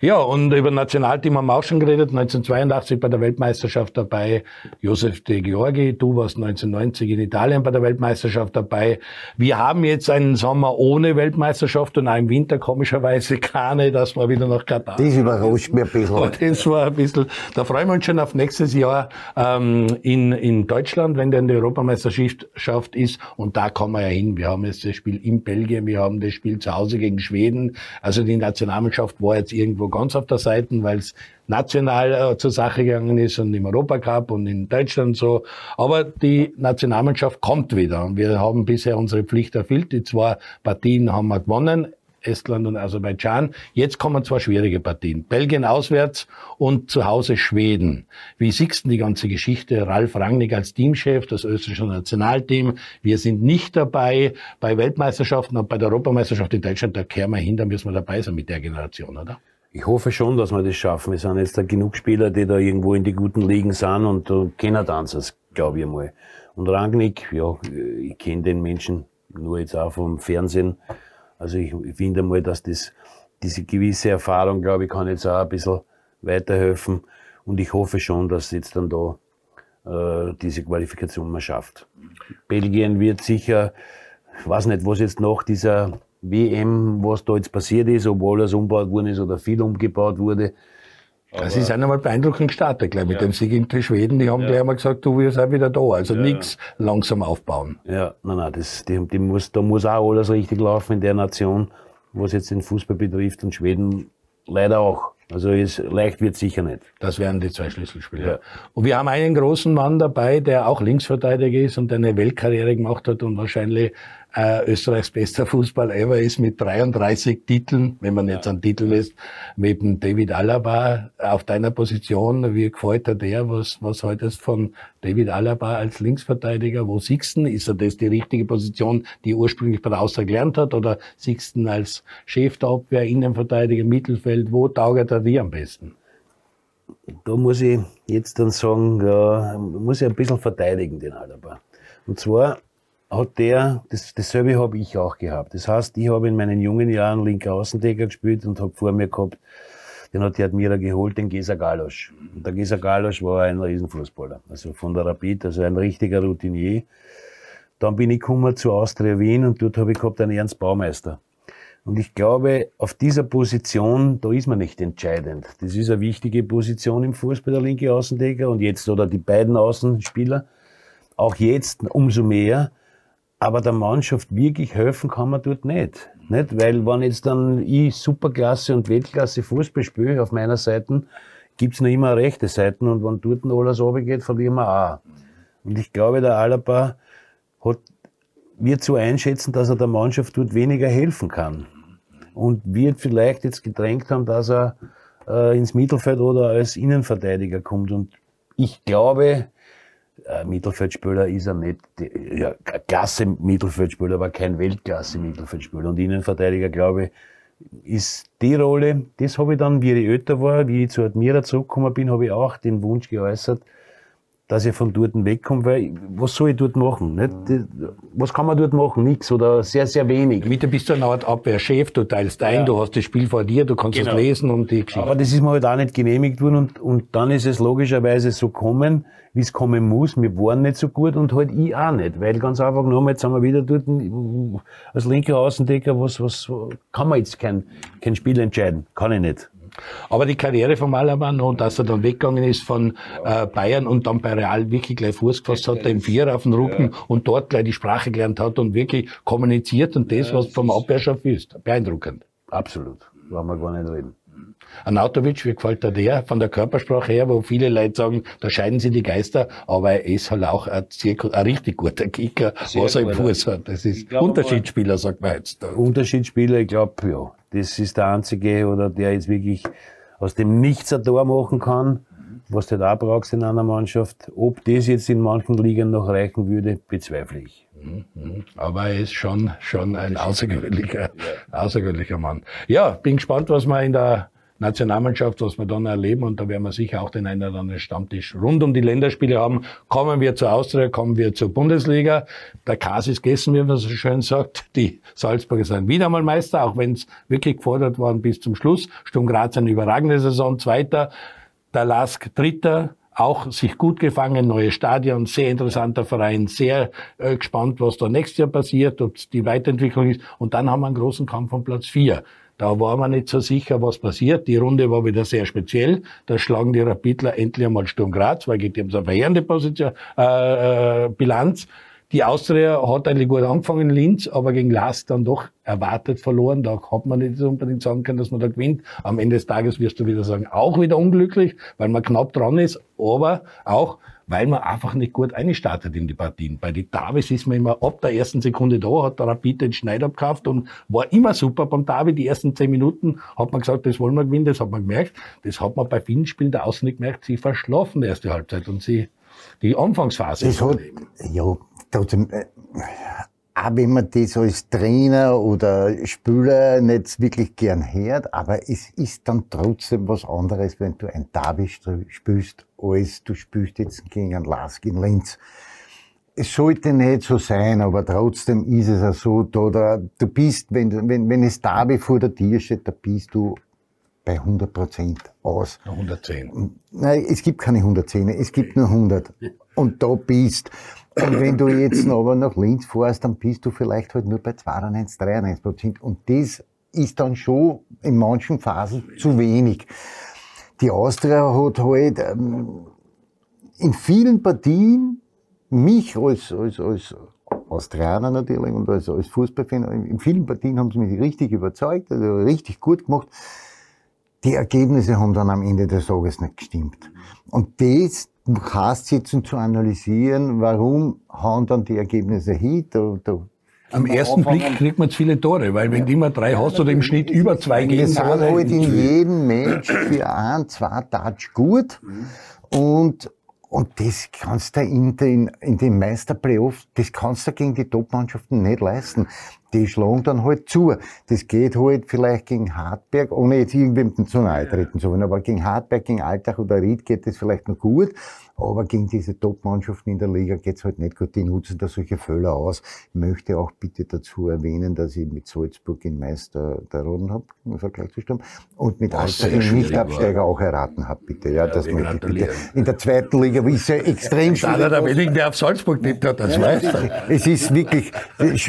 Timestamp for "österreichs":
114.70-115.10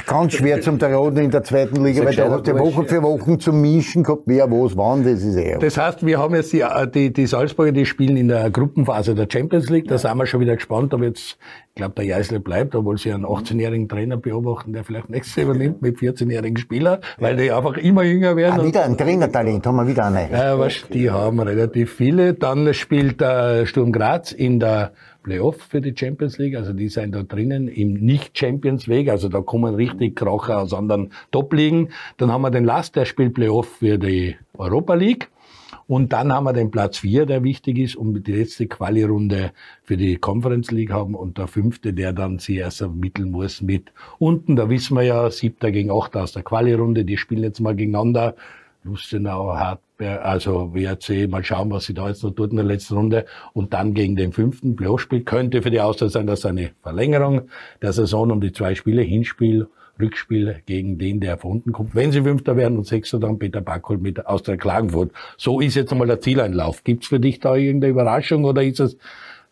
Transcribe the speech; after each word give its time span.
ganz 0.06 0.34
schwer 0.34 0.60
zum 0.60 0.80
Roden 0.94 1.18
in 1.18 1.32
der 1.32 1.44
zweiten 1.44 1.84
Liga, 1.84 2.06
weil 2.06 2.16
der 2.16 2.30
hat 2.30 2.48
ja 2.48 2.58
Woche 2.58 2.84
für 2.86 3.02
Woche 3.02 3.38
zum 3.38 3.62
Mischen 3.62 4.04
gehabt, 4.04 4.24
wer 4.26 4.50
was 4.50 4.78
wann, 4.78 5.04
das 5.04 5.24
ist 5.24 5.36
eh. 5.36 5.58
Das 5.60 5.78
heißt, 5.78 6.06
wir 6.06 6.20
haben 6.20 6.36
jetzt 6.36 6.54
die, 6.54 6.64
die, 6.94 7.12
die 7.12 7.26
Salzburger, 7.26 7.72
die 7.72 7.86
spielen 7.86 8.18
in 8.18 8.28
der 8.28 8.50
Gruppenphase 8.50 9.16
der 9.16 9.28
Champions 9.32 9.70
League 9.70 9.88
da 9.88 9.98
sind 9.98 10.18
wir 10.18 10.26
schon 10.26 10.40
wieder 10.40 10.56
gespannt, 10.56 10.94
ob 10.94 11.02
jetzt, 11.02 11.38
ich 11.70 11.76
glaube, 11.76 11.96
der 11.96 12.08
Geisler 12.08 12.40
bleibt, 12.40 12.76
obwohl 12.76 12.98
sie 12.98 13.12
einen 13.12 13.26
18-jährigen 13.26 13.88
Trainer 13.88 14.18
beobachten, 14.18 14.74
der 14.74 14.84
vielleicht 14.84 15.10
nächstes 15.10 15.36
Jahr 15.36 15.46
übernimmt 15.48 15.82
mit 15.82 15.98
14-jährigen 15.98 16.58
Spielern, 16.58 17.00
weil 17.18 17.36
die 17.36 17.52
einfach 17.52 17.78
immer 17.78 18.04
jünger 18.04 18.36
werden. 18.36 18.60
Ah, 18.60 18.66
wieder 18.66 18.84
ein 18.84 18.98
Trainertalent, 18.98 19.66
haben 19.66 19.76
wir 19.78 19.88
wieder 19.88 20.06
einen. 20.06 20.32
Ja, 20.32 20.58
was, 20.60 20.88
die 20.92 21.10
haben 21.10 21.40
relativ 21.40 21.94
viele. 21.94 22.34
Dann 22.34 22.74
spielt 22.74 23.22
der 23.22 23.66
Sturm 23.66 23.92
Graz 23.92 24.32
in 24.32 24.60
der 24.60 24.92
Playoff 25.28 25.58
für 25.58 25.82
die 25.82 25.94
Champions 25.94 26.38
League, 26.38 26.56
also 26.56 26.72
die 26.72 26.88
sind 26.88 27.14
da 27.14 27.22
drinnen 27.22 27.68
im 27.68 27.96
Nicht-Champions-Weg, 27.96 29.10
also 29.10 29.28
da 29.28 29.42
kommen 29.42 29.76
richtig 29.76 30.16
Kracher 30.16 30.62
aus 30.62 30.74
anderen 30.74 31.12
Top-Ligen. 31.32 31.90
Dann 32.16 32.32
haben 32.32 32.44
wir 32.44 32.50
den 32.50 32.64
Last, 32.64 32.96
der 32.96 33.04
spielt 33.04 33.34
Playoff 33.34 33.68
für 33.80 33.98
die 33.98 34.38
Europa 34.58 34.94
League. 34.94 35.28
Und 35.86 36.14
dann 36.14 36.32
haben 36.32 36.46
wir 36.46 36.54
den 36.54 36.72
Platz 36.72 37.00
vier, 37.00 37.26
der 37.26 37.44
wichtig 37.44 37.78
ist, 37.78 37.98
um 37.98 38.24
die 38.24 38.32
letzte 38.32 38.68
Quali-Runde 38.68 39.52
für 39.84 39.98
die 39.98 40.16
Conference 40.16 40.72
League 40.72 40.94
haben 40.94 41.14
und 41.14 41.38
der 41.38 41.48
fünfte, 41.48 41.92
der 41.92 42.14
dann 42.14 42.40
sie 42.40 42.56
erst 42.56 42.80
ermitteln 42.80 43.32
muss 43.32 43.62
mit 43.62 43.92
unten. 44.20 44.56
Da 44.56 44.70
wissen 44.70 44.96
wir 44.96 45.04
ja, 45.04 45.30
siebter 45.30 45.72
gegen 45.72 45.92
achter 45.92 46.24
aus 46.24 46.32
der 46.32 46.44
Quali-Runde, 46.44 47.04
die 47.04 47.18
spielen 47.18 47.44
jetzt 47.44 47.60
mal 47.60 47.76
gegeneinander. 47.76 48.36
Lustenau, 48.86 49.58
Hartberg, 49.58 49.87
also 50.00 50.74
WRC, 50.74 51.30
mal 51.30 51.44
schauen, 51.44 51.72
was 51.72 51.86
sie 51.86 51.94
da 51.94 52.08
jetzt 52.08 52.24
noch 52.24 52.32
tut 52.32 52.52
in 52.52 52.58
der 52.58 52.66
letzten 52.66 52.96
Runde. 52.96 53.26
Und 53.54 53.74
dann 53.74 53.94
gegen 53.94 54.16
den 54.16 54.32
fünften 54.32 54.76
Playoff-Spiel 54.76 55.24
könnte 55.24 55.62
für 55.62 55.72
die 55.72 55.82
Austria 55.82 56.10
sein, 56.10 56.28
dass 56.28 56.46
eine 56.46 56.72
Verlängerung 56.84 57.50
der 57.82 57.94
Saison 57.94 58.32
um 58.32 58.42
die 58.42 58.52
zwei 58.52 58.76
Spiele, 58.76 59.02
Hinspiel 59.02 59.68
Rückspiel 60.00 60.62
gegen 60.66 60.98
den, 60.98 61.20
der 61.20 61.38
von 61.38 61.52
unten 61.54 61.72
kommt. 61.72 61.96
Wenn 61.96 62.12
sie 62.12 62.22
Fünfter 62.22 62.56
werden 62.56 62.78
und 62.78 62.86
Sechster, 62.86 63.20
dann 63.20 63.40
Peter 63.40 63.62
Backholt 63.62 64.02
mit 64.02 64.26
Austria 64.26 64.58
Klagenfurt. 64.58 65.12
So 65.38 65.60
ist 65.60 65.76
jetzt 65.76 65.92
einmal 65.92 66.08
der 66.08 66.22
Zieleinlauf. 66.22 66.84
Gibt's 66.84 67.08
für 67.08 67.20
dich 67.20 67.40
da 67.40 67.56
irgendeine 67.56 67.92
Überraschung 67.92 68.46
oder 68.46 68.64
ist 68.64 68.80
es, 68.80 68.98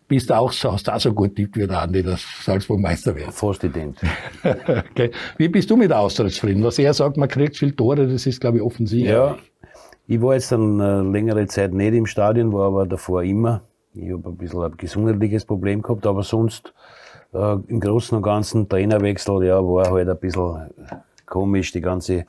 bist 0.07 0.29
du 0.29 0.35
auch 0.35 0.51
so, 0.51 0.71
hast 0.71 0.87
du 0.87 0.93
auch 0.93 0.99
so 0.99 1.13
gut 1.13 1.35
tippt 1.35 1.57
wie 1.57 1.65
der 1.65 1.81
Andi, 1.81 2.03
dass 2.03 2.23
Salzburg 2.43 2.79
Meister 2.79 3.15
wird? 3.15 3.33
Fast 3.33 3.63
okay. 4.93 5.11
Wie 5.37 5.47
bist 5.47 5.71
du 5.71 5.77
mit 5.77 5.91
Austria 5.91 6.29
zufrieden? 6.29 6.63
Was 6.63 6.77
er 6.77 6.93
sagt, 6.93 7.17
man 7.17 7.27
kriegt 7.27 7.57
viel 7.57 7.71
Tore, 7.71 8.07
das 8.07 8.27
ist, 8.27 8.39
glaube 8.39 8.57
ich, 8.57 8.63
offensichtlich. 8.63 9.11
Ja. 9.11 9.37
Ich 10.07 10.21
war 10.21 10.35
jetzt 10.35 10.53
eine 10.53 11.01
längere 11.01 11.47
Zeit 11.47 11.73
nicht 11.73 11.95
im 11.95 12.05
Stadion, 12.05 12.53
war 12.53 12.67
aber 12.67 12.85
davor 12.85 13.23
immer. 13.23 13.61
Ich 13.95 14.11
habe 14.11 14.29
ein 14.29 14.37
bisschen 14.37 14.61
ein 14.61 14.77
gesundheitliches 14.77 15.45
Problem 15.45 15.81
gehabt, 15.81 16.05
aber 16.05 16.21
sonst 16.21 16.75
äh, 17.33 17.53
im 17.67 17.79
Großen 17.79 18.15
und 18.15 18.21
Ganzen 18.21 18.69
Trainerwechsel, 18.69 19.43
ja, 19.45 19.57
war 19.63 19.89
halt 19.89 20.07
ein 20.07 20.17
bisschen 20.19 20.69
komisch, 21.25 21.71
die 21.71 21.81
ganze, 21.81 22.25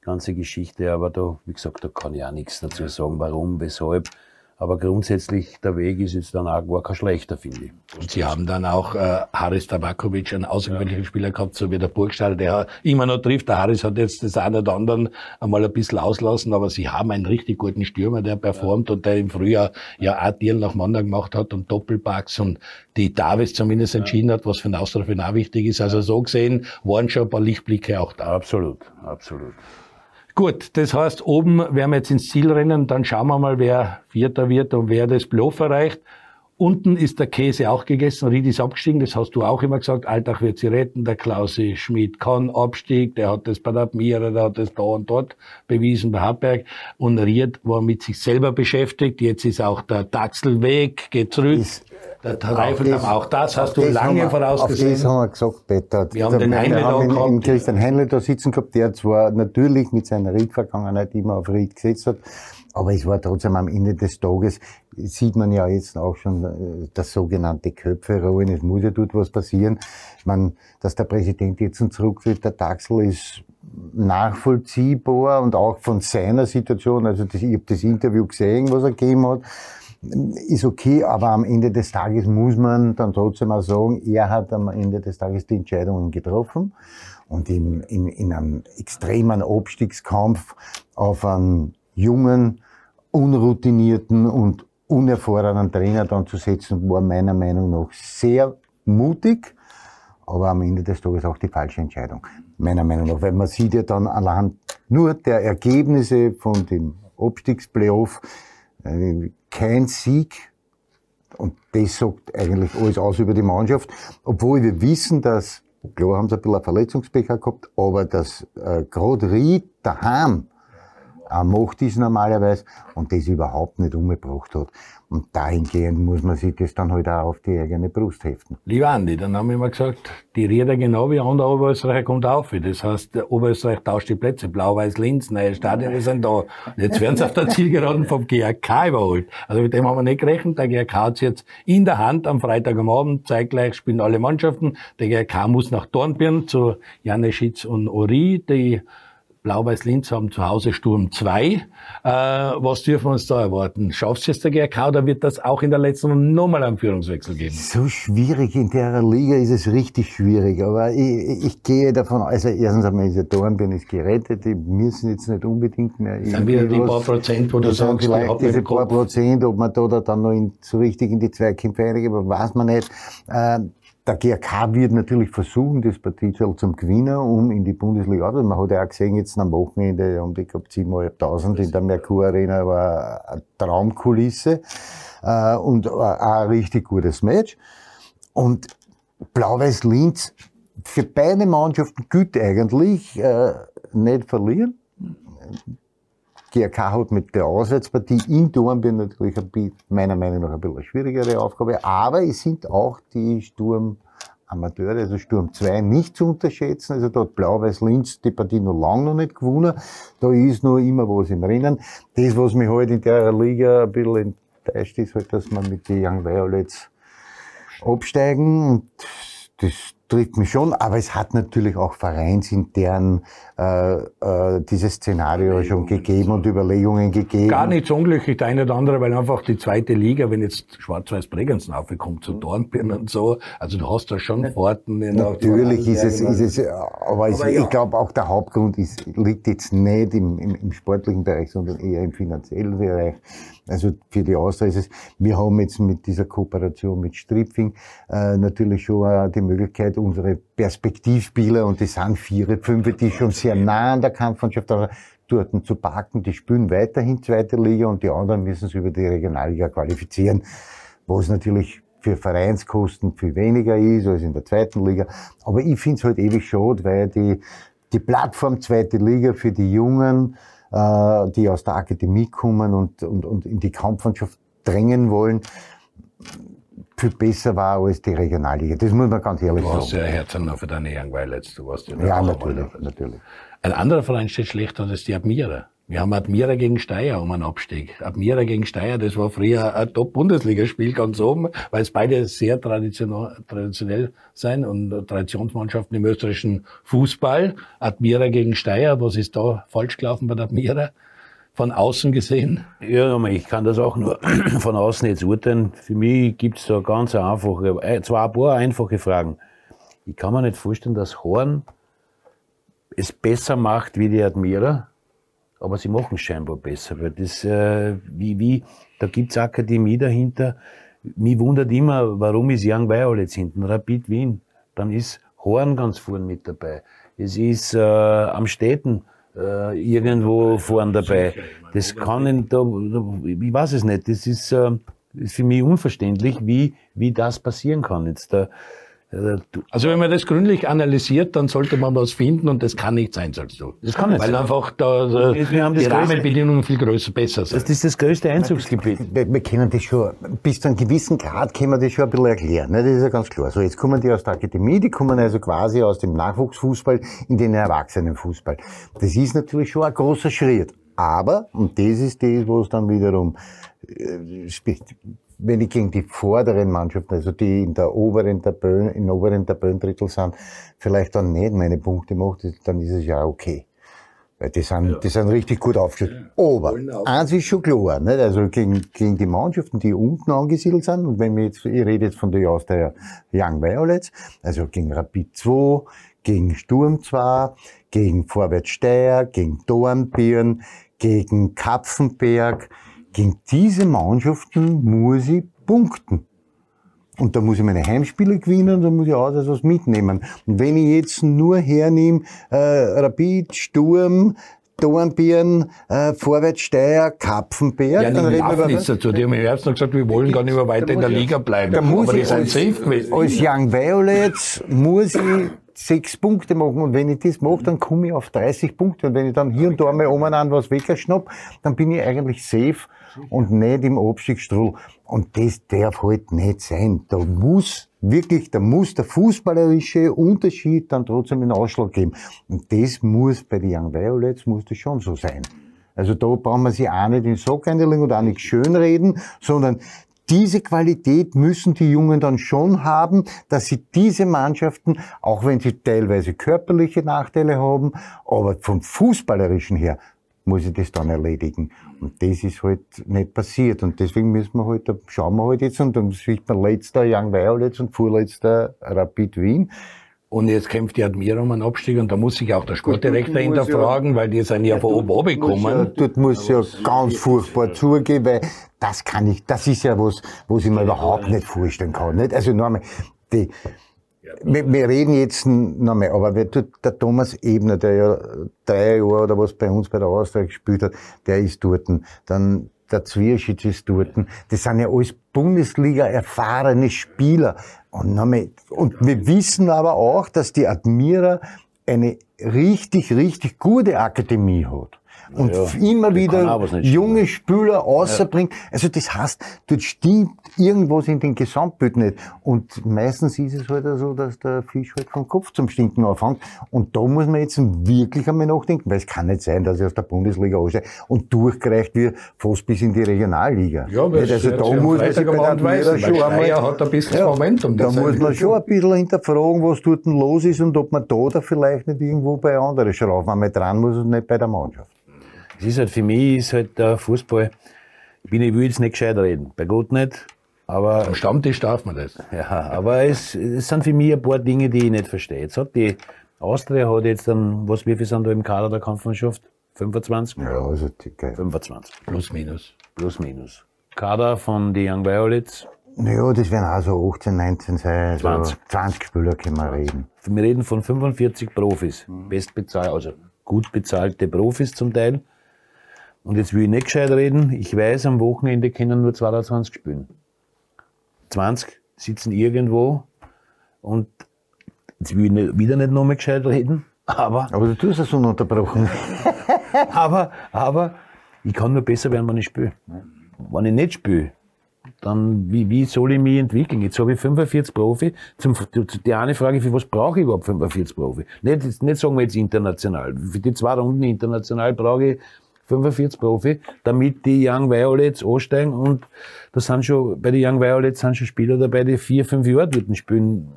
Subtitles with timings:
[0.00, 4.08] ganze Geschichte, aber da, wie gesagt, da kann ich auch nichts dazu sagen, warum, weshalb.
[4.56, 7.72] Aber grundsätzlich, der Weg ist jetzt dann auch gar kein schlechter, finde ich.
[7.98, 11.06] Und Sie haben dann auch äh, Haris Tabakovic, einen außergewöhnlichen ja.
[11.06, 13.48] Spieler gehabt, so wie der Burgstall, der immer noch trifft.
[13.48, 17.10] Der Haris hat jetzt das eine oder andere einmal ein bisschen auslassen, aber Sie haben
[17.10, 18.94] einen richtig guten Stürmer, der performt ja.
[18.94, 22.60] und der im Frühjahr ja auch Deal nach Manda gemacht hat und Doppelpacks und
[22.96, 25.80] die Davis zumindest entschieden hat, was für den Austria auch wichtig ist.
[25.80, 28.36] Also so gesehen waren schon ein paar Lichtblicke auch da.
[28.36, 29.54] Absolut, absolut.
[30.36, 34.00] Gut, das heißt, oben werden wir jetzt ins Ziel rennen, dann schauen wir mal, wer
[34.08, 36.00] Vierter wird und wer das Bluff erreicht.
[36.56, 40.06] Unten ist der Käse auch gegessen, Ried ist abgestiegen, das hast du auch immer gesagt.
[40.06, 44.30] Alltag wird sie retten, der Klausi Schmidt kann Abstieg, der hat das bei der Admira,
[44.30, 45.36] der hat das da und dort
[45.68, 46.64] bewiesen bei Hartberg.
[46.96, 51.58] Und Ried war mit sich selber beschäftigt, jetzt ist auch der Daxel weg, geht zurück.
[51.58, 51.84] Ist,
[52.22, 54.92] der Reifel das, auch das hast du lange wir, vorausgesehen.
[54.92, 56.08] Auf das haben wir gesagt, Peter.
[56.12, 57.44] Wir haben den Heinle da gehabt.
[57.44, 62.06] Christian Heinle da sitzen gehabt, der zwar natürlich mit seiner Ried-Vergangenheit immer auf Ried gesetzt
[62.06, 62.16] hat,
[62.72, 64.58] aber es war trotzdem am Ende des Tages,
[64.96, 68.48] sieht man ja jetzt auch schon äh, das sogenannte Köpfe rollen.
[68.48, 69.78] Es muss ja dort was passieren.
[70.24, 73.44] Meine, dass der Präsident jetzt zurücktritt, der Taxel ist
[73.92, 78.90] nachvollziehbar und auch von seiner Situation, also das, ich habe das Interview gesehen, was er
[78.90, 79.40] gegeben hat,
[80.48, 84.52] ist okay, aber am Ende des Tages muss man dann trotzdem auch sagen, er hat
[84.52, 86.72] am Ende des Tages die Entscheidungen getroffen
[87.28, 90.54] und in, in, in einem extremen Abstiegskampf
[90.94, 92.60] auf einen jungen,
[93.10, 99.54] unroutinierten und unerfahrenen Trainer dann zu setzen, war meiner Meinung nach sehr mutig,
[100.26, 102.26] aber am Ende des Tages auch die falsche Entscheidung.
[102.58, 104.56] Meiner Meinung nach, weil man sieht ja dann anhand
[104.88, 108.20] nur der Ergebnisse von dem Abstiegsplayoff,
[109.50, 110.52] kein Sieg.
[111.36, 113.90] Und das sagt eigentlich alles aus über die Mannschaft.
[114.22, 115.62] Obwohl wir wissen, dass,
[115.94, 120.46] klar haben sie ein bisschen ein Verletzungsbecher gehabt, aber dass äh, gerade Ried daheim
[121.30, 122.64] auch macht ist normalerweise
[122.94, 124.68] und das überhaupt nicht umgebracht hat.
[125.14, 128.56] Und dahingehend muss man sich das dann halt auch auf die eigene Brust heften.
[128.64, 132.26] Lieber Andi, dann haben wir mal gesagt, die Räder genau wie an der Oberösterreich kommt
[132.26, 132.50] auf.
[132.50, 134.48] Das heißt, Oberösterreich tauscht die Plätze.
[134.48, 136.30] Blau-Weiß-Linz, neue Stadien sind da.
[136.38, 136.46] Und
[136.78, 139.28] jetzt werden sie auf der Zielgeraden vom GRK überholt.
[139.46, 140.58] Also mit dem haben wir nicht gerechnet.
[140.58, 143.28] Der GRK hat jetzt in der Hand am Freitag am Abend.
[143.28, 144.76] Zeitgleich spielen alle Mannschaften.
[144.98, 148.42] Der GRK muss nach Dornbirn zu Janeschitz und Ori.
[148.48, 148.80] Die
[149.44, 151.44] Blau-Weiß-Linz haben zu Hause Sturm 2.
[151.52, 151.60] Äh,
[152.02, 153.92] was dürfen wir uns da erwarten?
[153.92, 156.78] Schaffst du es der GRK oder wird das auch in der letzten Runde nochmal einen
[156.78, 157.54] Führungswechsel geben?
[157.54, 162.46] So schwierig in der Liga ist es richtig schwierig, aber ich, ich gehe davon aus,
[162.46, 166.24] also erstens einmal ist der Dornbirn ist gerettet, die müssen jetzt nicht unbedingt mehr...
[166.24, 170.00] Sind wieder die paar Prozent, wo du sagst, vielleicht diese paar Prozent, ob man da,
[170.00, 172.90] dann noch in, so richtig in die Zweikämpfe aber weiß man nicht.
[173.26, 173.58] Äh,
[174.06, 178.26] der GRK wird natürlich versuchen, das Partiezel zum Gewinnen, um in die Bundesliga.
[178.26, 181.80] Also man hat ja auch gesehen, jetzt am Wochenende um die, glaube 7.500 in der
[181.80, 184.60] Merkur Arena war eine Traumkulisse
[185.22, 187.56] äh, und auch ein richtig gutes Match.
[188.34, 188.66] Und
[189.32, 190.34] Blau-Weiß Linz
[190.84, 193.54] für beide Mannschaften gilt eigentlich äh,
[193.92, 194.78] nicht verlieren.
[196.54, 200.84] GRK hat mit der Auswärtspartie in Dornbirn natürlich ein meiner Meinung nach ein bisschen eine
[200.84, 203.96] schwierigere Aufgabe, aber es sind auch die Sturm
[204.46, 206.92] Amateure, also Sturm 2 nicht zu unterschätzen.
[206.92, 209.74] Also dort Blau-Weiß-Linz die Partie noch lange noch nicht gewonnen.
[210.20, 211.80] Da ist noch immer was im Rennen.
[212.14, 215.68] Das, was mich heute halt in der Liga ein bisschen enttäuscht, ist halt, dass man
[215.68, 216.88] mit den Young Violets
[217.84, 218.70] absteigen.
[218.70, 218.90] Und
[219.56, 223.22] das trifft mich schon, aber es hat natürlich auch vereinsintern
[223.58, 227.48] äh, äh, dieses Szenario schon gegeben und Überlegungen gegeben.
[227.48, 230.80] Gar nicht so unglücklich, der eine oder andere, weil einfach die zweite Liga, wenn jetzt
[230.80, 234.44] Schwarz-Weiß Bregenz aufkommt, zu Dornbirn und so, also du hast da schon.
[234.44, 237.48] In natürlich ist es, ist es, aber, aber es, ja.
[237.48, 241.80] ich glaube auch der Hauptgrund ist, liegt jetzt nicht im, im, im sportlichen Bereich, sondern
[241.80, 243.14] eher im finanziellen Bereich.
[243.66, 244.88] Also für die Austria ist es,
[245.18, 247.74] wir haben jetzt mit dieser Kooperation mit Stripfing
[248.10, 253.30] äh, natürlich schon äh, die Möglichkeit, unsere Perspektivspieler, und die sind vier, fünf, die schon
[253.30, 254.90] sehr nah an der Kampfmannschaft, aber
[255.28, 259.06] dort zu parken, die spielen weiterhin zweite Liga und die anderen müssen sich über die
[259.06, 260.42] Regionalliga qualifizieren,
[261.06, 265.06] wo es natürlich für Vereinskosten viel weniger ist als in der zweiten Liga.
[265.42, 267.40] Aber ich finde es halt ewig schade, weil die,
[267.94, 270.36] die Plattform zweite Liga für die Jungen,
[270.74, 275.40] die aus der Akademie kommen und, und, und in die Kampfmannschaft drängen wollen,
[276.96, 278.76] viel besser war als die Regionalliga.
[278.76, 279.76] Das muss man ganz ehrlich sagen.
[279.76, 281.54] Du hast ja Herzen für deine Young Violets.
[281.54, 283.20] Du warst ja, ja natürlich, natürlich.
[283.62, 285.68] Ein anderer Verein steht schlecht und das ist die Admira.
[285.86, 288.00] Wir haben Admira gegen Steyr um einen Abstieg.
[288.00, 294.14] Admira gegen Steyr, das war früher ein Top-Bundesligaspiel ganz oben, weil es beide sehr traditionell
[294.32, 297.56] sein und Traditionsmannschaften im österreichischen Fußball.
[297.80, 300.90] Admira gegen Steyr, was ist da falsch gelaufen bei der Admira?
[301.52, 302.64] Von außen gesehen?
[302.80, 304.20] Ja, ich kann das auch nur
[304.60, 305.72] von außen jetzt urteilen.
[305.74, 309.36] Für mich gibt es da ganz einfache, äh, zwar ein paar einfache Fragen.
[310.06, 311.62] Ich kann mir nicht vorstellen, dass Horn
[312.96, 314.88] es besser macht wie die Admira
[315.64, 318.62] aber sie machen es scheinbar besser, weil das, äh, wie, wie,
[318.98, 320.56] da gibt's Akademie dahinter.
[321.16, 324.42] Mich wundert immer, warum ist Young Violets hinten, Rapid Wien,
[324.74, 326.82] dann ist Horn ganz vorn mit dabei.
[327.16, 329.02] Es ist äh, am Städten
[329.36, 331.34] äh, irgendwo vorn dabei.
[331.72, 332.62] Das kann ich, da,
[333.24, 334.70] ich weiß es nicht, das ist, äh,
[335.14, 338.06] ist für mich unverständlich, wie, wie das passieren kann.
[338.06, 338.48] Jetzt, da, äh,
[339.70, 343.14] also wenn man das gründlich analysiert, dann sollte man was finden und das kann nicht
[343.14, 343.74] sein, sagst du.
[343.82, 344.40] Das kann nicht Weil sein.
[344.40, 347.62] einfach da wir haben die Rahmenbedingungen viel größer, besser sind.
[347.62, 348.98] Das ist das größte Einzugsgebiet.
[349.12, 350.12] Wir, wir kennen das schon,
[350.42, 352.70] bis zu einem gewissen Grad können wir das schon ein bisschen erklären.
[352.70, 352.82] Ne?
[352.82, 353.50] Das ist ja ganz klar.
[353.50, 357.38] So, jetzt kommen die aus der Akademie, die kommen also quasi aus dem Nachwuchsfußball in
[357.38, 358.56] den Erwachsenenfußball.
[358.94, 360.72] Das ist natürlich schon ein großer Schritt.
[360.96, 363.36] Aber, und das ist das, wo es dann wiederum
[363.88, 364.48] äh,
[365.38, 370.08] wenn ich gegen die vorderen Mannschaften, also die in der oberen Tabellen, in oberen Tabellendrittel
[370.08, 370.34] sind,
[370.78, 373.66] vielleicht dann nicht meine Punkte macht, dann ist es ja okay.
[374.38, 374.98] Weil die sind, ja.
[374.98, 376.32] die sind richtig gut aufgestellt.
[376.36, 376.44] Ja.
[376.44, 376.74] Aber
[377.04, 378.18] eins ist schon klar, nicht?
[378.18, 382.06] also gegen, gegen die Mannschaften, die unten angesiedelt sind, und wenn wir jetzt, ich rede
[382.06, 382.94] jetzt von der aus der
[383.32, 384.10] Young Violets,
[384.42, 385.82] also gegen Rapid 2,
[386.24, 387.50] gegen Sturm 2,
[387.90, 390.62] gegen Vorwärts Steyr, gegen Dornbirn,
[390.98, 392.68] gegen Kapfenberg,
[393.14, 396.26] gegen diese Mannschaften muss ich punkten.
[397.18, 400.24] Und da muss ich meine Heimspiele gewinnen und da muss ich auch was mitnehmen.
[400.46, 404.36] Und wenn ich jetzt nur hernehme, äh, Rapid, Sturm,
[404.78, 408.02] Dornbirn, äh, Vorwärtssteier, Kapfenberg.
[408.02, 409.12] Ja, dann reden wir nichts dazu.
[409.12, 411.38] Die haben im Herbst noch gesagt, wir wollen gar nicht mehr weiter in der Liga
[411.38, 411.72] bleiben.
[411.72, 413.12] Da muss Aber die sind safe gewesen.
[413.12, 418.08] Als Young Violets muss ich sechs Punkte machen und wenn ich das mache, dann komme
[418.08, 421.28] ich auf 30 Punkte und wenn ich dann hier und da mal umeinander was wegschnapp,
[421.62, 422.88] dann bin ich eigentlich safe
[423.30, 424.74] und nicht im Abstiegsstrudel.
[425.04, 427.02] Und das darf halt nicht sein.
[427.08, 432.12] Da muss wirklich, da muss der fußballerische Unterschied dann trotzdem einen Ausschlag geben.
[432.48, 435.42] Und das muss bei den Young Violets muss das schon so sein.
[435.96, 439.18] Also da brauchen wir sich auch nicht in den Sack einlegen und auch nicht schönreden,
[439.40, 439.78] sondern
[440.30, 445.74] diese Qualität müssen die Jungen dann schon haben, dass sie diese Mannschaften, auch wenn sie
[445.74, 447.92] teilweise körperliche Nachteile haben,
[448.24, 449.98] aber vom Fußballerischen her
[450.44, 451.70] muss ich das dann erledigen.
[452.00, 453.82] Und das ist halt nicht passiert.
[453.82, 457.32] Und deswegen müssen wir halt, schauen wir halt jetzt, und dann sieht man letzter Young
[457.32, 459.70] Violets und vorletzter Rapid Wien.
[460.28, 463.40] Und jetzt kämpft die Admira um einen Abstieg und da muss sich auch der Sportdirektor
[463.40, 465.64] hinterfragen, ja, weil die sind ja, ja von oben runtergekommen.
[465.64, 468.40] Ja, dort muss ja ganz furchtbar zugehen, weil
[468.80, 472.16] das kann ich, das ist ja was, was ich mir überhaupt nicht vorstellen kann.
[472.16, 472.34] Nicht?
[472.34, 472.80] Also nochmal,
[473.32, 473.48] die,
[474.42, 478.18] wir, wir, reden jetzt nochmal, aber tut, der Thomas Ebner, der ja
[478.64, 480.92] drei Jahre oder was bei uns bei der Austria gespielt hat,
[481.26, 481.86] der ist dort.
[482.26, 484.12] Dann der Zwierschitz ist dort.
[484.48, 487.56] Das sind ja alles Bundesliga erfahrene Spieler.
[487.90, 491.40] Und, nochmal, und wir wissen aber auch, dass die Admira
[491.86, 494.98] eine richtig, richtig gute Akademie hat
[495.32, 498.52] und ja, immer wieder junge Spieler außerbringt.
[498.52, 498.58] Ja.
[498.72, 502.18] Also das heißt, dort stimmt irgendwas in den Gesamtbild nicht.
[502.42, 506.38] Und meistens ist es halt so, dass der Fisch halt vom Kopf zum Stinken anfängt.
[506.70, 509.86] Und da muss man jetzt wirklich einmal nachdenken, weil es kann nicht sein, dass er
[509.86, 513.86] aus der Bundesliga aussteigt und durchgereicht wird fast bis in die Regionalliga.
[513.90, 517.18] Ja, weil also da muss man sich bei der Admira schon einmal, hat ein bisschen
[517.18, 517.76] ja, Momentum.
[517.76, 521.28] Da muss man schon ein bisschen hinterfragen, was dort los ist und ob man da,
[521.32, 524.93] da vielleicht nicht irgendwo bei anderen Schrauben einmal dran muss und nicht bei der Mannschaft.
[525.58, 527.50] Es ist halt für mich ist halt der Fußball,
[528.24, 530.26] ich, bin, ich will jetzt nicht gescheit reden, bei Gott nicht.
[530.66, 532.18] Aber, Am Stammtisch darf man das.
[532.32, 535.40] Ja, aber es, es sind für mich ein paar Dinge, die ich nicht verstehe.
[535.40, 535.96] Jetzt hat die
[536.40, 539.42] Austria hat jetzt dann, was wie viel sind da im Kader der Kampfmannschaft?
[539.74, 540.38] 25?
[540.38, 541.34] Ja, also dicke.
[541.34, 541.94] 25.
[542.06, 542.74] Plus minus.
[542.94, 543.64] Plus minus.
[543.96, 545.66] Kader von den Young Violets?
[545.96, 548.18] Naja, das werden auch so 18, 19 sein.
[548.18, 548.56] 20.
[548.68, 550.08] 20 Spieler können wir reden.
[550.24, 552.06] Wir reden von 45 Profis.
[552.08, 552.28] Mhm.
[552.28, 553.12] Bestbezahlt, also
[553.44, 555.20] gut bezahlte Profis zum Teil.
[556.24, 557.52] Und jetzt will ich nicht gescheit reden.
[557.52, 560.08] Ich weiß, am Wochenende können nur 22 spielen.
[561.28, 563.04] 20 sitzen irgendwo
[563.82, 564.08] und
[564.98, 566.86] jetzt will ich nicht, wieder nicht nochmal gescheit reden.
[567.06, 568.88] Aber, aber du tust es ununterbrochen.
[569.92, 570.94] aber, aber
[571.44, 572.72] ich kann nur besser werden, wenn ich spiele.
[573.38, 574.32] Wenn ich nicht spiele,
[575.02, 576.80] dann wie, wie soll ich mich entwickeln?
[576.80, 578.14] Jetzt habe ich 45 Profi.
[578.38, 578.54] Zum,
[579.04, 581.26] die eine Frage, für was brauche ich überhaupt 45 Profi?
[581.42, 583.14] Nicht, nicht sagen wir jetzt international.
[583.14, 585.20] Für die zwei Runden international brauche ich
[585.66, 589.06] 45 Profi, damit die Young Violets ansteigen und
[589.52, 592.68] da sind schon, bei den Young Violets sind schon Spieler dabei, die vier, fünf Jahre
[592.68, 593.48] dort spielen.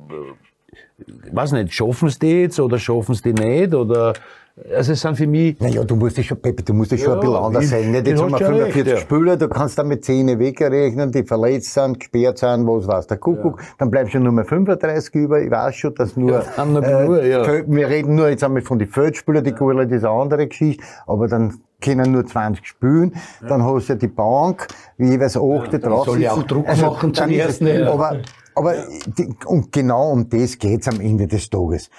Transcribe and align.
Ich 1.26 1.34
weiß 1.34 1.52
nicht, 1.52 1.72
schaffen 1.72 2.08
sie 2.08 2.18
die 2.18 2.40
jetzt 2.42 2.60
oder 2.60 2.78
schaffen 2.78 3.14
sie 3.14 3.32
die 3.32 3.44
nicht 3.44 3.74
oder 3.74 4.14
also 4.74 4.92
es 4.92 5.00
sind 5.00 5.16
für 5.16 5.26
mich... 5.26 5.58
Naja, 5.60 5.84
du 5.84 5.96
musst 5.96 6.16
ja 6.16 6.22
schon, 6.22 6.40
Pepe, 6.40 6.62
du 6.62 6.74
musst 6.74 6.90
ja 6.90 6.98
schon 6.98 7.14
ein 7.14 7.20
bisschen 7.20 7.36
anders 7.36 7.68
sein. 7.68 7.90
Nicht? 7.90 8.06
Jetzt 8.06 8.20
haben 8.20 8.32
wir 8.32 8.38
45 8.38 8.76
recht, 8.76 8.86
ja. 8.86 8.96
Spieler, 8.98 9.36
du 9.36 9.48
kannst 9.48 9.78
dann 9.78 9.88
mit 9.88 10.04
10 10.04 10.38
wegrechnen, 10.38 11.12
die 11.12 11.22
verletzt 11.22 11.74
sind, 11.74 12.00
gesperrt 12.00 12.38
sind, 12.38 12.66
was 12.66 12.86
weiß 12.86 13.06
der 13.06 13.18
Kuckuck. 13.18 13.60
Ja. 13.60 13.66
Dann 13.78 13.90
bleibst 13.90 14.14
du 14.14 14.20
nur 14.20 14.32
mehr 14.32 14.44
35 14.44 15.14
über. 15.14 15.40
Ich 15.40 15.50
weiß 15.50 15.74
schon, 15.76 15.94
dass 15.94 16.16
nur... 16.16 16.44
Ja, 16.56 16.62
äh, 16.62 17.04
nur. 17.06 17.22
Wir 17.22 17.88
reden 17.88 18.14
nur 18.14 18.28
jetzt 18.28 18.44
einmal 18.44 18.62
von 18.62 18.78
den 18.78 18.88
Feldspielern, 18.88 19.44
die 19.44 19.50
ja. 19.50 19.84
das 19.84 19.92
ist 19.92 20.04
eine 20.04 20.20
andere 20.20 20.46
Geschichte. 20.46 20.82
Aber 21.06 21.28
dann 21.28 21.60
können 21.80 22.12
nur 22.12 22.26
20 22.26 22.66
spielen, 22.66 23.12
ja. 23.40 23.48
dann 23.48 23.64
hast 23.64 23.88
du 23.88 23.92
ja 23.92 23.98
die 23.98 24.08
Bank, 24.08 24.68
wie 24.96 25.10
jeweils 25.10 25.36
achte 25.36 25.76
ja, 25.76 25.78
drauf. 25.78 26.06
Soll 26.06 26.20
ja 26.20 26.32
auch 26.32 26.42
Druck 26.42 26.68
also, 26.68 26.86
machen 26.86 27.14
zum 27.14 27.30
ersten. 27.30 27.66
Ja. 27.66 27.92
Aber, 27.92 28.20
aber 28.54 28.74
die, 29.06 29.28
und 29.46 29.72
genau 29.72 30.10
um 30.10 30.28
das 30.28 30.58
geht's 30.58 30.88
am 30.88 31.00
Ende 31.00 31.26
des 31.26 31.48
Tages. 31.48 31.90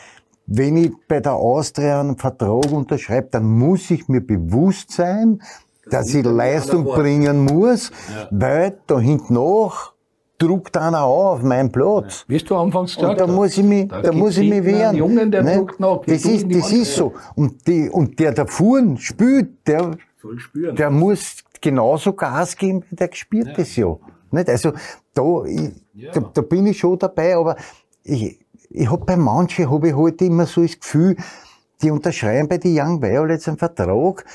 Wenn 0.46 0.78
ich 0.78 0.92
bei 1.08 1.20
der 1.20 1.34
Austria 1.34 2.00
einen 2.00 2.18
Vertrag 2.18 2.72
unterschreibe, 2.72 3.30
dann 3.32 3.46
muss 3.46 3.92
ich 3.92 4.08
mir 4.08 4.22
bewusst 4.22 4.92
sein, 4.92 5.42
dass 5.90 6.14
ich 6.14 6.26
Leistung 6.26 6.86
bringen 6.86 7.46
muss, 7.46 7.92
weil 8.32 8.80
da 8.88 9.00
hinten 9.00 9.36
nach 9.36 9.94
druckt 10.40 10.76
einer 10.78 11.04
auf 11.04 11.44
meinen 11.44 11.72
Platz. 11.72 12.26
Wie 12.28 12.38
du 12.38 12.56
anfangs 12.56 12.96
gesagt 12.96 13.22
Und 13.22 13.30
da 13.30 13.32
muss 13.32 13.58
ich 13.58 13.64
mich, 13.64 13.88
da, 13.88 14.02
da 14.02 14.12
muss 14.12 14.38
ich 14.38 14.50
mich 14.50 14.64
wehren. 14.64 14.96
Jungen, 14.96 15.32
der 15.32 15.44
ne? 15.44 15.58
druckt 15.58 15.80
nach. 15.80 16.02
Das 16.08 16.26
ist, 16.26 16.48
das 16.50 16.72
ist 16.72 16.96
so. 16.96 17.14
Und, 17.36 17.68
die, 17.68 17.90
und 17.90 18.20
der 18.20 18.32
da 18.32 18.46
vorn 18.46 18.98
spielt, 18.98 19.68
der, 19.68 19.98
der 20.54 20.90
muss 20.90 21.44
genauso 21.62 22.14
Gas 22.14 22.56
geben, 22.56 22.84
wie 22.90 22.96
der 22.96 23.10
gespielt 23.10 23.48
ja. 23.48 23.54
das 23.54 23.76
ja. 23.76 23.98
Nicht? 24.32 24.50
Also, 24.50 24.72
da, 25.14 25.44
ich, 25.46 25.72
ja. 25.94 26.12
da, 26.14 26.22
da 26.34 26.42
bin 26.42 26.68
ich 26.68 26.80
schon 26.80 26.98
dabei, 26.98 27.36
aber 27.36 27.56
ich, 28.04 28.40
ich 28.70 28.90
hab 28.90 29.06
bei 29.06 29.18
manchen, 29.18 29.70
habe 29.70 29.90
ich 29.90 29.96
heute 29.96 30.24
halt 30.24 30.32
immer 30.32 30.46
so 30.46 30.62
das 30.62 30.80
Gefühl, 30.80 31.16
die 31.82 31.92
unterschreiben 31.92 32.48
bei 32.48 32.58
den 32.58 32.78
Young 32.78 33.02
Violets 33.02 33.48
einen 33.48 33.58
Vertrag, 33.58 34.26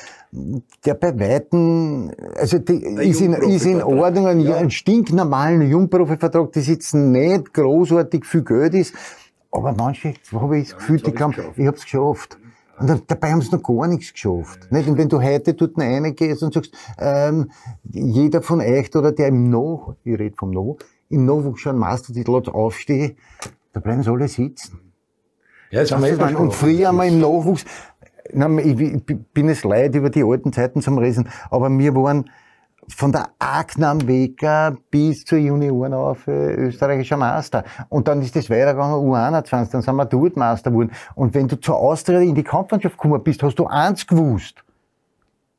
der 0.84 0.94
bei 0.94 1.18
Weitem, 1.18 2.10
also 2.34 2.58
die 2.58 2.82
ist 2.82 3.20
in, 3.20 3.34
ist 3.34 3.66
in 3.66 3.82
Ordnung, 3.82 4.26
ein, 4.26 4.40
ja. 4.40 4.56
ein 4.56 4.70
stinknormalen 4.70 5.62
Jungprofi-Vertrag, 5.62 6.52
das 6.52 6.66
jetzt 6.66 6.94
nicht 6.94 7.54
großartig 7.54 8.24
viel 8.24 8.42
Geld 8.42 8.74
ist, 8.74 8.94
aber 9.52 9.72
manche 9.72 10.14
habe 10.32 10.58
ich 10.58 10.70
das 10.70 10.76
Gefühl, 10.76 11.00
die 11.00 11.12
glauben, 11.12 11.34
ich 11.56 11.66
habe 11.66 11.76
es 11.76 11.84
geschafft. 11.84 12.38
Und 12.78 12.90
dann, 12.90 13.02
dabei 13.06 13.30
haben 13.30 13.40
sie 13.40 13.54
noch 13.54 13.62
gar 13.62 13.86
nichts 13.86 14.12
geschafft. 14.12 14.72
Nicht? 14.72 14.88
Und 14.88 14.98
wenn 14.98 15.08
du 15.08 15.22
heute 15.22 15.54
dort 15.54 15.78
reingehst 15.78 16.42
und 16.42 16.52
sagst, 16.52 16.72
ähm, 16.98 17.52
jeder 17.84 18.42
von 18.42 18.60
euch 18.60 18.94
oder 18.96 19.12
der 19.12 19.28
im 19.28 19.48
No, 19.48 19.94
ich 20.02 20.18
rede 20.18 20.34
vom 20.36 20.50
No, 20.50 20.78
im 21.08 21.24
Nachwuchs 21.24 21.60
schon 21.60 21.78
Mastertitel 21.78 22.34
hat, 22.34 22.48
aufstehe, 22.48 23.14
da 23.72 23.78
bleiben 23.78 24.02
sie 24.02 24.10
alle 24.10 24.26
sitzen. 24.26 24.80
Ja, 25.70 25.80
das 25.80 25.92
haben 25.92 26.02
wir 26.02 26.10
eh 26.10 26.34
Und 26.34 26.52
früher 26.52 26.90
einmal 26.90 27.08
im 27.08 27.20
Nachwuchs, 27.20 27.64
ich 28.34 29.04
bin 29.32 29.48
es 29.48 29.64
leid, 29.64 29.94
über 29.94 30.10
die 30.10 30.24
alten 30.24 30.52
Zeiten 30.52 30.82
zum 30.82 30.98
Reden, 30.98 31.28
aber 31.50 31.70
wir 31.70 31.94
waren 31.94 32.30
von 32.88 33.12
der 33.12 33.30
Agnam-Wecker 33.38 34.76
bis 34.90 35.24
zur 35.24 35.38
Junioren 35.38 35.94
auf 35.94 36.26
äh, 36.26 36.54
österreichischer 36.54 37.16
Meister. 37.16 37.64
Und 37.88 38.08
dann 38.08 38.20
ist 38.20 38.36
das 38.36 38.50
weitergegangen, 38.50 38.96
U21, 38.96 39.70
dann 39.70 39.82
sind 39.82 39.96
wir 39.96 40.04
dort 40.04 40.36
Meister 40.36 40.70
geworden. 40.70 40.90
Und 41.14 41.34
wenn 41.34 41.48
du 41.48 41.58
zur 41.58 41.76
Austria 41.76 42.20
in 42.20 42.34
die 42.34 42.42
Kampfmannschaft 42.42 42.96
gekommen 42.96 43.22
bist, 43.22 43.42
hast 43.42 43.58
du 43.58 43.66
eins 43.66 44.06
gewusst. 44.06 44.62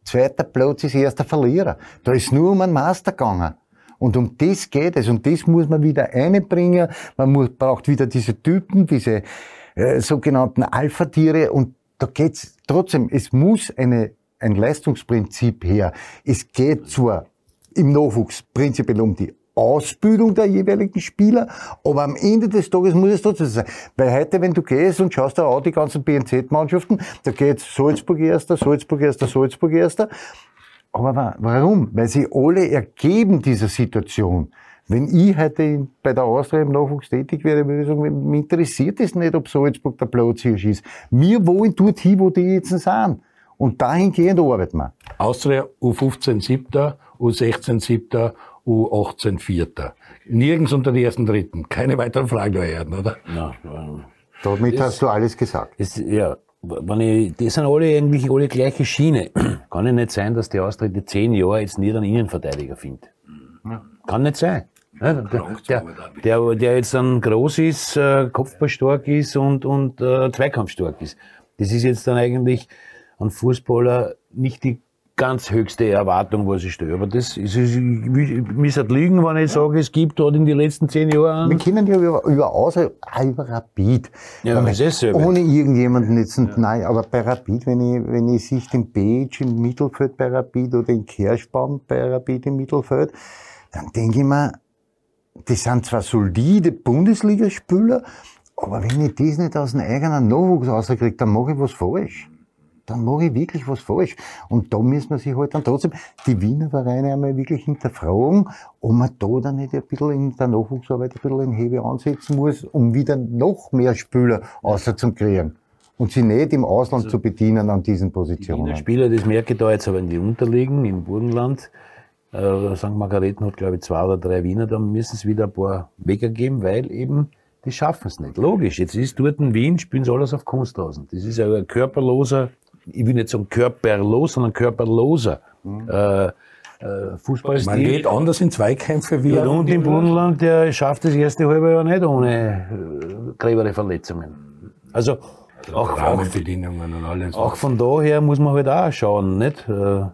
Zweiter 0.04 0.44
Platz 0.44 0.84
ist 0.84 0.94
erster 0.94 1.24
Verlierer. 1.24 1.78
Da 2.04 2.12
ist 2.12 2.32
nur 2.32 2.52
um 2.52 2.62
einen 2.62 2.74
Meister 2.74 3.12
gegangen. 3.12 3.56
Und 3.98 4.16
um 4.18 4.38
das 4.38 4.70
geht 4.70 4.96
es. 4.96 5.08
Und 5.08 5.26
das 5.26 5.48
muss 5.48 5.68
man 5.68 5.82
wieder 5.82 6.14
einbringen. 6.14 6.90
Man 7.18 7.32
muss, 7.32 7.50
braucht 7.50 7.88
wieder 7.88 8.06
diese 8.06 8.40
Typen, 8.40 8.86
diese, 8.86 9.24
äh, 9.76 10.00
sogenannten 10.00 10.64
Alpha-Tiere 10.64 11.52
und 11.52 11.76
da 11.98 12.08
geht's 12.08 12.56
trotzdem, 12.68 13.10
es 13.12 13.32
muss 13.32 13.72
eine, 13.78 14.12
ein 14.40 14.56
Leistungsprinzip 14.56 15.64
her. 15.64 15.94
Es 16.24 16.48
geht 16.48 16.90
zwar 16.90 17.26
im 17.74 17.92
Nachwuchs 17.92 18.44
prinzipiell 18.54 19.02
um 19.02 19.16
die 19.16 19.34
Ausbildung 19.56 20.36
der 20.36 20.46
jeweiligen 20.46 21.00
Spieler, 21.00 21.48
aber 21.84 22.04
am 22.04 22.16
Ende 22.18 22.50
des 22.50 22.70
Tages 22.70 22.94
muss 22.94 23.12
es 23.12 23.22
trotzdem 23.22 23.48
sein. 23.48 23.66
Weil 23.96 24.12
heute, 24.12 24.42
wenn 24.42 24.54
du 24.54 24.62
gehst 24.62 25.00
und 25.00 25.14
schaust 25.14 25.38
da 25.38 25.46
auch 25.46 25.62
die 25.62 25.72
ganzen 25.72 26.04
BNZ-Mannschaften, 26.04 27.00
da 27.24 27.32
geht 27.32 27.62
Salzburg 27.62 28.20
Erster, 28.20 28.58
Salzburg 28.58 29.02
Erster, 29.02 29.28
Salzburg 29.28 29.72
Erster. 29.72 30.10
Aber 30.92 31.36
warum? 31.40 31.90
Weil 31.94 32.08
sie 32.08 32.28
alle 32.32 32.70
ergeben 32.70 33.42
dieser 33.42 33.68
Situation. 33.68 34.52
Wenn 34.88 35.08
ich 35.08 35.36
heute 35.36 35.88
bei 36.04 36.14
der 36.14 36.26
Austria 36.26 36.62
im 36.62 36.72
Nachwuchs 36.72 37.10
tätig 37.10 37.44
wäre, 37.44 37.68
würde 37.68 37.82
ich 37.82 37.88
sagen, 37.88 38.30
mich 38.30 38.42
interessiert 38.42 39.00
es 39.00 39.16
nicht, 39.16 39.34
ob 39.34 39.48
Salzburg 39.50 39.98
der 39.98 40.06
Platzhirsch 40.06 40.66
ist. 40.66 40.84
Wir 41.10 41.46
wollen 41.48 41.76
dort 41.76 42.00
hin, 42.00 42.20
wo 42.20 42.30
die 42.30 42.42
jetzt 42.42 42.70
sind. 42.70 43.20
Und 43.58 43.82
dahingehend 43.82 44.40
arbeiten 44.40 44.78
wir. 44.78 44.94
Austria 45.18 45.66
U15 45.82 46.42
siebter, 46.42 47.00
U16 47.20 47.80
siebter, 47.82 48.36
U18 48.68 49.40
vierter. 49.40 49.96
Nirgends 50.28 50.72
unter 50.74 50.92
die 50.92 51.04
ersten 51.04 51.26
Dritten. 51.26 51.68
Keine 51.68 51.98
weiteren 51.98 52.28
Fragen 52.28 52.56
erhalten, 52.56 52.94
oder? 52.94 53.18
Ja, 53.34 53.54
Damit 54.44 54.80
hast 54.80 55.02
du 55.02 55.08
alles 55.08 55.36
gesagt. 55.36 55.80
Ist, 55.80 55.98
ja, 55.98 56.38
wenn 56.62 57.00
ich, 57.00 57.36
die 57.36 57.50
sind 57.50 57.66
alle 57.66 57.98
eigentlich 57.98 58.30
alle 58.30 58.48
gleiche 58.48 58.86
Schiene. 58.86 59.32
Kann 59.72 59.86
ja 59.86 59.92
nicht 59.92 60.12
sein, 60.12 60.36
dass 60.36 60.50
die 60.50 60.60
Austria 60.60 60.90
die 60.90 61.06
zehn 61.06 61.34
Jahre 61.34 61.62
jetzt 61.62 61.80
nicht 61.80 61.96
einen 61.96 62.06
Innenverteidiger 62.06 62.76
findet. 62.76 63.10
Kann 64.06 64.24
nicht 64.24 64.36
sein. 64.36 64.66
Ja, 65.02 65.14
der, 65.14 65.24
der, 65.68 65.84
der, 66.24 66.56
der, 66.56 66.76
jetzt 66.78 66.94
dann 66.94 67.20
groß 67.20 67.60
ist, 67.60 67.98
äh, 67.98 68.30
kopfballstark 68.32 69.08
ist 69.08 69.36
und, 69.36 69.66
und 69.66 70.00
äh, 70.00 70.32
zweikampfstark 70.32 71.02
ist. 71.02 71.18
Das 71.58 71.72
ist 71.72 71.84
jetzt 71.84 72.08
dann 72.08 72.18
eigentlich 72.18 72.68
ein 73.20 73.30
Fußballer 73.30 74.16
nicht 74.32 74.64
die 74.64 74.82
ganz 75.18 75.50
höchste 75.50 75.90
Erwartung, 75.90 76.48
was 76.48 76.64
ich 76.64 76.74
stelle. 76.74 76.94
Aber 76.94 77.08
das 77.08 77.38
ist, 77.38 77.56
ich, 77.56 77.80
muss 77.80 78.76
halt 78.76 78.92
liegen, 78.92 79.24
wenn 79.24 79.38
ich 79.38 79.52
sage, 79.52 79.80
es 79.80 79.92
gibt 79.92 80.20
dort 80.20 80.36
in 80.36 80.46
den 80.46 80.58
letzten 80.58 80.90
zehn 80.90 81.10
Jahren. 81.10 81.50
Wir 81.50 81.58
kennen 81.58 81.88
ja 81.88 81.98
über, 81.98 82.24
über 82.26 82.54
Außer, 82.54 82.92
auch 83.02 83.24
über 83.24 83.48
Rapid. 83.48 84.12
Ja, 84.44 84.62
das 84.62 84.80
ist 84.80 85.00
so. 85.00 85.08
Ohne 85.14 85.40
irgendjemanden 85.40 86.18
jetzt, 86.18 86.38
ja. 86.38 86.50
nein, 86.58 86.84
aber 86.84 87.04
bei 87.04 87.22
Rapid, 87.22 87.66
wenn 87.66 87.80
ich, 87.80 88.12
wenn 88.12 88.28
ich 88.28 88.48
sich 88.48 88.70
den 88.70 88.92
Page 88.92 89.42
im 89.42 89.62
Mittelfeld 89.62 90.18
bei 90.18 90.28
Rapid 90.28 90.74
oder 90.74 90.84
den 90.84 91.06
Kerschbaum 91.06 91.82
bei 91.88 92.04
Rapid 92.04 92.48
im 92.48 92.58
Mittelfeld, 92.58 93.14
dann 93.72 93.88
denke 93.96 94.20
ich 94.20 94.26
mir, 94.26 94.52
das 95.44 95.64
sind 95.64 95.86
zwar 95.86 96.02
solide 96.02 96.72
Bundesligaspieler, 96.72 98.04
aber 98.58 98.84
wenn 98.84 99.02
ich 99.02 99.16
das 99.16 99.38
nicht 99.38 99.58
aus 99.58 99.72
dem 99.72 99.82
eigenen 99.82 100.28
Nachwuchs 100.28 100.68
rauskriege, 100.68 101.12
dann 101.14 101.30
mache 101.30 101.52
ich 101.52 101.60
was 101.60 101.74
falsch. 101.74 102.30
Dann 102.86 103.04
mache 103.04 103.26
ich 103.26 103.34
wirklich 103.34 103.68
was 103.68 103.80
falsch. 103.80 104.16
Und 104.48 104.74
da 104.74 104.80
müssen 104.80 105.10
wir 105.10 105.18
sich 105.18 105.36
halt 105.36 105.54
dann 105.54 105.64
trotzdem 105.64 105.92
die 106.26 106.40
Wiener 106.40 106.70
Vereine 106.70 107.14
einmal 107.14 107.36
wirklich 107.36 107.66
hinterfragen, 107.66 108.48
ob 108.80 108.92
man 108.92 109.10
da 109.18 109.40
dann 109.42 109.58
nicht 109.58 109.74
ein 109.74 109.82
bisschen 109.82 110.12
in 110.12 110.36
der 110.38 110.48
Nachwuchsarbeit 110.48 111.12
ein 111.12 111.22
bisschen 111.22 111.40
in 111.42 111.52
Hebe 111.52 111.84
ansetzen 111.84 112.36
muss, 112.36 112.64
um 112.64 112.94
wieder 112.94 113.16
noch 113.16 113.72
mehr 113.72 113.96
Spieler 113.96 114.42
außer 114.62 114.96
zu 114.96 115.12
kriegen. 115.14 115.56
Und 115.98 116.12
sie 116.12 116.24
nicht 116.24 116.54
im 116.54 116.64
Ausland 116.64 117.06
also, 117.06 117.18
zu 117.18 117.22
bedienen 117.22 117.70
an 117.70 117.82
diesen 117.82 118.12
Positionen. 118.12 118.66
Die 118.66 118.76
Spieler, 118.76 119.10
das 119.10 119.26
merke 119.26 119.54
ich 119.54 119.60
da 119.60 119.72
jetzt 119.72 119.88
aber 119.88 120.00
in 120.00 120.10
die 120.10 120.18
Unterliegen, 120.18 120.86
im 120.86 121.04
Burgenland, 121.04 121.72
äh, 122.36 122.76
St. 122.76 122.92
Margareten 122.92 123.46
hat, 123.46 123.58
glaube 123.58 123.76
ich, 123.76 123.82
zwei 123.82 124.04
oder 124.04 124.18
drei 124.18 124.44
Wiener, 124.44 124.68
da 124.68 124.80
müssen 124.80 125.16
es 125.16 125.26
wieder 125.26 125.46
ein 125.46 125.54
paar 125.54 125.90
Weger 125.98 126.30
geben, 126.30 126.64
weil 126.64 126.92
eben 126.92 127.30
die 127.66 127.72
schaffen 127.72 128.08
es 128.08 128.20
nicht. 128.20 128.38
Logisch, 128.38 128.78
jetzt 128.80 128.96
ist 128.96 129.20
dort 129.20 129.40
in 129.40 129.54
Wien, 129.54 129.80
spielen 129.80 130.04
sie 130.04 130.12
alles 130.12 130.34
auf 130.34 130.46
Kunstrasen. 130.46 131.08
Das 131.12 131.24
ist 131.24 131.38
ja 131.38 131.52
ein 131.52 131.66
körperloser, 131.66 132.50
ich 132.86 133.06
will 133.06 133.16
nicht 133.16 133.30
sagen 133.30 133.48
körperlos, 133.50 134.34
sondern 134.34 134.54
körperloser. 134.54 135.42
Mhm. 135.64 135.90
Äh, 135.90 136.26
äh, 136.80 137.18
Fußballstil. 137.18 137.74
Man 137.74 137.84
geht 137.84 138.06
anders 138.06 138.42
in 138.42 138.52
Zweikämpfe 138.52 139.24
wie 139.24 139.34
ja, 139.34 139.46
Und 139.48 139.70
im 139.70 139.82
Brunnenland, 139.82 140.42
der 140.42 140.72
schafft 140.72 141.06
das 141.06 141.16
erste 141.16 141.48
halbe 141.48 141.72
Jahr 141.72 141.84
nicht 141.84 142.04
ohne 142.04 142.68
äh, 142.70 143.34
gröbere 143.38 143.74
Verletzungen. 143.74 144.74
Also, 144.92 145.18
also 145.68 145.78
auch, 145.78 146.00
auch, 146.00 146.20
auch, 147.34 147.56
von 147.56 147.78
daher 147.78 148.22
muss 148.22 148.40
man 148.40 148.54
halt 148.54 148.68
auch 148.68 148.92
schauen, 148.92 149.38
nicht? 149.38 149.68
Äh, 149.68 150.06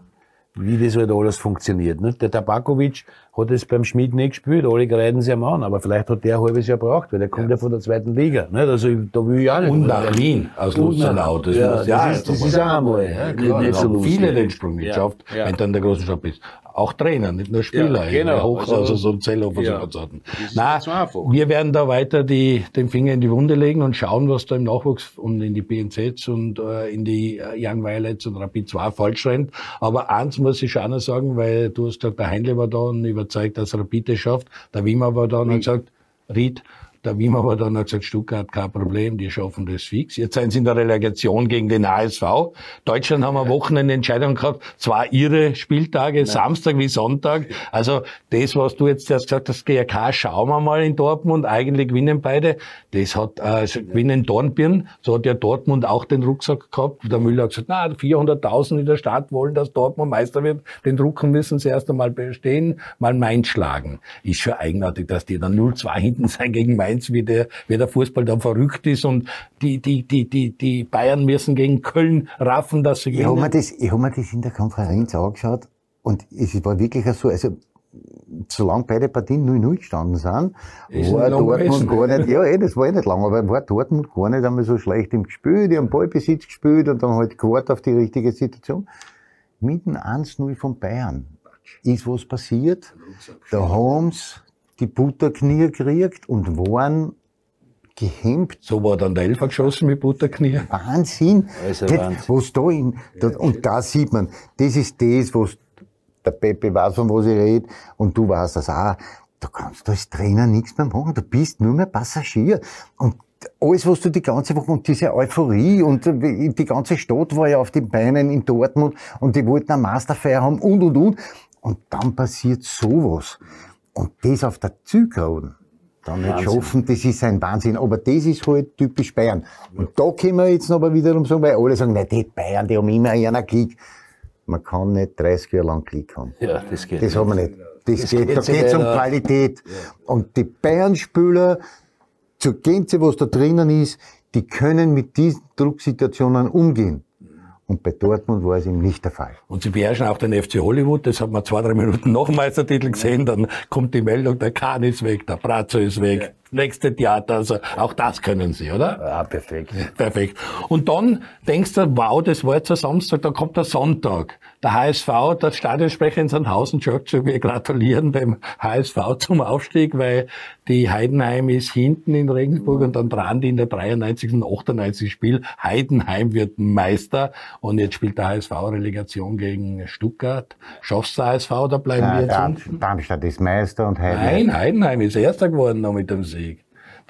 wie 0.56 0.78
das 0.78 0.96
halt 0.96 1.12
alles 1.12 1.38
funktioniert. 1.38 2.02
Nicht? 2.02 2.22
Der 2.22 2.32
Tabakovic 2.32 3.06
hat 3.38 3.50
es 3.50 3.66
beim 3.66 3.84
Schmied 3.84 4.14
nicht 4.14 4.32
gespielt, 4.32 4.66
alle 4.66 4.88
greiden 4.88 5.22
sie 5.22 5.32
am 5.32 5.44
an, 5.44 5.64
aber 5.64 5.80
vielleicht 5.80 6.10
hat 6.10 6.24
der 6.24 6.38
ein 6.38 6.44
halbes 6.44 6.68
Jahr 6.68 6.78
braucht, 6.78 7.14
weil 7.14 7.20
der 7.20 7.30
kommt 7.30 7.50
ja, 7.50 7.56
ja 7.56 7.58
von 7.58 7.72
der 7.72 7.80
zweiten 7.80 8.14
Liga. 8.14 8.48
Nicht? 8.52 8.68
Also 8.68 8.90
da 9.12 9.26
will 9.26 9.40
ich 9.40 9.52
auch 9.52 9.62
nicht. 9.62 9.70
Und 9.70 9.88
nach 9.88 10.18
Wien, 10.18 10.50
aus 10.58 10.76
Lustenau. 10.76 11.40
Das, 11.40 11.56
ja, 11.56 11.72
das, 11.72 11.88
ja, 11.88 12.12
ist, 12.12 12.28
das 12.28 12.46
ist 12.46 12.60
auch 12.60 12.78
einmal 12.78 13.10
ja, 13.10 13.34
klar, 13.34 13.62
nicht, 13.62 13.76
so 13.76 14.00
viele 14.00 14.34
den 14.34 14.50
Sprung 14.50 14.76
nicht 14.76 14.90
geschafft, 14.90 15.24
ja. 15.36 15.46
wenn 15.46 15.56
dann 15.56 15.72
der 15.72 15.82
große 15.82 16.06
Job 16.06 16.26
ist 16.26 16.42
auch 16.74 16.94
Trainer, 16.94 17.32
nicht 17.32 17.52
nur 17.52 17.64
Spieler. 17.64 18.06
Ja, 18.06 18.24
genau. 18.24 18.44
Hochhaus, 18.44 18.72
also, 18.72 18.96
so 18.96 19.12
ein 19.12 19.22
Zellhofer 19.22 19.62
ja, 19.62 19.88
so 19.90 20.02
hatten. 20.02 20.22
Na, 20.56 20.80
wir 20.80 21.50
werden 21.50 21.74
da 21.74 21.88
weiter 21.88 22.24
die, 22.24 22.64
den 22.76 22.90
Finger 22.90 23.14
in 23.14 23.22
die 23.22 23.30
Wunde 23.30 23.56
legen 23.56 23.82
und 23.82 23.96
schauen, 23.96 24.30
was 24.30 24.46
da 24.46 24.56
im 24.56 24.64
Nachwuchs 24.64 25.18
und 25.18 25.42
in 25.42 25.54
die 25.54 25.62
BNZs 25.62 26.28
und 26.28 26.60
äh, 26.60 26.90
in 26.90 27.06
die 27.06 27.40
äh, 27.40 27.56
Young 27.58 27.84
Violets 27.84 28.26
und 28.26 28.38
Rapid 28.38 28.70
2 28.70 28.92
falsch 28.92 29.26
rennt. 29.26 29.52
Aber 29.80 30.10
eins 30.10 30.38
muss 30.38 30.62
ich 30.62 30.72
schon 30.72 30.84
auch 30.84 30.88
noch 30.88 31.00
sagen, 31.00 31.36
weil 31.36 31.70
du 31.70 31.88
hast 31.88 32.00
gesagt, 32.00 32.20
der 32.20 32.30
Heinle 32.30 32.58
war 32.58 32.68
da 32.68 32.78
und 32.78 33.04
überzeugt, 33.22 33.58
dass 33.58 33.74
Rapid 33.74 34.10
es 34.10 34.20
schafft. 34.20 34.48
Der 34.74 34.86
Wimmer 34.86 35.16
war 35.16 35.28
da 35.28 35.40
und 35.40 35.50
gesagt, 35.58 35.92
Ried, 36.30 36.64
der 37.04 37.18
Wim 37.18 37.36
aber 37.36 37.56
dann 37.56 37.78
hat 37.78 37.86
gesagt, 37.86 38.04
Stuttgart 38.04 38.52
kein 38.52 38.72
Problem, 38.72 39.18
die 39.18 39.32
schaffen 39.32 39.66
das 39.66 39.84
fix. 39.84 40.18
Jetzt 40.18 40.36
sind 40.36 40.52
sie 40.52 40.60
in 40.60 40.66
der 40.66 40.76
Relegation 40.76 41.48
gegen 41.48 41.68
den 41.68 41.86
ASV. 41.86 42.24
Deutschland 42.86 43.24
haben 43.24 43.38
am 43.38 43.50
Wochenende 43.50 43.94
Entscheidung 43.94 44.36
gehabt, 44.36 44.64
zwar 44.78 45.12
ihre 45.12 45.56
Spieltage, 45.56 46.20
Nein. 46.20 46.26
Samstag 46.28 46.78
wie 46.78 46.88
Sonntag. 46.88 47.48
Also 47.72 48.02
das, 48.30 48.56
was 48.56 48.76
du 48.76 48.88
jetzt 48.88 49.10
erst 49.10 49.26
gesagt 49.26 49.50
hast, 49.50 49.66
GRK, 49.66 50.14
schauen 50.14 50.50
wir 50.50 50.60
mal 50.60 50.84
in 50.84 50.96
Dortmund, 50.96 51.46
eigentlich 51.46 51.88
gewinnen 51.88 52.22
beide. 52.22 52.58
Das 52.92 53.16
hat 53.16 53.40
äh, 53.40 53.66
gewinnen 53.66 54.24
Dornbirn, 54.24 54.88
so 55.02 55.16
hat 55.16 55.26
ja 55.26 55.34
Dortmund 55.34 55.86
auch 55.86 56.06
den 56.06 56.24
Rucksack 56.24 56.72
gehabt. 56.72 57.02
Der 57.12 57.20
Müller 57.20 57.44
hat 57.44 57.50
gesagt, 57.50 57.70
na 57.70 57.86
400.000 57.88 58.80
in 58.80 58.86
der 58.86 58.98
Stadt 58.98 59.32
wollen, 59.32 59.56
dass 59.56 59.74
Dortmund 59.74 60.12
Meister 60.12 60.44
wird. 60.44 60.62
Den 60.86 60.98
Druck 60.98 61.24
müssen 61.24 61.58
sie 61.58 61.70
erst 61.70 61.90
einmal 61.90 62.12
bestehen, 62.12 62.80
mal 63.00 63.14
Mainz 63.14 63.48
schlagen. 63.48 64.00
Ist 64.24 64.40
schon 64.40 64.54
eigenartig, 64.54 65.08
dass 65.08 65.26
die 65.26 65.40
dann 65.40 65.58
0-2 65.58 65.96
hinten 66.00 66.28
sein 66.28 66.52
gegen 66.52 66.76
Mainz 66.76 66.91
eins, 66.92 67.12
wie 67.12 67.24
der, 67.24 67.48
wie 67.68 67.78
der 67.78 67.88
Fußball 67.88 68.26
dann 68.26 68.42
verrückt 68.42 68.86
ist 68.88 69.06
und 69.06 69.28
die, 69.62 69.82
die, 69.82 70.08
die, 70.08 70.30
die, 70.30 70.58
die 70.58 70.84
Bayern 70.84 71.26
müssen 71.26 71.56
gegen 71.56 71.82
Köln 71.82 72.30
raffen, 72.40 72.84
dass 72.84 73.02
sie 73.02 73.12
gewinnen. 73.12 73.24
Ich 73.24 73.30
habe 73.30 73.42
mir, 73.42 73.50
das, 73.50 73.72
ich 73.72 73.92
hab 73.92 74.00
mir 74.00 74.12
das 74.12 74.34
in 74.34 74.42
der 74.42 74.52
Konferenz 74.52 75.16
angeschaut 75.16 75.68
und 76.02 76.26
es 76.32 76.64
war 76.64 76.80
wirklich 76.80 77.06
so, 77.14 77.30
also 77.30 77.58
solange 78.48 78.84
beide 78.86 79.10
Partien 79.10 79.48
0-0 79.48 79.78
gestanden 79.78 80.16
sind, 80.16 80.56
ist 80.90 81.12
war 81.12 81.30
Dortmund 81.30 81.90
gar 81.90 82.08
nicht, 82.08 82.30
ja, 82.30 82.44
eh, 82.44 82.58
das 82.58 82.76
war 82.78 82.88
eh 82.88 82.92
nicht 82.92 83.06
lang, 83.06 83.24
aber 83.24 83.48
war 83.48 83.62
Dortmund 83.62 84.14
gar 84.14 84.30
nicht 84.30 84.46
einmal 84.46 84.64
so 84.64 84.78
schlecht 84.78 85.14
im 85.14 85.24
Gespiel, 85.24 85.68
die 85.68 85.78
haben 85.78 85.90
Ballbesitz 85.90 86.46
gespielt 86.46 86.88
und 86.88 87.04
dann 87.04 87.12
halt 87.12 87.38
gewartet 87.38 87.72
auf 87.72 87.82
die 87.82 87.92
richtige 87.92 88.32
Situation. 88.32 88.88
Mit 89.60 89.86
dem 89.86 89.96
1-0 89.96 90.56
von 90.56 90.80
Bayern 90.80 91.26
ist 91.84 92.08
was 92.08 92.26
passiert. 92.26 92.96
Da 93.52 93.70
haben's 93.70 94.42
die 94.82 94.88
Butterknie 94.88 95.70
gekriegt 95.70 96.28
und 96.28 96.58
waren 96.58 97.16
gehemmt. 97.96 98.58
So 98.62 98.84
war 98.84 98.98
dann 98.98 99.16
der 99.16 99.26
Elfer 99.26 99.48
geschossen 99.48 99.88
mit 99.88 100.00
Butterknie. 100.00 100.60
Wahnsinn. 100.70 101.50
Also 101.66 101.88
Wahnsinn. 101.90 102.24
Was 102.28 102.52
da 102.52 102.70
in, 102.70 102.96
da, 103.20 103.38
und 103.38 103.66
da 103.66 103.82
sieht 103.82 104.12
man, 104.12 104.30
das 104.58 104.76
ist 104.76 105.02
das, 105.02 105.34
was 105.34 105.58
der 106.26 106.32
Pepe 106.32 106.74
weiß, 106.74 106.96
von 106.96 107.10
was 107.10 107.26
ich 107.26 107.38
rede, 107.38 107.68
und 107.98 108.18
du 108.18 108.28
weißt 108.28 108.56
das 108.56 108.70
auch. 108.70 108.96
Da 109.40 109.48
kannst 109.52 109.88
du 109.88 109.92
als 109.92 110.10
Trainer 110.10 110.46
nichts 110.46 110.78
mehr 110.78 110.86
machen. 110.86 111.14
Du 111.16 111.22
bist 111.22 111.62
nur 111.62 111.74
mehr 111.74 111.88
Passagier. 111.88 112.62
Und 112.98 113.16
alles, 113.60 113.88
was 113.88 114.00
du 114.02 114.10
die 114.10 114.22
ganze 114.22 114.56
Woche, 114.56 114.72
und 114.72 114.88
diese 114.88 115.14
Euphorie 115.16 115.82
und 115.82 116.06
die 116.06 116.66
ganze 116.66 116.96
Stadt 116.98 117.36
war 117.36 117.50
ja 117.50 117.58
auf 117.58 117.72
den 117.72 117.90
Beinen 117.90 118.30
in 118.30 118.46
Dortmund 118.46 118.96
und 119.20 119.36
die 119.36 119.46
wollten 119.46 119.72
eine 119.72 119.82
Masterfeier 119.82 120.42
haben 120.44 120.60
und, 120.60 120.84
und, 120.84 120.98
und. 120.98 121.20
Und 121.62 121.78
dann 121.90 122.16
passiert 122.16 122.64
sowas. 122.64 123.40
Und 123.94 124.12
das 124.24 124.44
auf 124.44 124.60
der 124.60 124.74
Zielgeraden 124.84 125.56
dann 126.04 126.22
nicht 126.22 126.42
schaffen, 126.42 126.86
das 126.86 127.06
ist 127.06 127.24
ein 127.24 127.42
Wahnsinn. 127.42 127.78
Aber 127.78 127.98
das 127.98 128.26
ist 128.26 128.46
halt 128.48 128.76
typisch 128.78 129.14
Bayern. 129.14 129.46
Und 129.76 129.90
da 130.00 130.12
können 130.12 130.38
wir 130.38 130.50
jetzt 130.50 130.72
aber 130.72 130.94
wiederum 130.94 131.26
sagen, 131.26 131.42
weil 131.44 131.56
alle 131.56 131.76
sagen, 131.76 131.94
nein, 131.94 132.08
die 132.10 132.24
Bayern, 132.24 132.68
die 132.68 132.78
haben 132.78 132.90
immer 132.90 133.12
einen 133.12 133.46
Klick. 133.46 133.78
Man 134.48 134.64
kann 134.64 134.94
nicht 134.94 135.20
30 135.20 135.52
Jahre 135.52 135.68
lang 135.68 135.84
Klick 135.86 136.18
haben. 136.18 136.34
Ja, 136.40 136.64
das 136.70 136.88
geht 136.88 137.02
Das 137.02 137.10
nicht. 137.10 137.16
haben 137.16 137.30
wir 137.30 137.36
nicht. 137.36 137.54
Das, 137.86 138.02
das 138.02 138.10
geht, 138.10 138.28
geht, 138.28 138.38
da 138.38 138.42
geht 138.42 138.66
es 138.66 138.74
um 138.74 138.82
Qualität. 138.82 139.64
Ja. 139.66 139.74
Und 140.14 140.36
die 140.38 140.44
Bayern-Spieler, 140.44 141.60
zur 142.40 142.54
Gänze, 142.62 143.00
was 143.02 143.18
da 143.18 143.26
drinnen 143.26 143.70
ist, 143.70 144.00
die 144.34 144.48
können 144.48 144.94
mit 144.94 145.18
diesen 145.18 145.42
Drucksituationen 145.56 146.48
umgehen. 146.50 147.04
Und 147.72 147.84
bei 147.84 147.92
Dortmund 147.92 148.44
war 148.44 148.58
es 148.58 148.66
ihm 148.66 148.82
nicht 148.82 149.06
der 149.06 149.14
Fall. 149.14 149.38
Und 149.48 149.64
sie 149.64 149.70
beherrschen 149.70 150.06
auch 150.06 150.18
den 150.18 150.34
FC 150.34 150.56
Hollywood. 150.56 151.08
Das 151.08 151.22
hat 151.22 151.32
man 151.32 151.46
zwei, 151.46 151.62
drei 151.62 151.74
Minuten 151.74 152.12
nach 152.12 152.26
dem 152.26 152.36
Meistertitel 152.36 152.92
gesehen. 152.92 153.26
Dann 153.26 153.48
kommt 153.70 153.94
die 153.94 154.02
Meldung, 154.02 154.38
der 154.40 154.52
Kahn 154.52 154.84
ist 154.84 155.04
weg, 155.04 155.26
der 155.26 155.38
Brazzo 155.38 155.80
ist 155.80 156.02
weg. 156.02 156.34
Nächste 156.52 156.96
Theater. 156.96 157.36
Also 157.36 157.58
auch 157.78 157.94
das 157.94 158.22
können 158.22 158.54
Sie, 158.54 158.72
oder? 158.72 159.00
Ja, 159.00 159.24
perfekt. 159.24 159.74
Perfekt. 159.98 160.38
Und 160.68 160.90
dann 160.90 161.24
denkst 161.48 161.74
du, 161.74 161.98
wow, 161.98 162.22
das 162.22 162.44
war 162.44 162.56
jetzt 162.56 162.70
ein 162.70 162.78
Samstag, 162.78 163.22
da 163.22 163.32
kommt 163.32 163.58
der 163.58 163.64
Sonntag. 163.64 164.38
Der 164.62 164.74
HSV, 164.74 165.08
der 165.42 165.52
Stadionsprecher 165.52 166.22
in 166.22 166.30
Sandhausen, 166.30 166.80
Churchill, 166.80 167.26
wir 167.26 167.40
gratulieren 167.40 168.12
beim 168.12 168.38
HSV 168.60 168.98
zum 169.18 169.42
Aufstieg, 169.42 169.98
weil 169.98 170.28
die 170.68 170.90
Heidenheim 170.92 171.50
ist 171.50 171.74
hinten 171.74 172.14
in 172.14 172.30
Regensburg 172.30 172.82
und 172.82 172.96
dann 172.96 173.10
dran 173.10 173.42
die 173.42 173.50
in 173.50 173.58
der 173.58 173.66
93. 173.66 174.34
und 174.34 174.44
98. 174.44 175.12
Spiel. 175.12 175.42
Heidenheim 175.62 176.34
wird 176.34 176.60
Meister 176.60 177.32
und 177.62 177.80
jetzt 177.80 177.96
spielt 177.96 178.20
der 178.20 178.28
HSV 178.28 178.52
Relegation 178.52 179.38
gegen 179.38 179.88
Stuttgart. 179.88 180.56
Schaffst 180.82 181.18
du 181.18 181.24
HSV 181.24 181.52
oder 181.52 181.80
bleiben 181.80 182.06
Ja, 182.06 182.14
wir 182.14 182.22
jetzt 182.22 182.32
ja, 182.32 182.46
unten? 182.46 182.80
Darmstadt 182.80 183.24
ist 183.24 183.42
Meister 183.42 183.88
und 183.88 183.98
Heidenheim. 184.00 184.46
Nein, 184.46 184.58
Heidenheim 184.58 185.02
ist 185.02 185.16
Erster 185.16 185.50
geworden 185.50 185.82
noch 185.82 185.94
mit 185.94 186.10
dem 186.12 186.24
Sieg. 186.24 186.41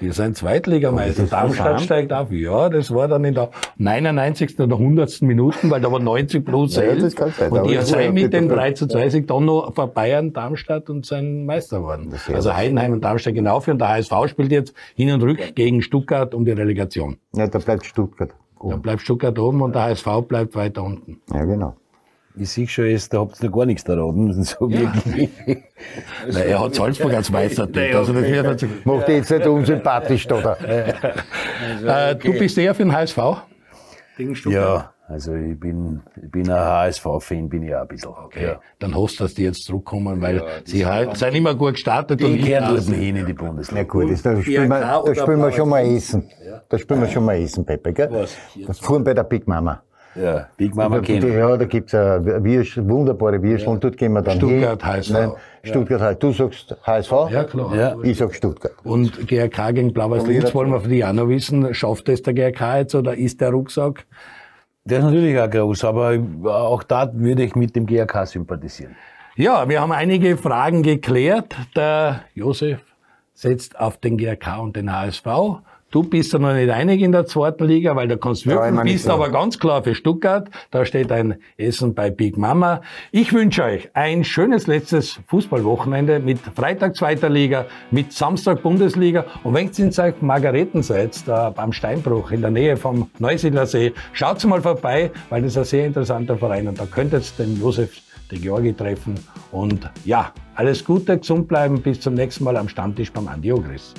Die 0.02 0.10
sind 0.10 0.36
Zweitligameister. 0.36 1.22
Oh, 1.24 1.30
Darmstadt 1.30 1.80
steigt 1.80 2.12
auf. 2.12 2.32
Ja, 2.32 2.68
das 2.68 2.92
war 2.92 3.06
dann 3.06 3.24
in 3.24 3.34
der 3.34 3.50
99. 3.78 4.58
oder 4.58 4.76
100. 4.76 5.22
Minuten, 5.22 5.70
weil 5.70 5.80
da 5.80 5.92
war 5.92 6.00
90 6.00 6.44
plus 6.44 6.74
Ja, 6.74 6.82
11. 6.82 7.02
das 7.02 7.16
kann 7.16 7.30
sein. 7.30 7.52
Und 7.52 7.70
die 7.70 7.78
sind 7.78 8.12
mit 8.12 8.32
dem 8.32 8.48
3 8.48 8.72
zu 8.72 8.88
2 8.88 9.08
Sieg 9.10 9.28
dann 9.28 9.44
noch 9.44 9.72
vor 9.74 9.86
Bayern, 9.86 10.32
Darmstadt 10.32 10.90
und 10.90 11.06
sind 11.06 11.46
Meister 11.46 11.78
geworden. 11.78 12.12
Ja 12.28 12.34
Also. 12.34 12.54
Heidenheim 12.54 12.92
und 12.92 13.04
Darmstadt 13.04 13.34
genau 13.34 13.60
für. 13.60 13.70
Und 13.70 13.78
der 13.78 13.90
HSV 13.90 14.12
spielt 14.26 14.50
jetzt 14.50 14.74
hin 14.96 15.12
und 15.12 15.22
rück 15.22 15.54
gegen 15.54 15.82
Stuttgart 15.82 16.34
um 16.34 16.44
die 16.44 16.50
Relegation. 16.52 17.18
Ja, 17.34 17.46
da 17.46 17.58
bleibt 17.60 17.86
Stuttgart. 17.86 18.30
Da 18.68 18.76
bleibt 18.76 19.02
Stuttgart 19.02 19.38
oben 19.38 19.62
und 19.62 19.74
der 19.74 19.82
HSV 19.84 20.06
bleibt 20.26 20.54
weiter 20.56 20.82
unten. 20.82 21.20
Ja, 21.32 21.44
genau. 21.44 21.74
Ich 22.34 22.50
sehe 22.50 22.66
schon 22.66 22.86
jetzt, 22.86 23.12
da 23.12 23.20
habt 23.20 23.42
ihr 23.42 23.50
noch 23.50 23.56
gar 23.58 23.66
nichts 23.66 23.84
erraten. 23.84 24.32
So 24.44 24.70
wirklich. 24.70 25.28
Na, 26.32 26.40
er 26.40 26.60
hat 26.64 26.74
Salzburg 26.74 27.12
als 27.12 27.30
Meister. 27.30 27.68
Also 27.94 28.12
das 28.12 28.22
wird 28.24 28.46
dazu- 28.46 28.66
Macht 28.84 29.08
dich 29.08 29.16
jetzt 29.16 29.30
nicht 29.30 29.46
unsympathisch, 29.46 30.30
oder? 30.30 30.56
äh, 30.60 32.14
du 32.16 32.32
bist 32.38 32.56
eher 32.58 32.74
für 32.74 32.84
den 32.84 32.92
HSV? 32.92 33.18
Ja, 34.46 34.92
also 35.08 35.34
ich 35.34 35.58
bin, 35.58 36.00
ich 36.22 36.30
bin 36.30 36.48
ein 36.50 36.58
HSV-Fan, 36.58 37.48
bin 37.48 37.64
ich 37.64 37.74
auch 37.74 37.82
ein 37.82 37.88
bisschen. 37.88 38.10
Okay. 38.10 38.44
Ja. 38.44 38.60
Dann 38.78 38.94
hoffst 38.94 39.18
du, 39.20 39.24
dass 39.24 39.34
die 39.34 39.42
jetzt 39.44 39.64
zurückkommen, 39.64 40.20
weil 40.22 40.42
sie 40.64 40.86
halt, 40.86 41.16
sind 41.16 41.34
immer 41.34 41.54
gut 41.54 41.74
gestartet 41.74 42.22
und 42.22 42.34
Ich 42.36 42.44
gehöre 42.44 42.66
hinten 42.68 42.86
dort 42.86 42.98
hin 42.98 43.16
in 43.16 43.26
die 43.26 43.32
Na 43.34 43.46
Bundesliga. 43.46 43.82
gut, 43.82 44.10
das, 44.10 44.22
da 44.22 44.40
spielen 44.40 44.68
wir, 44.68 44.80
da 44.80 45.14
spielen 45.14 45.52
schon 45.52 45.68
mal 45.68 45.84
Essen. 45.84 46.30
Da 46.68 46.78
spielen 46.78 47.00
wir 47.00 47.08
schon 47.08 47.24
mal 47.24 47.36
Essen, 47.36 47.64
Pepe, 47.66 47.92
gell? 47.92 48.08
Was? 48.10 48.36
Das 48.66 48.78
fuhren 48.78 49.04
bei 49.04 49.12
der 49.14 49.24
Big 49.24 49.46
Mama. 49.48 49.82
Ja, 50.14 50.48
Big 50.56 50.74
Mama 50.74 50.96
Da- 50.96 51.02
kennen. 51.02 51.32
Ja, 51.32 51.56
da 51.56 51.64
gibt's 51.64 51.94
eine 51.94 52.44
Wirsch, 52.44 52.76
wunderbare 52.76 53.42
Würstel 53.42 53.68
und 53.70 53.82
dort 53.82 53.96
gehen 53.96 54.12
wir 54.12 54.22
dann 54.22 54.36
Stuttgart, 54.36 54.82
hin. 54.82 54.92
HSV. 54.92 55.10
Nein, 55.10 55.32
Stuttgart, 55.62 56.00
HSV. 56.02 56.18
Du 56.18 56.32
sagst 56.32 56.76
HSV? 56.82 57.12
Ja, 57.30 57.44
klar. 57.44 57.74
Ja. 57.74 57.96
Ich 58.02 58.18
sag 58.18 58.34
Stuttgart. 58.34 58.74
Und 58.84 59.26
GRK 59.26 59.70
gegen 59.72 59.92
Blau-Weiß 59.92 60.26
Linz 60.26 60.54
wollen 60.54 60.70
wir 60.70 60.80
für 60.80 60.88
die 60.88 61.04
auch 61.04 61.12
noch 61.12 61.28
wissen. 61.28 61.72
Schafft 61.74 62.08
es 62.08 62.22
der 62.22 62.34
GRK 62.34 62.78
jetzt 62.78 62.94
oder 62.94 63.14
ist 63.16 63.40
der 63.40 63.50
Rucksack? 63.50 64.04
Der 64.84 64.98
ist 64.98 65.04
natürlich 65.04 65.38
auch 65.38 65.48
groß, 65.48 65.84
aber 65.84 66.18
auch 66.44 66.82
da 66.82 67.10
würde 67.14 67.44
ich 67.44 67.54
mit 67.54 67.74
dem 67.76 67.86
GRK 67.86 68.26
sympathisieren. 68.26 68.96
Ja, 69.36 69.66
wir 69.68 69.80
haben 69.80 69.92
einige 69.92 70.36
Fragen 70.36 70.82
geklärt. 70.82 71.54
Der 71.74 72.20
Josef 72.34 72.80
setzt 73.32 73.78
auf 73.80 73.96
den 73.96 74.18
GRK 74.18 74.58
und 74.58 74.76
den 74.76 74.92
HSV. 74.92 75.24
Du 75.92 76.02
bist 76.02 76.32
ja 76.32 76.38
noch 76.38 76.54
nicht 76.54 76.70
einig 76.70 77.02
in 77.02 77.12
der 77.12 77.26
zweiten 77.26 77.64
Liga, 77.64 77.94
weil 77.94 78.08
da 78.08 78.16
kannst 78.16 78.46
du 78.46 78.50
Ja, 78.50 78.70
bist 78.82 79.10
aber 79.10 79.28
ganz 79.28 79.58
klar 79.58 79.82
für 79.84 79.94
Stuttgart. 79.94 80.48
Da 80.70 80.86
steht 80.86 81.12
ein 81.12 81.36
Essen 81.58 81.94
bei 81.94 82.08
Big 82.08 82.38
Mama. 82.38 82.80
Ich 83.10 83.34
wünsche 83.34 83.62
euch 83.62 83.90
ein 83.92 84.24
schönes 84.24 84.66
letztes 84.66 85.20
Fußballwochenende 85.26 86.18
mit 86.18 86.38
Freitag 86.56 86.96
zweiter 86.96 87.28
Liga, 87.28 87.66
mit 87.90 88.10
Samstag 88.14 88.62
Bundesliga. 88.62 89.26
Und 89.44 89.52
wenn 89.52 89.70
ihr 89.70 89.84
in 89.84 89.92
St. 89.92 90.22
Margareten 90.22 90.82
seid, 90.82 91.28
da 91.28 91.50
beim 91.50 91.74
Steinbruch 91.74 92.30
in 92.30 92.40
der 92.40 92.50
Nähe 92.50 92.78
vom 92.78 93.10
Neusiedler 93.18 93.66
See, 93.66 93.92
schaut 94.14 94.42
mal 94.46 94.62
vorbei, 94.62 95.10
weil 95.28 95.42
das 95.42 95.52
ist 95.52 95.58
ein 95.58 95.64
sehr 95.64 95.86
interessanter 95.86 96.38
Verein 96.38 96.68
und 96.68 96.80
da 96.80 96.86
könnt 96.86 97.12
ihr 97.12 97.18
jetzt 97.18 97.38
den 97.38 97.60
Josef 97.60 98.00
den 98.30 98.40
Georgi 98.40 98.72
treffen. 98.72 99.16
Und 99.50 99.90
ja, 100.06 100.32
alles 100.54 100.82
Gute, 100.82 101.18
gesund 101.18 101.48
bleiben, 101.48 101.82
bis 101.82 102.00
zum 102.00 102.14
nächsten 102.14 102.44
Mal 102.44 102.56
am 102.56 102.70
Stammtisch 102.70 103.12
beim 103.12 103.28
Andi 103.28 103.52
Ogris. 103.52 103.92